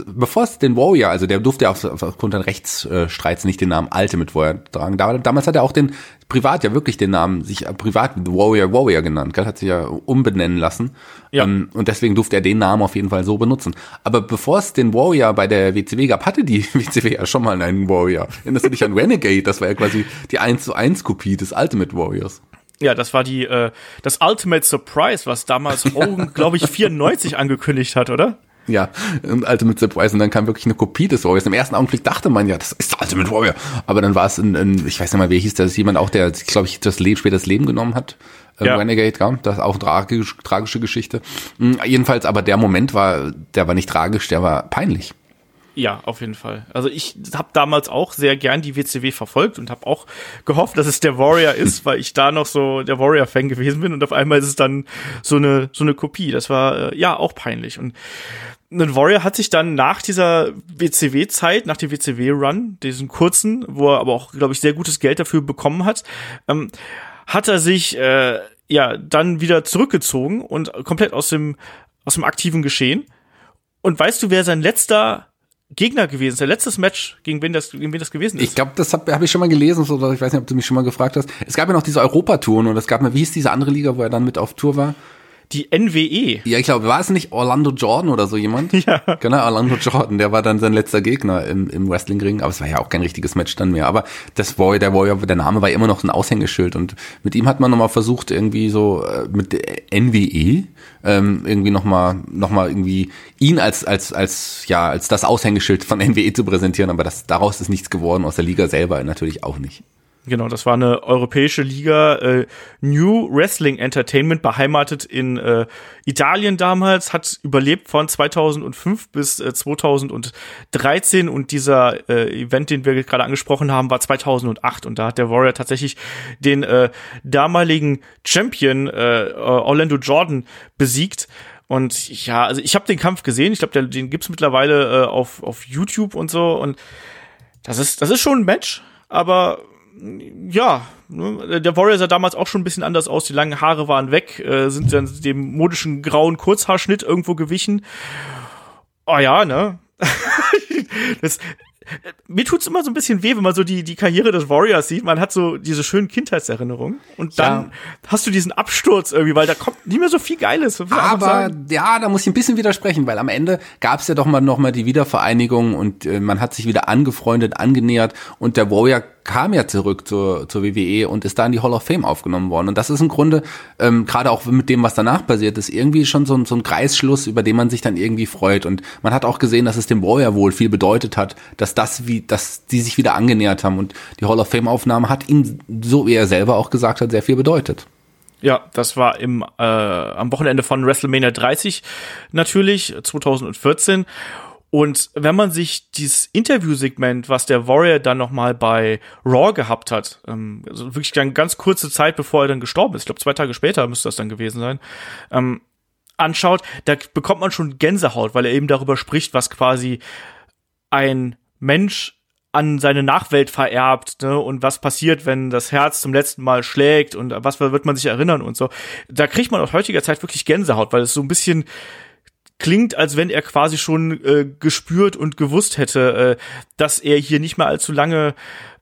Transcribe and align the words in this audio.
bevor 0.07 0.45
es 0.45 0.59
den 0.59 0.77
Warrior, 0.77 1.11
also 1.11 1.27
der 1.27 1.41
durfte 1.41 1.65
ja 1.65 1.71
auf, 1.71 1.85
aufgrund 1.85 2.35
des 2.35 2.47
Rechtsstreits 2.47 3.45
nicht 3.45 3.61
den 3.61 3.69
Namen 3.71 3.89
Ultimate 3.95 4.35
Warrior 4.35 4.65
tragen, 4.73 4.97
da, 4.97 5.19
damals 5.19 5.47
hat 5.47 5.57
er 5.57 5.63
auch 5.63 5.73
den 5.73 5.93
privat 6.29 6.63
ja 6.63 6.75
wirklich 6.75 6.97
den 6.97 7.11
Namen, 7.11 7.43
sich 7.43 7.67
äh, 7.67 7.73
privat 7.73 8.13
Warrior 8.17 8.73
Warrior 8.73 9.03
genannt, 9.03 9.33
gell? 9.33 9.47
hat 9.47 9.59
sich 9.59 9.69
ja 9.69 9.83
umbenennen 9.83 10.59
lassen. 10.59 10.91
Ja. 11.31 11.45
Ähm, 11.45 11.71
und 11.73 11.89
deswegen 11.89 12.15
durfte 12.15 12.37
er 12.37 12.43
den 12.43 12.59
Namen 12.59 12.83
auf 12.83 12.97
jeden 12.97 13.09
Fall 13.09 13.25
so 13.25 13.39
benutzen. 13.39 13.75
Aber 14.05 14.21
bevor 14.21 14.59
es 14.59 14.73
den 14.73 14.93
Warrior 14.93 15.33
bei 15.33 15.47
der 15.47 15.75
WCW 15.75 16.07
gab, 16.07 16.27
hatte 16.27 16.45
die 16.45 16.65
WCW 16.75 17.15
ja 17.15 17.27
schon 17.27 17.43
mal 17.43 17.61
einen 17.61 17.89
Warrior. 17.89 18.29
Erinnerst 18.45 18.67
du 18.67 18.71
dich 18.71 18.85
an 18.85 18.93
Renegade? 18.93 19.43
Das 19.43 19.61
war 19.61 19.69
ja 19.69 19.75
quasi 19.75 20.05
die 20.31 20.39
1 20.39 20.65
zu 20.65 20.75
1 20.75 21.05
Kopie 21.05 21.37
des 21.37 21.53
Ultimate 21.53 21.97
Warriors. 21.97 22.43
Ja, 22.81 22.95
das 22.95 23.13
war 23.13 23.25
die 23.25 23.45
äh, 23.45 23.71
das 24.03 24.19
Ultimate 24.21 24.65
Surprise, 24.65 25.27
was 25.27 25.47
damals 25.47 25.85
Hogan, 25.95 26.33
glaube 26.35 26.59
ich, 26.59 26.67
94 26.67 27.37
angekündigt 27.37 27.97
hat, 27.97 28.11
oder? 28.11 28.39
Ja, 28.69 28.91
Ultimate 29.23 29.79
Surprise 29.79 30.13
und 30.13 30.19
dann 30.21 30.31
kam 30.31 30.47
wirklich 30.47 30.67
eine 30.67 30.75
Kopie 30.75 31.09
des 31.09 31.25
Warriors. 31.25 31.47
Im 31.47 31.53
ersten 31.53 31.75
Augenblick 31.75 32.05
dachte 32.05 32.29
man 32.29 32.47
ja, 32.49 32.59
das 32.59 32.73
ist 32.73 32.93
der 32.93 33.03
Ultimate 33.03 33.31
Warrior. 33.31 33.55
Aber 33.87 34.01
dann 34.03 34.15
war 34.15 34.27
es 34.27 34.39
ein, 34.39 34.55
ein 34.57 34.87
ich 34.87 35.01
weiß 35.01 35.13
nicht 35.13 35.19
mal, 35.19 35.31
wer 35.31 35.39
hieß 35.39 35.55
das, 35.55 35.77
jemand 35.77 35.99
auch, 35.99 36.11
der, 36.11 36.31
glaube 36.31 36.69
ich, 36.69 36.81
das 36.81 37.01
Leben, 37.01 37.17
später 37.17 37.37
das 37.37 37.47
Leben 37.47 37.67
genommen 37.67 37.95
hat. 37.95 38.17
Ähm, 38.61 38.67
Ja. 38.67 38.77
Renegade, 38.77 39.13
ja, 39.19 39.39
das 39.43 39.55
ist 39.55 39.61
auch 39.61 39.79
tragisch, 39.79 40.37
tragische 40.45 40.81
Geschichte. 40.81 41.21
Mhm, 41.59 41.81
Jedenfalls, 41.85 42.25
aber 42.27 42.43
der 42.43 42.57
Moment 42.57 42.93
war, 42.95 43.33
der 43.55 43.67
war 43.67 43.75
nicht 43.75 43.89
tragisch, 43.89 44.29
der 44.29 44.43
war 44.43 44.65
peinlich. 44.69 45.15
Ja, 45.75 46.01
auf 46.07 46.23
jeden 46.23 46.35
Fall. 46.35 46.67
Also 46.75 46.89
ich 46.89 47.15
habe 47.37 47.51
damals 47.53 47.89
auch 47.89 48.13
sehr 48.13 48.37
gern 48.37 48.63
die 48.63 48.75
WCW 48.75 49.13
verfolgt 49.13 49.61
und 49.61 49.71
habe 49.71 49.87
auch 49.87 50.07
gehofft, 50.45 50.77
dass 50.77 50.89
es 50.89 50.99
der 50.99 51.19
Warrior 51.19 51.55
ist, 51.55 51.85
weil 51.87 52.01
ich 52.01 52.15
da 52.15 52.33
noch 52.33 52.47
so 52.47 52.83
der 52.83 52.99
Warrior-Fan 52.99 53.49
gewesen 53.49 53.81
bin 53.81 53.93
und 53.93 54.03
auf 54.03 54.13
einmal 54.13 54.41
ist 54.41 54.47
es 54.47 54.57
dann 54.57 54.87
so 55.23 55.37
eine 55.37 55.71
so 55.73 55.85
eine 55.85 55.95
Kopie. 55.95 56.33
Das 56.33 56.51
war 56.51 56.93
äh, 56.93 56.99
ja 56.99 57.17
auch 57.17 57.33
peinlich 57.33 57.79
und 57.79 57.93
ein 58.71 58.95
Warrior 58.95 59.25
hat 59.25 59.37
sich 59.37 59.51
dann 59.51 59.75
nach 59.75 60.03
dieser 60.03 60.53
WCW-Zeit, 60.67 61.67
nach 61.67 61.77
dem 61.77 61.91
WCW-Run, 61.91 62.79
diesen 62.83 63.09
kurzen, 63.09 63.65
wo 63.67 63.91
er 63.91 64.01
aber 64.01 64.13
auch, 64.13 64.33
glaube 64.33 64.53
ich, 64.53 64.61
sehr 64.61 64.75
gutes 64.75 65.01
Geld 65.01 65.19
dafür 65.19 65.41
bekommen 65.41 65.85
hat, 65.85 66.05
ähm, 66.49 66.71
hat 67.27 67.49
er 67.49 67.59
sich 67.59 67.97
äh, 67.97 68.41
ja 68.69 68.97
dann 68.99 69.41
wieder 69.41 69.65
zurückgezogen 69.65 70.43
und 70.43 70.73
komplett 70.85 71.13
aus 71.13 71.29
dem 71.29 71.57
aus 72.05 72.15
dem 72.15 72.25
aktiven 72.25 72.63
Geschehen. 72.63 73.05
Und 73.83 73.99
weißt 73.99 74.23
du, 74.23 74.31
wer 74.31 74.43
sein 74.43 74.63
letzter 74.63 75.29
Gegner 75.77 76.07
gewesen 76.09 76.35
ist, 76.35 76.41
der 76.41 76.47
letztes 76.47 76.79
Match, 76.79 77.19
gegen 77.23 77.43
wen 77.43 77.53
das, 77.53 77.73
gegen 77.73 77.93
wen 77.93 77.99
das 77.99 78.11
gewesen 78.11 78.39
ist? 78.39 78.45
Ich 78.45 78.55
glaube, 78.55 78.73
das 78.75 78.95
habe 78.95 79.13
hab 79.13 79.23
ich 79.23 79.31
schon 79.31 79.41
mal 79.41 79.49
gelesen, 79.49 79.85
so, 79.85 79.97
oder 79.97 80.13
ich 80.13 80.21
weiß 80.21 80.33
nicht, 80.33 80.41
ob 80.41 80.47
du 80.47 80.55
mich 80.55 80.65
schon 80.65 80.75
mal 80.75 80.85
gefragt 80.85 81.17
hast. 81.17 81.29
Es 81.47 81.55
gab 81.55 81.69
ja 81.69 81.75
noch 81.75 81.83
diese 81.83 82.01
Europatouren 82.01 82.67
und 82.67 82.77
es 82.79 82.87
gab 82.87 83.03
mal, 83.03 83.13
wie 83.13 83.19
hieß 83.19 83.33
diese 83.33 83.51
andere 83.51 83.71
Liga, 83.71 83.97
wo 83.97 84.03
er 84.03 84.09
dann 84.09 84.25
mit 84.25 84.39
auf 84.39 84.55
Tour 84.55 84.77
war? 84.77 84.95
Die. 85.53 85.69
NWE. 85.71 86.41
Ja, 86.45 86.59
ich 86.59 86.65
glaube, 86.65 86.87
war 86.87 87.01
es 87.01 87.11
nicht 87.11 87.33
Orlando 87.33 87.71
Jordan 87.71 88.11
oder 88.11 88.27
so 88.27 88.37
jemand? 88.37 88.73
Ja. 88.89 89.03
Genau, 89.21 89.45
Orlando 89.45 89.75
Jordan, 89.75 90.19
der 90.19 90.33
war 90.33 90.41
dann 90.41 90.61
sein 90.61 90.73
letzter 90.73 91.03
Gegner 91.03 91.45
im, 91.47 91.69
im 91.69 91.89
Wrestlingring, 91.91 92.41
aber 92.41 92.51
es 92.51 92.61
war 92.61 92.69
ja 92.69 92.79
auch 92.79 92.89
kein 92.89 93.03
richtiges 93.03 93.35
Match 93.35 93.55
dann 93.57 93.73
mehr. 93.73 93.87
Aber 93.87 94.05
das 94.35 94.59
Warrior, 94.59 94.79
der 94.79 94.95
Warrior, 94.95 95.17
der 95.17 95.37
Name 95.37 95.61
war 95.61 95.69
immer 95.69 95.87
noch 95.87 96.05
ein 96.05 96.11
Aushängeschild 96.11 96.77
und 96.77 96.95
mit 97.23 97.35
ihm 97.35 97.47
hat 97.47 97.61
man 97.61 97.71
nochmal 97.71 97.89
versucht, 97.89 98.31
irgendwie 98.31 98.71
so 98.71 99.05
äh, 99.05 99.29
mit 99.31 99.53
NWE 99.93 100.65
ähm, 101.05 101.43
irgendwie 101.45 101.71
nochmal 101.71 102.23
noch 102.31 102.51
mal 102.51 102.69
irgendwie 102.69 103.11
ihn 103.39 103.59
als, 103.59 103.85
als, 103.85 104.13
als, 104.13 104.65
ja, 104.69 104.89
als 104.89 105.09
das 105.09 105.25
Aushängeschild 105.25 105.85
von 105.85 105.99
NWE 105.99 106.33
zu 106.33 106.45
präsentieren, 106.45 106.91
aber 106.91 107.05
das, 107.05 107.27
daraus 107.27 107.61
ist 107.61 107.69
nichts 107.69 107.91
geworden, 107.91 108.25
aus 108.25 108.37
der 108.37 108.45
Liga 108.45 108.69
selber 108.69 109.03
natürlich 109.05 109.45
auch 109.45 109.59
nicht. 109.59 109.83
Genau, 110.29 110.49
das 110.49 110.67
war 110.67 110.75
eine 110.75 111.03
europäische 111.03 111.63
Liga, 111.63 112.17
äh, 112.17 112.47
New 112.81 113.29
Wrestling 113.31 113.79
Entertainment, 113.79 114.43
beheimatet 114.43 115.05
in 115.05 115.37
äh, 115.37 115.67
Italien 116.05 116.57
damals, 116.57 117.13
hat 117.13 117.39
überlebt 117.43 117.89
von 117.89 118.09
2005 118.09 119.11
bis 119.11 119.41
äh, 119.41 119.53
2013 119.53 121.29
und 121.29 121.51
dieser 121.51 122.09
äh, 122.09 122.43
Event, 122.43 122.71
den 122.71 122.85
wir 122.85 123.03
gerade 123.03 123.25
angesprochen 123.25 123.73
haben, 123.73 123.91
war 123.91 124.01
2008 124.01 124.87
und 124.87 124.99
da 124.99 125.09
hat 125.09 125.19
der 125.19 125.31
Warrior 125.31 125.55
tatsächlich 125.55 125.97
den 126.41 126.63
äh, 126.63 126.91
damaligen 127.25 128.01
Champion 128.25 128.89
äh, 128.89 129.33
Orlando 129.37 129.97
Jordan 129.97 130.45
besiegt. 130.77 131.29
Und 131.67 132.27
ja, 132.27 132.45
also 132.45 132.63
ich 132.63 132.75
habe 132.75 132.87
den 132.87 132.99
Kampf 132.99 133.23
gesehen, 133.23 133.53
ich 133.53 133.59
glaube, 133.59 133.87
den 133.87 134.09
gibt's 134.09 134.31
mittlerweile 134.31 135.03
äh, 135.03 135.07
auf, 135.07 135.43
auf 135.43 135.67
YouTube 135.67 136.15
und 136.15 136.31
so 136.31 136.53
und 136.55 136.79
das 137.63 137.79
ist, 137.79 138.01
das 138.01 138.09
ist 138.09 138.21
schon 138.21 138.41
ein 138.41 138.45
Match, 138.47 138.83
aber 139.11 139.63
ja, 140.51 140.87
ne, 141.09 141.61
der 141.61 141.77
Warrior 141.77 141.99
sah 141.99 142.07
damals 142.07 142.35
auch 142.35 142.47
schon 142.47 142.61
ein 142.61 142.65
bisschen 142.65 142.83
anders 142.83 143.09
aus. 143.09 143.25
Die 143.25 143.33
langen 143.33 143.61
Haare 143.61 143.89
waren 143.89 144.11
weg, 144.11 144.39
äh, 144.41 144.69
sind 144.71 144.93
dann 144.93 145.09
dem 145.23 145.57
modischen 145.57 146.03
grauen 146.03 146.37
Kurzhaarschnitt 146.37 147.03
irgendwo 147.03 147.35
gewichen. 147.35 147.85
Oh 149.07 149.19
ja, 149.19 149.45
ne? 149.45 149.79
das, 151.23 151.39
mir 152.27 152.45
tut's 152.45 152.67
immer 152.67 152.85
so 152.85 152.91
ein 152.91 152.95
bisschen 152.95 153.23
weh, 153.23 153.35
wenn 153.35 153.43
man 153.43 153.55
so 153.55 153.65
die, 153.65 153.83
die 153.83 153.97
Karriere 153.97 154.31
des 154.31 154.49
Warriors 154.51 154.89
sieht. 154.89 155.05
Man 155.05 155.19
hat 155.19 155.33
so 155.33 155.57
diese 155.57 155.83
schönen 155.83 156.09
Kindheitserinnerungen 156.09 157.01
und 157.17 157.39
dann 157.39 157.65
Ja. 157.65 157.71
hast 158.09 158.27
du 158.27 158.31
diesen 158.31 158.53
Absturz 158.53 159.13
irgendwie, 159.13 159.35
weil 159.35 159.47
da 159.47 159.55
kommt 159.55 159.87
nicht 159.87 159.99
mehr 159.99 160.11
so 160.11 160.19
viel 160.19 160.37
Geiles. 160.37 160.81
Aber 160.91 161.51
ja, 161.71 161.99
da 161.99 162.09
muss 162.11 162.23
ich 162.23 162.27
ein 162.27 162.35
bisschen 162.35 162.59
widersprechen, 162.59 163.07
weil 163.07 163.19
am 163.19 163.29
Ende 163.31 163.59
gab 163.81 164.01
es 164.01 164.09
ja 164.09 164.15
doch 164.15 164.27
mal 164.27 164.41
noch 164.43 164.59
mal 164.59 164.73
die 164.73 164.85
Wiedervereinigung 164.85 165.75
und 165.75 166.05
äh, 166.05 166.21
man 166.21 166.41
hat 166.41 166.53
sich 166.55 166.67
wieder 166.67 166.89
angefreundet, 166.89 167.59
angenähert 167.59 168.13
und 168.39 168.57
der 168.59 168.71
Warrior 168.71 169.03
kam 169.29 169.53
ja 169.53 169.69
zurück 169.69 170.09
zur, 170.09 170.49
zur 170.49 170.65
WWE 170.65 171.07
und 171.07 171.27
ist 171.27 171.39
da 171.39 171.45
in 171.45 171.53
die 171.53 171.61
Hall 171.61 171.75
of 171.75 171.83
Fame 171.83 172.07
aufgenommen 172.07 172.49
worden. 172.49 172.69
Und 172.69 172.79
das 172.79 172.89
ist 172.89 173.01
im 173.03 173.09
Grunde, 173.09 173.43
ähm, 173.79 174.07
gerade 174.07 174.31
auch 174.31 174.47
mit 174.47 174.71
dem, 174.71 174.83
was 174.83 174.95
danach 174.95 175.27
passiert 175.27 175.59
ist, 175.59 175.69
irgendwie 175.69 176.07
schon 176.07 176.25
so, 176.25 176.43
so 176.47 176.55
ein 176.55 176.63
Kreisschluss, 176.63 177.27
über 177.27 177.43
den 177.43 177.55
man 177.55 177.69
sich 177.69 177.83
dann 177.83 177.99
irgendwie 177.99 178.25
freut. 178.25 178.65
Und 178.65 178.81
man 179.03 179.13
hat 179.13 179.27
auch 179.27 179.39
gesehen, 179.39 179.67
dass 179.67 179.77
es 179.77 179.87
dem 179.87 180.03
Warrior 180.03 180.35
wohl 180.35 180.51
viel 180.51 180.71
bedeutet 180.71 181.19
hat, 181.19 181.37
dass 181.59 181.75
das 181.75 182.07
wie, 182.07 182.23
dass 182.23 182.65
die 182.67 182.81
sich 182.81 182.97
wieder 182.97 183.15
angenähert 183.15 183.65
haben. 183.65 183.79
Und 183.79 183.93
die 184.19 184.25
Hall 184.25 184.41
of 184.41 184.49
Fame 184.49 184.67
Aufnahme 184.67 185.11
hat 185.11 185.29
ihm, 185.29 185.59
so 185.83 186.07
wie 186.07 186.15
er 186.15 186.27
selber 186.27 186.57
auch 186.57 186.71
gesagt 186.71 187.03
hat, 187.03 187.11
sehr 187.11 187.23
viel 187.23 187.37
bedeutet. 187.37 187.87
Ja, 188.41 188.65
das 188.73 188.97
war 188.97 189.21
im 189.21 189.45
äh, 189.59 189.63
am 189.63 190.33
Wochenende 190.33 190.63
von 190.63 190.87
WrestleMania 190.87 191.33
30 191.33 191.83
natürlich 192.33 192.95
2014 193.03 194.07
und 194.71 195.11
wenn 195.15 195.35
man 195.35 195.51
sich 195.51 195.91
dieses 195.93 196.27
Interviewsegment, 196.27 197.29
was 197.29 197.47
der 197.47 197.67
Warrior 197.67 197.99
dann 197.99 198.19
noch 198.19 198.31
mal 198.31 198.55
bei 198.55 199.01
Raw 199.25 199.53
gehabt 199.53 199.91
hat, 199.91 200.21
ähm, 200.27 200.63
also 200.69 200.87
wirklich 200.95 201.13
dann 201.13 201.35
ganz 201.35 201.57
kurze 201.57 201.91
Zeit 201.91 202.17
bevor 202.17 202.43
er 202.45 202.49
dann 202.49 202.61
gestorben 202.61 202.95
ist, 202.95 203.03
ich 203.03 203.07
glaube 203.07 203.21
zwei 203.21 203.33
Tage 203.33 203.55
später 203.55 203.87
müsste 203.87 204.09
das 204.09 204.17
dann 204.17 204.29
gewesen 204.29 204.61
sein, 204.61 204.79
ähm, 205.31 205.63
anschaut, 206.19 206.63
da 206.85 206.97
bekommt 207.15 207.41
man 207.41 207.51
schon 207.51 207.79
Gänsehaut, 207.79 208.35
weil 208.35 208.45
er 208.45 208.53
eben 208.53 208.67
darüber 208.67 208.97
spricht, 208.97 209.35
was 209.35 209.51
quasi 209.51 210.01
ein 210.91 211.37
Mensch 211.61 212.19
an 212.53 212.79
seine 212.79 213.03
Nachwelt 213.03 213.51
vererbt, 213.51 214.23
ne, 214.23 214.39
und 214.39 214.63
was 214.63 214.81
passiert, 214.81 215.27
wenn 215.27 215.51
das 215.51 215.71
Herz 215.71 216.01
zum 216.01 216.13
letzten 216.13 216.43
Mal 216.43 216.63
schlägt 216.63 217.15
und 217.15 217.33
was 217.37 217.61
wird 217.61 217.85
man 217.85 217.95
sich 217.95 218.07
erinnern 218.07 218.43
und 218.43 218.57
so. 218.57 218.69
Da 219.09 219.27
kriegt 219.27 219.51
man 219.53 219.61
aus 219.61 219.73
heutiger 219.73 220.03
Zeit 220.03 220.23
wirklich 220.23 220.45
Gänsehaut, 220.45 220.93
weil 220.93 221.03
es 221.03 221.15
so 221.15 221.21
ein 221.21 221.29
bisschen 221.29 221.65
klingt, 222.59 222.97
als 222.97 223.17
wenn 223.17 223.31
er 223.31 223.43
quasi 223.43 223.79
schon 223.79 224.25
äh, 224.25 224.47
gespürt 224.59 225.17
und 225.17 225.37
gewusst 225.37 225.79
hätte, 225.79 226.37
äh, 226.39 226.43
dass 226.77 226.99
er 226.99 227.17
hier 227.19 227.41
nicht 227.41 227.57
mehr 227.57 227.69
allzu 227.69 227.93
lange 227.93 228.35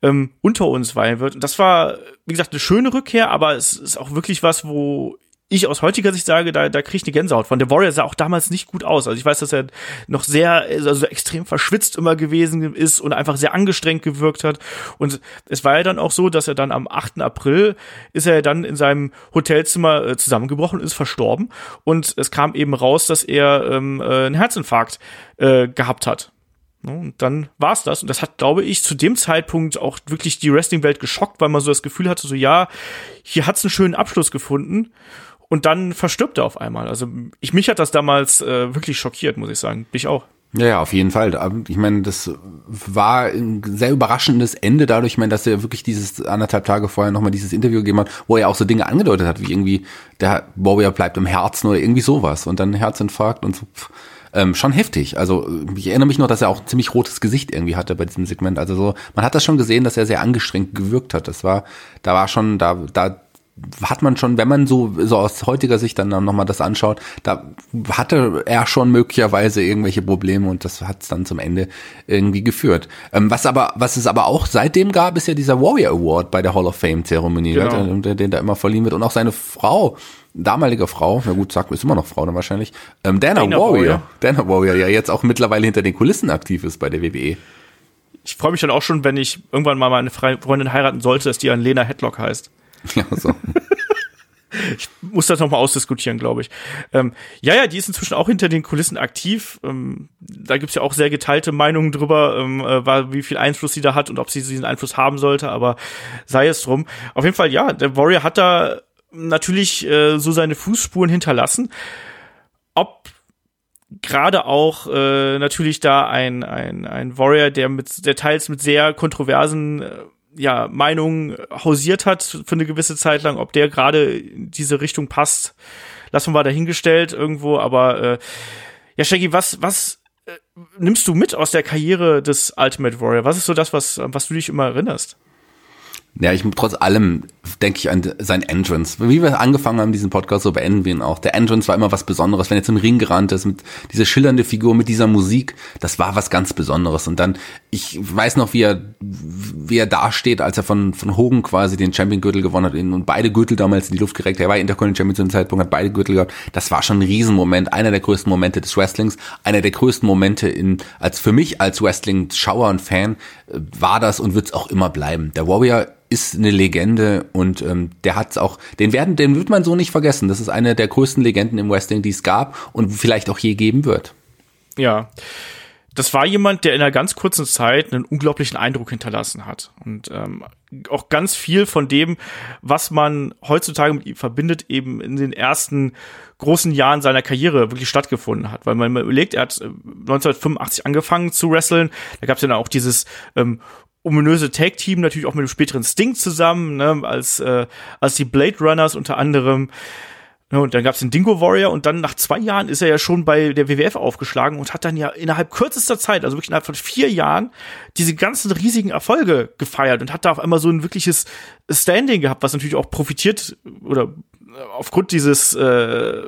ähm, 0.02 0.32
unter 0.40 0.66
uns 0.66 0.96
weilen 0.96 1.20
wird. 1.20 1.34
Und 1.34 1.44
das 1.44 1.58
war, 1.58 1.98
wie 2.24 2.32
gesagt, 2.32 2.52
eine 2.52 2.60
schöne 2.60 2.92
Rückkehr, 2.92 3.30
aber 3.30 3.54
es 3.54 3.74
ist 3.74 3.96
auch 3.96 4.12
wirklich 4.12 4.42
was, 4.42 4.64
wo 4.64 5.18
ich 5.48 5.68
aus 5.68 5.80
heutiger 5.80 6.12
Sicht 6.12 6.26
sage, 6.26 6.50
da, 6.50 6.68
da 6.68 6.82
kriege 6.82 6.96
ich 6.96 7.04
eine 7.04 7.12
Gänsehaut 7.12 7.46
von. 7.46 7.60
Der 7.60 7.70
Warrior 7.70 7.92
sah 7.92 8.02
auch 8.02 8.14
damals 8.14 8.50
nicht 8.50 8.66
gut 8.66 8.82
aus. 8.82 9.06
Also 9.06 9.16
ich 9.16 9.24
weiß, 9.24 9.38
dass 9.38 9.52
er 9.52 9.66
noch 10.08 10.24
sehr, 10.24 10.62
also 10.62 11.06
extrem 11.06 11.46
verschwitzt 11.46 11.96
immer 11.96 12.16
gewesen 12.16 12.74
ist 12.74 13.00
und 13.00 13.12
einfach 13.12 13.36
sehr 13.36 13.54
angestrengt 13.54 14.02
gewirkt 14.02 14.42
hat. 14.42 14.58
Und 14.98 15.20
es 15.48 15.64
war 15.64 15.76
ja 15.76 15.84
dann 15.84 16.00
auch 16.00 16.10
so, 16.10 16.30
dass 16.30 16.48
er 16.48 16.56
dann 16.56 16.72
am 16.72 16.88
8. 16.88 17.20
April 17.20 17.76
ist 18.12 18.26
er 18.26 18.42
dann 18.42 18.64
in 18.64 18.74
seinem 18.74 19.12
Hotelzimmer 19.34 20.04
äh, 20.04 20.16
zusammengebrochen 20.16 20.80
und 20.80 20.84
ist 20.84 20.94
verstorben. 20.94 21.50
Und 21.84 22.14
es 22.16 22.32
kam 22.32 22.54
eben 22.56 22.74
raus, 22.74 23.06
dass 23.06 23.22
er 23.22 23.70
ähm, 23.70 24.00
äh, 24.00 24.26
einen 24.26 24.34
Herzinfarkt 24.34 24.98
äh, 25.36 25.68
gehabt 25.68 26.08
hat. 26.08 26.32
Ne, 26.82 26.92
Und 26.92 27.22
dann 27.22 27.48
war's 27.58 27.84
das. 27.84 28.02
Und 28.02 28.08
das 28.08 28.20
hat, 28.20 28.38
glaube 28.38 28.64
ich, 28.64 28.82
zu 28.82 28.96
dem 28.96 29.16
Zeitpunkt 29.16 29.78
auch 29.78 29.98
wirklich 30.06 30.38
die 30.38 30.52
Wrestling-Welt 30.52 30.98
geschockt, 30.98 31.40
weil 31.40 31.48
man 31.48 31.60
so 31.60 31.70
das 31.70 31.82
Gefühl 31.82 32.08
hatte, 32.08 32.26
so 32.26 32.34
ja, 32.34 32.68
hier 33.22 33.46
hat's 33.46 33.64
einen 33.64 33.70
schönen 33.70 33.94
Abschluss 33.94 34.30
gefunden. 34.30 34.92
Und 35.48 35.66
dann 35.66 35.92
verstirbt 35.92 36.38
er 36.38 36.44
auf 36.44 36.60
einmal. 36.60 36.88
Also 36.88 37.08
ich 37.40 37.52
mich 37.52 37.68
hat 37.68 37.78
das 37.78 37.90
damals 37.90 38.40
äh, 38.40 38.74
wirklich 38.74 38.98
schockiert, 38.98 39.36
muss 39.36 39.50
ich 39.50 39.58
sagen. 39.58 39.86
Dich 39.94 40.06
auch. 40.06 40.24
Ja, 40.52 40.66
ja, 40.66 40.80
auf 40.80 40.92
jeden 40.92 41.10
Fall. 41.10 41.38
Ich 41.68 41.76
meine, 41.76 42.02
das 42.02 42.30
war 42.66 43.26
ein 43.26 43.62
sehr 43.64 43.90
überraschendes 43.90 44.54
Ende 44.54 44.86
dadurch, 44.86 45.14
ich 45.14 45.18
meine, 45.18 45.30
dass 45.30 45.46
er 45.46 45.62
wirklich 45.62 45.82
dieses 45.82 46.24
anderthalb 46.24 46.64
Tage 46.64 46.88
vorher 46.88 47.12
nochmal 47.12 47.32
dieses 47.32 47.52
Interview 47.52 47.78
gegeben 47.78 48.00
hat, 48.00 48.10
wo 48.26 48.36
er 48.36 48.48
auch 48.48 48.54
so 48.54 48.64
Dinge 48.64 48.86
angedeutet 48.86 49.26
hat, 49.26 49.40
wie 49.40 49.52
irgendwie, 49.52 49.84
der 50.20 50.46
Warrior 50.54 50.92
bleibt 50.92 51.16
im 51.16 51.26
Herzen 51.26 51.66
oder 51.66 51.78
irgendwie 51.78 52.00
sowas 52.00 52.46
und 52.46 52.58
dann 52.58 52.72
Herzinfarkt 52.72 53.44
und 53.44 53.56
so. 53.56 53.66
Pff, 53.74 53.90
Ähm, 54.34 54.54
schon 54.54 54.72
heftig. 54.72 55.16
Also 55.18 55.48
ich 55.76 55.86
erinnere 55.86 56.08
mich 56.08 56.18
noch, 56.18 56.26
dass 56.26 56.42
er 56.42 56.50
auch 56.50 56.64
ziemlich 56.66 56.92
rotes 56.94 57.20
Gesicht 57.20 57.52
irgendwie 57.52 57.74
hatte 57.74 57.94
bei 57.94 58.04
diesem 58.04 58.26
Segment. 58.26 58.58
Also 58.58 58.74
so, 58.74 58.94
man 59.14 59.24
hat 59.24 59.34
das 59.34 59.44
schon 59.44 59.56
gesehen, 59.56 59.82
dass 59.82 59.96
er 59.96 60.04
sehr 60.04 60.20
angestrengt 60.20 60.74
gewirkt 60.74 61.14
hat. 61.14 61.26
Das 61.26 61.42
war, 61.42 61.64
da 62.02 62.12
war 62.12 62.28
schon, 62.28 62.58
da, 62.58 62.74
da 62.92 63.22
hat 63.82 64.02
man 64.02 64.16
schon, 64.16 64.36
wenn 64.36 64.48
man 64.48 64.66
so, 64.66 64.92
so 64.98 65.16
aus 65.16 65.46
heutiger 65.46 65.78
Sicht 65.78 65.98
dann 65.98 66.08
nochmal 66.08 66.44
das 66.44 66.60
anschaut, 66.60 67.00
da 67.22 67.44
hatte 67.90 68.42
er 68.44 68.66
schon 68.66 68.90
möglicherweise 68.90 69.62
irgendwelche 69.62 70.02
Probleme 70.02 70.48
und 70.48 70.64
das 70.64 70.82
hat 70.82 71.02
es 71.02 71.08
dann 71.08 71.24
zum 71.24 71.38
Ende 71.38 71.68
irgendwie 72.06 72.44
geführt. 72.44 72.88
Ähm, 73.12 73.30
was 73.30 73.46
aber, 73.46 73.72
was 73.76 73.96
es 73.96 74.06
aber 74.06 74.26
auch 74.26 74.46
seitdem 74.46 74.92
gab, 74.92 75.16
ist 75.16 75.26
ja 75.26 75.34
dieser 75.34 75.60
Warrior 75.60 75.92
Award 75.92 76.30
bei 76.30 76.42
der 76.42 76.54
Hall 76.54 76.66
of 76.66 76.76
Fame 76.76 77.04
Zeremonie, 77.04 77.54
genau. 77.54 77.82
ne, 77.82 78.00
der, 78.02 78.14
den 78.14 78.30
da 78.30 78.38
immer 78.38 78.56
verliehen 78.56 78.84
wird 78.84 78.92
und 78.92 79.02
auch 79.02 79.10
seine 79.10 79.32
Frau, 79.32 79.96
damalige 80.34 80.86
Frau, 80.86 81.22
na 81.24 81.32
gut, 81.32 81.50
sagt 81.50 81.72
ist 81.72 81.82
immer 81.82 81.94
noch 81.94 82.06
Frau 82.06 82.26
dann 82.26 82.34
wahrscheinlich, 82.34 82.72
ähm, 83.04 83.20
Dana, 83.20 83.40
Dana 83.40 83.56
Warrior, 83.56 83.72
Warrior, 83.72 84.02
Dana 84.20 84.48
Warrior, 84.48 84.74
ja 84.74 84.88
jetzt 84.88 85.10
auch 85.10 85.22
mittlerweile 85.22 85.64
hinter 85.64 85.80
den 85.80 85.94
Kulissen 85.94 86.28
aktiv 86.28 86.62
ist 86.62 86.78
bei 86.78 86.90
der 86.90 87.00
WWE. 87.00 87.38
Ich 88.22 88.36
freue 88.36 88.50
mich 88.50 88.60
dann 88.60 88.70
auch 88.70 88.82
schon, 88.82 89.02
wenn 89.04 89.16
ich 89.16 89.38
irgendwann 89.52 89.78
mal 89.78 89.88
meine 89.88 90.10
Freundin 90.10 90.72
heiraten 90.72 91.00
sollte, 91.00 91.30
dass 91.30 91.38
die 91.38 91.48
an 91.50 91.60
Lena 91.60 91.82
Headlock 91.82 92.18
heißt. 92.18 92.50
Ja, 92.94 93.04
so. 93.10 93.34
ich 94.76 94.88
muss 95.00 95.26
das 95.26 95.40
nochmal 95.40 95.60
ausdiskutieren, 95.60 96.18
glaube 96.18 96.42
ich. 96.42 96.50
Ähm, 96.92 97.12
ja, 97.40 97.54
ja, 97.54 97.66
die 97.66 97.78
ist 97.78 97.88
inzwischen 97.88 98.14
auch 98.14 98.28
hinter 98.28 98.48
den 98.48 98.62
Kulissen 98.62 98.96
aktiv. 98.96 99.60
Ähm, 99.62 100.08
da 100.20 100.58
gibt's 100.58 100.74
ja 100.74 100.82
auch 100.82 100.92
sehr 100.92 101.10
geteilte 101.10 101.52
Meinungen 101.52 101.92
drüber, 101.92 102.38
ähm, 102.38 102.60
äh, 102.60 103.12
wie 103.12 103.22
viel 103.22 103.36
Einfluss 103.36 103.72
sie 103.72 103.80
da 103.80 103.94
hat 103.94 104.10
und 104.10 104.18
ob 104.18 104.30
sie 104.30 104.40
diesen 104.40 104.64
Einfluss 104.64 104.96
haben 104.96 105.18
sollte, 105.18 105.50
aber 105.50 105.76
sei 106.24 106.48
es 106.48 106.62
drum. 106.62 106.86
Auf 107.14 107.24
jeden 107.24 107.36
Fall, 107.36 107.52
ja, 107.52 107.72
der 107.72 107.96
Warrior 107.96 108.22
hat 108.22 108.38
da 108.38 108.80
natürlich 109.12 109.86
äh, 109.86 110.18
so 110.18 110.32
seine 110.32 110.54
Fußspuren 110.54 111.10
hinterlassen. 111.10 111.70
Ob 112.74 113.08
gerade 114.02 114.44
auch 114.46 114.86
äh, 114.92 115.38
natürlich 115.38 115.80
da 115.80 116.08
ein, 116.08 116.42
ein, 116.42 116.86
ein 116.86 117.18
Warrior, 117.18 117.50
der 117.50 117.68
mit 117.68 118.04
der 118.04 118.16
teils 118.16 118.48
mit 118.48 118.60
sehr 118.60 118.92
kontroversen 118.94 119.82
äh, 119.82 119.90
ja, 120.36 120.68
Meinungen 120.70 121.36
hausiert 121.50 122.06
hat 122.06 122.22
für 122.22 122.54
eine 122.54 122.66
gewisse 122.66 122.96
Zeit 122.96 123.22
lang, 123.22 123.36
ob 123.36 123.52
der 123.52 123.68
gerade 123.68 124.18
in 124.18 124.50
diese 124.50 124.80
Richtung 124.80 125.08
passt, 125.08 125.54
lassen 126.12 126.28
wir 126.28 126.34
mal 126.34 126.42
dahingestellt 126.42 127.12
irgendwo, 127.12 127.58
aber 127.58 128.02
äh, 128.02 128.18
ja, 128.96 129.04
Shaggy, 129.04 129.32
was, 129.32 129.60
was 129.60 130.00
äh, 130.26 130.32
nimmst 130.78 131.06
du 131.08 131.14
mit 131.14 131.34
aus 131.34 131.50
der 131.50 131.62
Karriere 131.62 132.22
des 132.22 132.52
Ultimate 132.56 133.00
Warrior? 133.00 133.24
Was 133.24 133.36
ist 133.36 133.46
so 133.46 133.54
das, 133.54 133.72
was, 133.72 134.00
was 134.02 134.28
du 134.28 134.34
dich 134.34 134.48
immer 134.48 134.66
erinnerst? 134.66 135.16
Ja, 136.18 136.32
ich 136.32 136.44
trotz 136.54 136.74
allem 136.74 137.24
denke 137.62 137.78
ich 137.78 137.90
an 137.90 138.02
sein 138.18 138.42
Entrance. 138.42 138.96
Wie 139.08 139.22
wir 139.22 139.40
angefangen 139.40 139.80
haben, 139.80 139.92
diesen 139.92 140.10
Podcast, 140.10 140.42
so 140.42 140.52
beenden 140.52 140.84
wir 140.84 140.92
ihn 140.92 141.02
auch. 141.02 141.18
Der 141.18 141.34
Entrance 141.34 141.68
war 141.68 141.74
immer 141.74 141.92
was 141.92 142.04
Besonderes. 142.04 142.50
Wenn 142.50 142.58
er 142.58 142.64
zum 142.64 142.76
Ring 142.76 142.98
gerannt 142.98 143.32
ist, 143.32 143.44
mit 143.44 143.62
dieser 143.92 144.04
schillernde 144.04 144.44
Figur, 144.44 144.74
mit 144.74 144.88
dieser 144.88 145.06
Musik, 145.06 145.54
das 145.80 145.98
war 145.98 146.16
was 146.16 146.30
ganz 146.30 146.52
Besonderes. 146.52 147.08
Und 147.08 147.20
dann, 147.20 147.38
ich 147.70 147.98
weiß 148.00 148.36
noch, 148.36 148.52
wie 148.52 148.62
er, 148.62 148.82
wie 149.00 149.78
er 149.78 149.86
dasteht, 149.86 150.40
als 150.40 150.56
er 150.56 150.62
von, 150.62 150.94
von 150.94 151.16
Hogan 151.16 151.42
quasi 151.42 151.76
den 151.76 151.92
Champion-Gürtel 151.92 152.42
gewonnen 152.42 152.66
hat 152.66 152.74
und 152.74 153.06
beide 153.06 153.30
Gürtel 153.30 153.56
damals 153.56 153.88
in 153.88 153.94
die 153.94 154.00
Luft 154.00 154.16
gereckt. 154.16 154.40
Er 154.40 154.48
war 154.48 154.56
Intercontinental 154.56 154.96
Champion 154.96 155.16
zu 155.16 155.22
dem 155.22 155.30
Zeitpunkt, 155.30 155.64
hat 155.64 155.70
beide 155.70 155.90
Gürtel 155.90 156.14
gehabt. 156.16 156.32
Das 156.52 156.70
war 156.70 156.82
schon 156.82 156.98
ein 156.98 157.02
Riesenmoment. 157.02 157.72
Einer 157.72 157.90
der 157.90 158.00
größten 158.00 158.30
Momente 158.30 158.60
des 158.60 158.76
Wrestlings. 158.76 159.16
Einer 159.44 159.60
der 159.60 159.70
größten 159.70 160.06
Momente 160.06 160.48
in, 160.48 160.78
als 160.98 161.18
für 161.18 161.32
mich 161.32 161.60
als 161.60 161.82
Wrestling-Schauer 161.82 162.68
und 162.68 162.80
Fan, 162.80 163.16
äh, 163.48 163.60
war 163.78 164.00
das 164.00 164.20
und 164.20 164.34
wird 164.34 164.46
es 164.46 164.52
auch 164.52 164.68
immer 164.68 164.90
bleiben. 164.90 165.32
Der 165.36 165.46
Warrior 165.46 165.86
ist 166.08 166.36
eine 166.36 166.50
Legende 166.50 167.26
und 167.36 167.62
ähm, 167.62 167.90
der 168.04 168.16
hat's 168.16 168.38
auch, 168.38 168.58
den 168.78 168.92
werden, 168.92 169.16
den 169.16 169.36
wird 169.36 169.50
man 169.50 169.62
so 169.62 169.76
nicht 169.76 169.90
vergessen. 169.90 170.28
Das 170.28 170.40
ist 170.40 170.48
eine 170.48 170.74
der 170.74 170.88
größten 170.88 171.22
Legenden 171.22 171.58
im 171.58 171.70
Wrestling, 171.70 172.02
die 172.02 172.10
es 172.10 172.22
gab 172.22 172.56
und 172.72 172.90
vielleicht 172.90 173.28
auch 173.30 173.38
je 173.38 173.54
geben 173.54 173.84
wird. 173.84 174.14
Ja. 174.78 175.10
Das 175.94 176.12
war 176.12 176.26
jemand, 176.26 176.64
der 176.64 176.74
in 176.74 176.82
einer 176.82 176.90
ganz 176.90 177.14
kurzen 177.14 177.46
Zeit 177.46 177.92
einen 177.92 178.04
unglaublichen 178.04 178.58
Eindruck 178.58 178.90
hinterlassen 178.90 179.46
hat. 179.46 179.72
Und 179.82 180.10
ähm, 180.12 180.44
auch 180.90 181.08
ganz 181.08 181.34
viel 181.34 181.64
von 181.64 181.88
dem, 181.88 182.18
was 182.60 182.90
man 182.90 183.34
heutzutage 183.46 183.94
mit 183.94 184.04
ihm 184.04 184.14
verbindet, 184.14 184.66
eben 184.68 185.00
in 185.00 185.16
den 185.16 185.32
ersten 185.32 185.94
großen 186.36 186.72
Jahren 186.72 187.00
seiner 187.00 187.22
Karriere 187.22 187.70
wirklich 187.70 187.88
stattgefunden 187.88 188.52
hat. 188.52 188.66
Weil 188.66 188.74
man 188.74 188.94
überlegt, 188.94 189.32
er 189.32 189.42
hat 189.42 189.58
1985 189.62 190.84
äh, 190.84 190.86
angefangen 190.86 191.32
zu 191.32 191.50
wresteln. 191.50 191.90
Da 192.20 192.26
gab 192.26 192.36
es 192.36 192.42
dann 192.42 192.52
auch 192.52 192.68
dieses 192.68 193.06
ähm, 193.34 193.60
ominöse 194.06 194.50
Tag-Team, 194.50 195.00
natürlich 195.00 195.26
auch 195.26 195.34
mit 195.34 195.42
dem 195.42 195.48
späteren 195.48 195.82
Sting 195.82 196.14
zusammen, 196.14 196.76
ne, 196.76 197.00
als, 197.02 197.40
äh, 197.40 197.66
als 198.00 198.14
die 198.14 198.24
Blade 198.24 198.56
Runners 198.60 198.94
unter 198.94 199.18
anderem. 199.18 199.70
Ja, 200.52 200.58
und 200.58 200.74
dann 200.74 200.84
gab's 200.84 201.00
den 201.00 201.10
Dingo 201.10 201.40
Warrior 201.40 201.72
und 201.72 201.86
dann 201.86 202.00
nach 202.00 202.14
zwei 202.14 202.38
Jahren 202.38 202.68
ist 202.68 202.80
er 202.80 202.86
ja 202.86 202.98
schon 202.98 203.24
bei 203.24 203.52
der 203.52 203.68
WWF 203.68 203.96
aufgeschlagen 203.96 204.60
und 204.60 204.72
hat 204.72 204.84
dann 204.84 204.96
ja 204.96 205.08
innerhalb 205.08 205.50
kürzester 205.50 205.98
Zeit, 205.98 206.24
also 206.24 206.36
wirklich 206.36 206.50
innerhalb 206.50 206.66
von 206.66 206.76
vier 206.76 207.10
Jahren, 207.10 207.50
diese 207.96 208.14
ganzen 208.14 208.52
riesigen 208.52 208.90
Erfolge 208.90 209.52
gefeiert 209.58 210.02
und 210.02 210.12
hat 210.12 210.24
da 210.24 210.30
auf 210.30 210.38
einmal 210.38 210.60
so 210.60 210.68
ein 210.70 210.84
wirkliches 210.84 211.24
Standing 211.68 212.20
gehabt, 212.20 212.44
was 212.44 212.52
natürlich 212.52 212.76
auch 212.76 212.90
profitiert 212.90 213.56
oder 213.82 214.14
aufgrund 214.78 215.10
dieses 215.10 215.52
äh, 215.54 216.22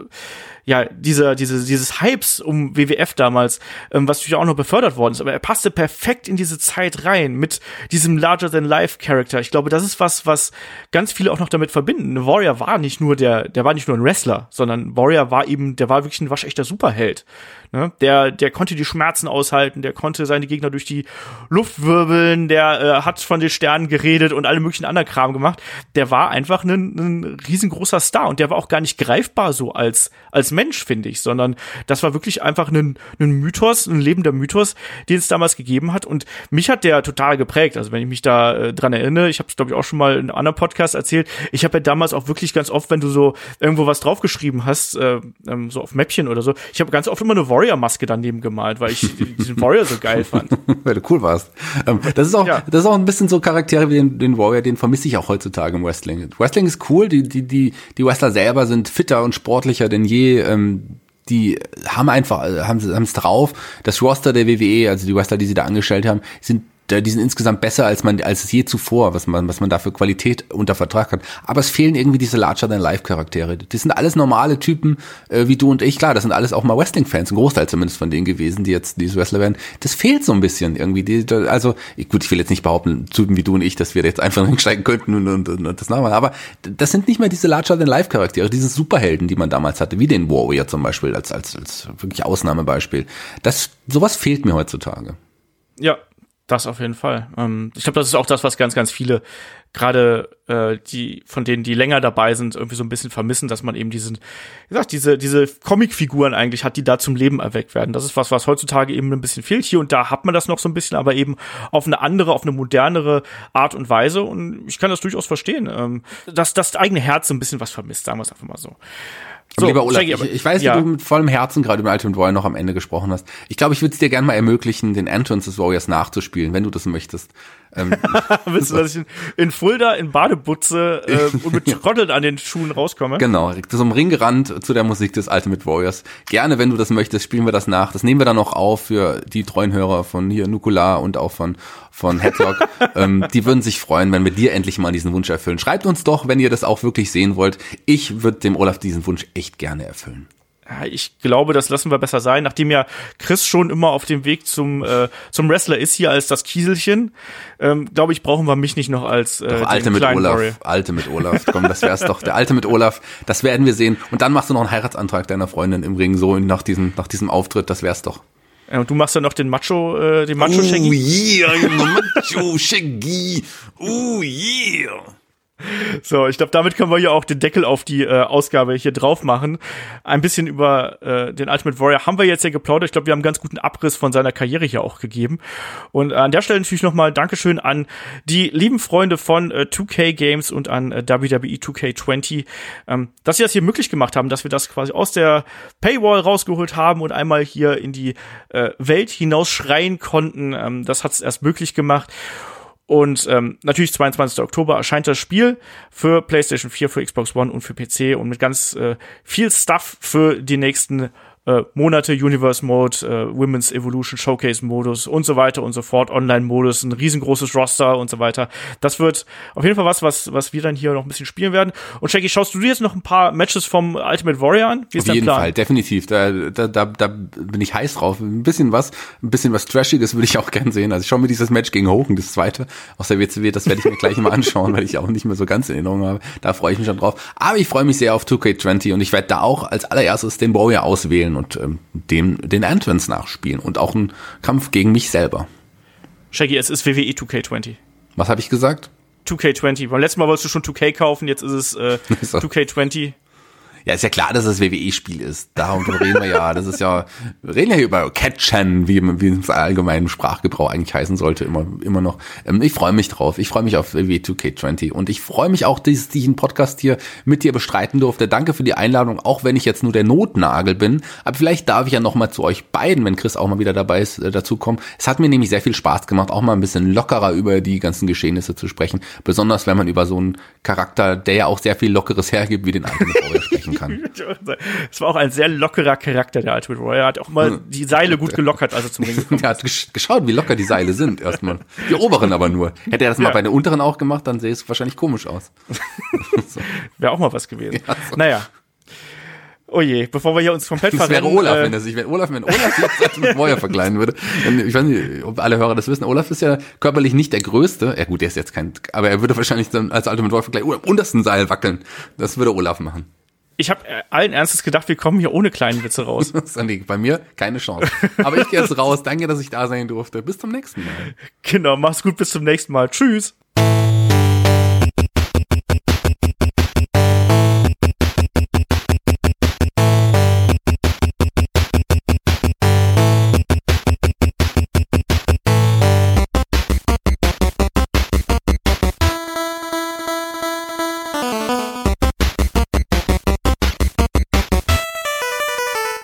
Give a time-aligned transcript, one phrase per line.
[0.69, 3.59] ja, dieser, diese, dieses Hypes um WWF damals,
[3.91, 7.07] ähm, was natürlich auch noch befördert worden ist, aber er passte perfekt in diese Zeit
[7.07, 7.61] rein mit
[7.91, 9.41] diesem Larger-than-Life-Charakter.
[9.41, 10.53] Ich glaube, das ist was, was
[10.91, 12.27] ganz viele auch noch damit verbinden.
[12.27, 15.75] Warrior war nicht nur der, der war nicht nur ein Wrestler, sondern Warrior war eben,
[15.75, 17.25] der war wirklich ein waschechter Superheld.
[17.71, 17.93] Ne?
[18.01, 21.05] Der, der konnte die Schmerzen aushalten, der konnte seine Gegner durch die
[21.51, 25.63] Luft wirbeln, der äh, hat von den Sternen geredet und alle möglichen anderen Kram gemacht.
[25.95, 29.73] Der war einfach ein, ein riesengroßer Star und der war auch gar nicht greifbar so
[29.73, 31.57] als, als Mensch, finde ich, sondern
[31.87, 34.75] das war wirklich einfach ein, ein Mythos, ein lebender Mythos,
[35.09, 37.77] den es damals gegeben hat und mich hat der total geprägt.
[37.77, 39.99] Also wenn ich mich da äh, dran erinnere, ich habe es glaube ich auch schon
[39.99, 43.01] mal in einem anderen Podcast erzählt, ich habe ja damals auch wirklich ganz oft, wenn
[43.01, 46.91] du so irgendwo was draufgeschrieben hast, äh, ähm, so auf Mäppchen oder so, ich habe
[46.91, 49.01] ganz oft immer eine Warrior-Maske daneben gemalt, weil ich
[49.39, 50.51] diesen Warrior so geil fand.
[50.85, 51.51] weil du cool warst.
[51.87, 52.63] Ähm, das ist auch, ja.
[52.71, 55.29] das ist auch ein bisschen so Charaktere wie den, den Warrior, den vermisse ich auch
[55.29, 56.31] heutzutage im Wrestling.
[56.39, 60.41] Wrestling ist cool, die, die, die, die Wrestler selber sind fitter und sportlicher denn je.
[60.41, 63.53] Ähm, die haben einfach, haben es drauf.
[63.83, 67.21] Das Roster der WWE, also die Wrestler, die sie da angestellt haben, sind die sind
[67.21, 70.51] insgesamt besser als man als es je zuvor, was man was man da für Qualität
[70.53, 71.21] unter Vertrag hat.
[71.45, 73.59] Aber es fehlen irgendwie diese larger than life Charaktere.
[73.59, 74.97] Das sind alles normale Typen
[75.29, 75.99] äh, wie du und ich.
[75.99, 78.71] Klar, das sind alles auch mal Wrestling Fans, ein Großteil zumindest von denen gewesen, die
[78.71, 79.57] jetzt diese Wrestler werden.
[79.81, 81.03] Das fehlt so ein bisschen irgendwie.
[81.03, 81.75] Die, also
[82.09, 84.47] gut, ich will jetzt nicht behaupten, Typen wie du und ich, dass wir jetzt einfach
[84.49, 86.15] hinsteigen könnten und, und, und, und das nachmachen.
[86.15, 86.33] Aber
[86.63, 89.99] das sind nicht mehr diese larger than life Charaktere, diese Superhelden, die man damals hatte,
[89.99, 93.07] wie den Warrior zum Beispiel als als als wirklich Ausnahmebeispiel.
[93.43, 95.15] Das sowas fehlt mir heutzutage.
[95.79, 95.99] Ja,
[96.49, 97.29] das auf jeden Fall.
[97.37, 99.23] Ähm, ich glaube, das ist auch das, was ganz, ganz viele,
[99.75, 103.63] gerade äh, die, von denen, die länger dabei sind, irgendwie so ein bisschen vermissen, dass
[103.63, 107.75] man eben diesen, wie gesagt, diese, diese Comicfiguren eigentlich hat, die da zum Leben erweckt
[107.75, 107.93] werden.
[107.93, 109.67] Das ist was, was heutzutage eben ein bisschen fehlt.
[109.67, 111.37] Hier und da hat man das noch so ein bisschen, aber eben
[111.71, 113.23] auf eine andere, auf eine modernere
[113.53, 114.23] Art und Weise.
[114.23, 117.71] Und ich kann das durchaus verstehen, ähm, dass das eigene Herz so ein bisschen was
[117.71, 118.77] vermisst, sagen wir es einfach mal so.
[119.59, 120.77] So, lieber Olaf, ich, ich, weiß, ja.
[120.77, 123.27] wie du mit vollem Herzen gerade über Ultimate Warrior noch am Ende gesprochen hast.
[123.49, 126.65] Ich glaube, ich würde es dir gerne mal ermöglichen, den Entrance des Warriors nachzuspielen, wenn
[126.65, 127.33] du das möchtest.
[127.77, 127.95] Ähm,
[128.47, 129.07] Willst du, dass ich in,
[129.37, 133.19] in Fulda in Badebutze äh, und mit Trotteln an den Schuhen rauskomme?
[133.19, 136.05] Genau, zum Ring gerannt zu der Musik des Ultimate Warriors.
[136.27, 137.93] Gerne, wenn du das möchtest, spielen wir das nach.
[137.93, 141.33] Das nehmen wir dann noch auf für die treuen Hörer von hier Nukular und auch
[141.33, 141.57] von,
[141.91, 142.57] von Headlock.
[142.95, 145.59] ähm, die würden sich freuen, wenn wir dir endlich mal diesen Wunsch erfüllen.
[145.59, 147.59] Schreibt uns doch, wenn ihr das auch wirklich sehen wollt.
[147.87, 150.29] Ich würde dem Olaf diesen Wunsch echt gerne erfüllen.
[150.91, 152.87] Ich glaube, das lassen wir besser sein, nachdem ja
[153.19, 157.15] Chris schon immer auf dem Weg zum äh, zum Wrestler ist hier als das Kieselchen.
[157.59, 160.55] Ähm, glaube ich, brauchen wir mich nicht noch als äh, Doch, alte mit Olaf, Warrior.
[160.61, 161.45] alte mit Olaf.
[161.53, 162.23] Komm, das wär's doch.
[162.23, 163.97] Der alte mit Olaf, das werden wir sehen.
[164.11, 167.09] Und dann machst du noch einen Heiratsantrag deiner Freundin im Ring, so nach diesem, nach
[167.09, 168.23] diesem Auftritt, das wär's doch.
[168.71, 171.39] Ja, und du machst ja noch den Macho, äh, den Macho Oh Shaggy.
[171.41, 173.43] yeah, Macho Shaggy.
[173.79, 175.01] Oh yeah.
[176.03, 178.93] So, ich glaube, damit können wir ja auch den Deckel auf die äh, Ausgabe hier
[178.93, 179.59] drauf machen.
[180.05, 182.89] Ein bisschen über äh, den Ultimate Warrior haben wir jetzt ja geplaudert.
[182.89, 185.41] Ich glaube, wir haben einen ganz guten Abriss von seiner Karriere hier auch gegeben.
[185.91, 187.87] Und äh, an der Stelle natürlich nochmal Dankeschön an
[188.25, 192.45] die lieben Freunde von äh, 2K Games und an äh, WWE 2K20,
[192.87, 195.45] ähm, dass sie das hier möglich gemacht haben, dass wir das quasi aus der
[195.81, 198.15] Paywall rausgeholt haben und einmal hier in die
[198.51, 200.53] äh, Welt hinaus schreien konnten.
[200.53, 202.13] Ähm, das hat es erst möglich gemacht.
[202.89, 204.43] Und ähm, natürlich 22.
[204.43, 205.59] Oktober erscheint das Spiel
[205.91, 209.99] für PlayStation 4, für Xbox One und für PC und mit ganz äh, viel Stuff
[210.01, 211.11] für die nächsten
[211.49, 216.11] äh, Monate, Universe Mode, äh, Women's Evolution Showcase Modus und so weiter und so fort,
[216.11, 218.51] Online Modus, ein riesengroßes Roster und so weiter.
[218.81, 219.25] Das wird
[219.55, 221.73] auf jeden Fall was, was, was wir dann hier noch ein bisschen spielen werden.
[222.01, 224.87] Und Shaggy, schaust du dir jetzt noch ein paar Matches vom Ultimate Warrior an?
[224.91, 225.41] Wie ist Auf jeden Plan?
[225.41, 226.07] Fall, definitiv.
[226.07, 228.21] Da, da, da, da bin ich heiß drauf.
[228.21, 228.91] Ein bisschen was,
[229.23, 230.93] ein bisschen was Trashiges würde ich auch gern sehen.
[230.93, 232.67] Also ich schaue mir dieses Match gegen Hogan, das zweite
[232.99, 235.37] aus der WCW, das werde ich mir gleich mal anschauen, weil ich auch nicht mehr
[235.37, 236.21] so ganz in Erinnerung habe.
[236.43, 237.33] Da freue ich mich schon drauf.
[237.37, 240.55] Aber ich freue mich sehr auf 2K20 und ich werde da auch als allererstes den
[240.55, 244.13] Warrior auswählen und ähm, dem den Entrance nachspielen und auch einen
[244.43, 245.47] Kampf gegen mich selber.
[246.31, 247.77] Shaggy, es ist WWE 2K20.
[248.17, 248.91] Was habe ich gesagt?
[249.27, 249.89] 2K20.
[249.89, 252.39] Beim letzten Mal wolltest du schon 2K kaufen, jetzt ist es äh, So.
[252.39, 253.15] 2K20.
[253.89, 255.53] Ja, ist ja klar, dass es WWE-Spiel ist.
[255.55, 256.53] Darum reden wir ja.
[256.53, 257.07] Das ist ja,
[257.41, 261.47] wir reden ja hier über Catchen, wie, wie es allgemein im Sprachgebrauch eigentlich heißen sollte,
[261.47, 262.19] immer, immer noch.
[262.45, 263.39] Ähm, ich freue mich drauf.
[263.39, 266.81] Ich freue mich auf WWE 2K20 und ich freue mich auch, dass ich diesen Podcast
[266.81, 268.29] hier mit dir bestreiten durfte.
[268.29, 271.01] Danke für die Einladung, auch wenn ich jetzt nur der Notnagel bin.
[271.25, 273.73] Aber vielleicht darf ich ja noch mal zu euch beiden, wenn Chris auch mal wieder
[273.73, 274.81] dabei ist, äh, dazu kommen.
[274.99, 277.79] Es hat mir nämlich sehr viel Spaß gemacht, auch mal ein bisschen lockerer über die
[277.79, 279.01] ganzen Geschehnisse zu sprechen.
[279.25, 282.73] Besonders wenn man über so einen Charakter, der ja auch sehr viel Lockeres hergibt, wie
[282.73, 284.03] den alten Warrior sprechen kann.
[284.91, 287.03] Es war auch ein sehr lockerer Charakter, der Ultimate Warrior.
[287.03, 289.63] Er hat auch mal die Seile gut gelockert, als er zum Ring gekommen Er hat
[289.63, 291.59] gesch- geschaut, wie locker die Seile sind erstmal.
[291.89, 292.73] Die oberen aber nur.
[292.91, 293.33] Hätte er das mal Ja.
[293.35, 295.53] bei den unteren auch gemacht, dann sähe es wahrscheinlich komisch aus.
[296.99, 297.81] Wäre auch mal was gewesen.
[298.17, 298.47] Naja.
[299.71, 301.39] Oh je, bevor wir hier uns komplett Das wäre verrennen.
[301.39, 304.15] Olaf, äh, wenn er sich, wenn Olaf, wenn Olaf als mit Warrior verkleiden würde.
[304.47, 306.05] Dann, ich weiß nicht, ob alle Hörer das wissen.
[306.05, 307.95] Olaf ist ja körperlich nicht der Größte.
[307.99, 310.69] Ja gut, der ist jetzt kein, aber er würde wahrscheinlich dann als Ultimate Warrior verkleiden
[310.71, 311.81] oder am untersten Seil wackeln.
[312.17, 313.05] Das würde Olaf machen.
[313.59, 316.33] Ich habe äh, allen Ernstes gedacht, wir kommen hier ohne kleinen Witze raus.
[316.33, 317.91] Das ist dann die- bei mir keine Chance.
[318.25, 319.03] Aber ich gehe jetzt raus.
[319.03, 320.23] Danke, dass ich da sein durfte.
[320.23, 321.15] Bis zum nächsten Mal.
[321.43, 322.89] genau, mach's gut, bis zum nächsten Mal.
[322.89, 323.37] Tschüss.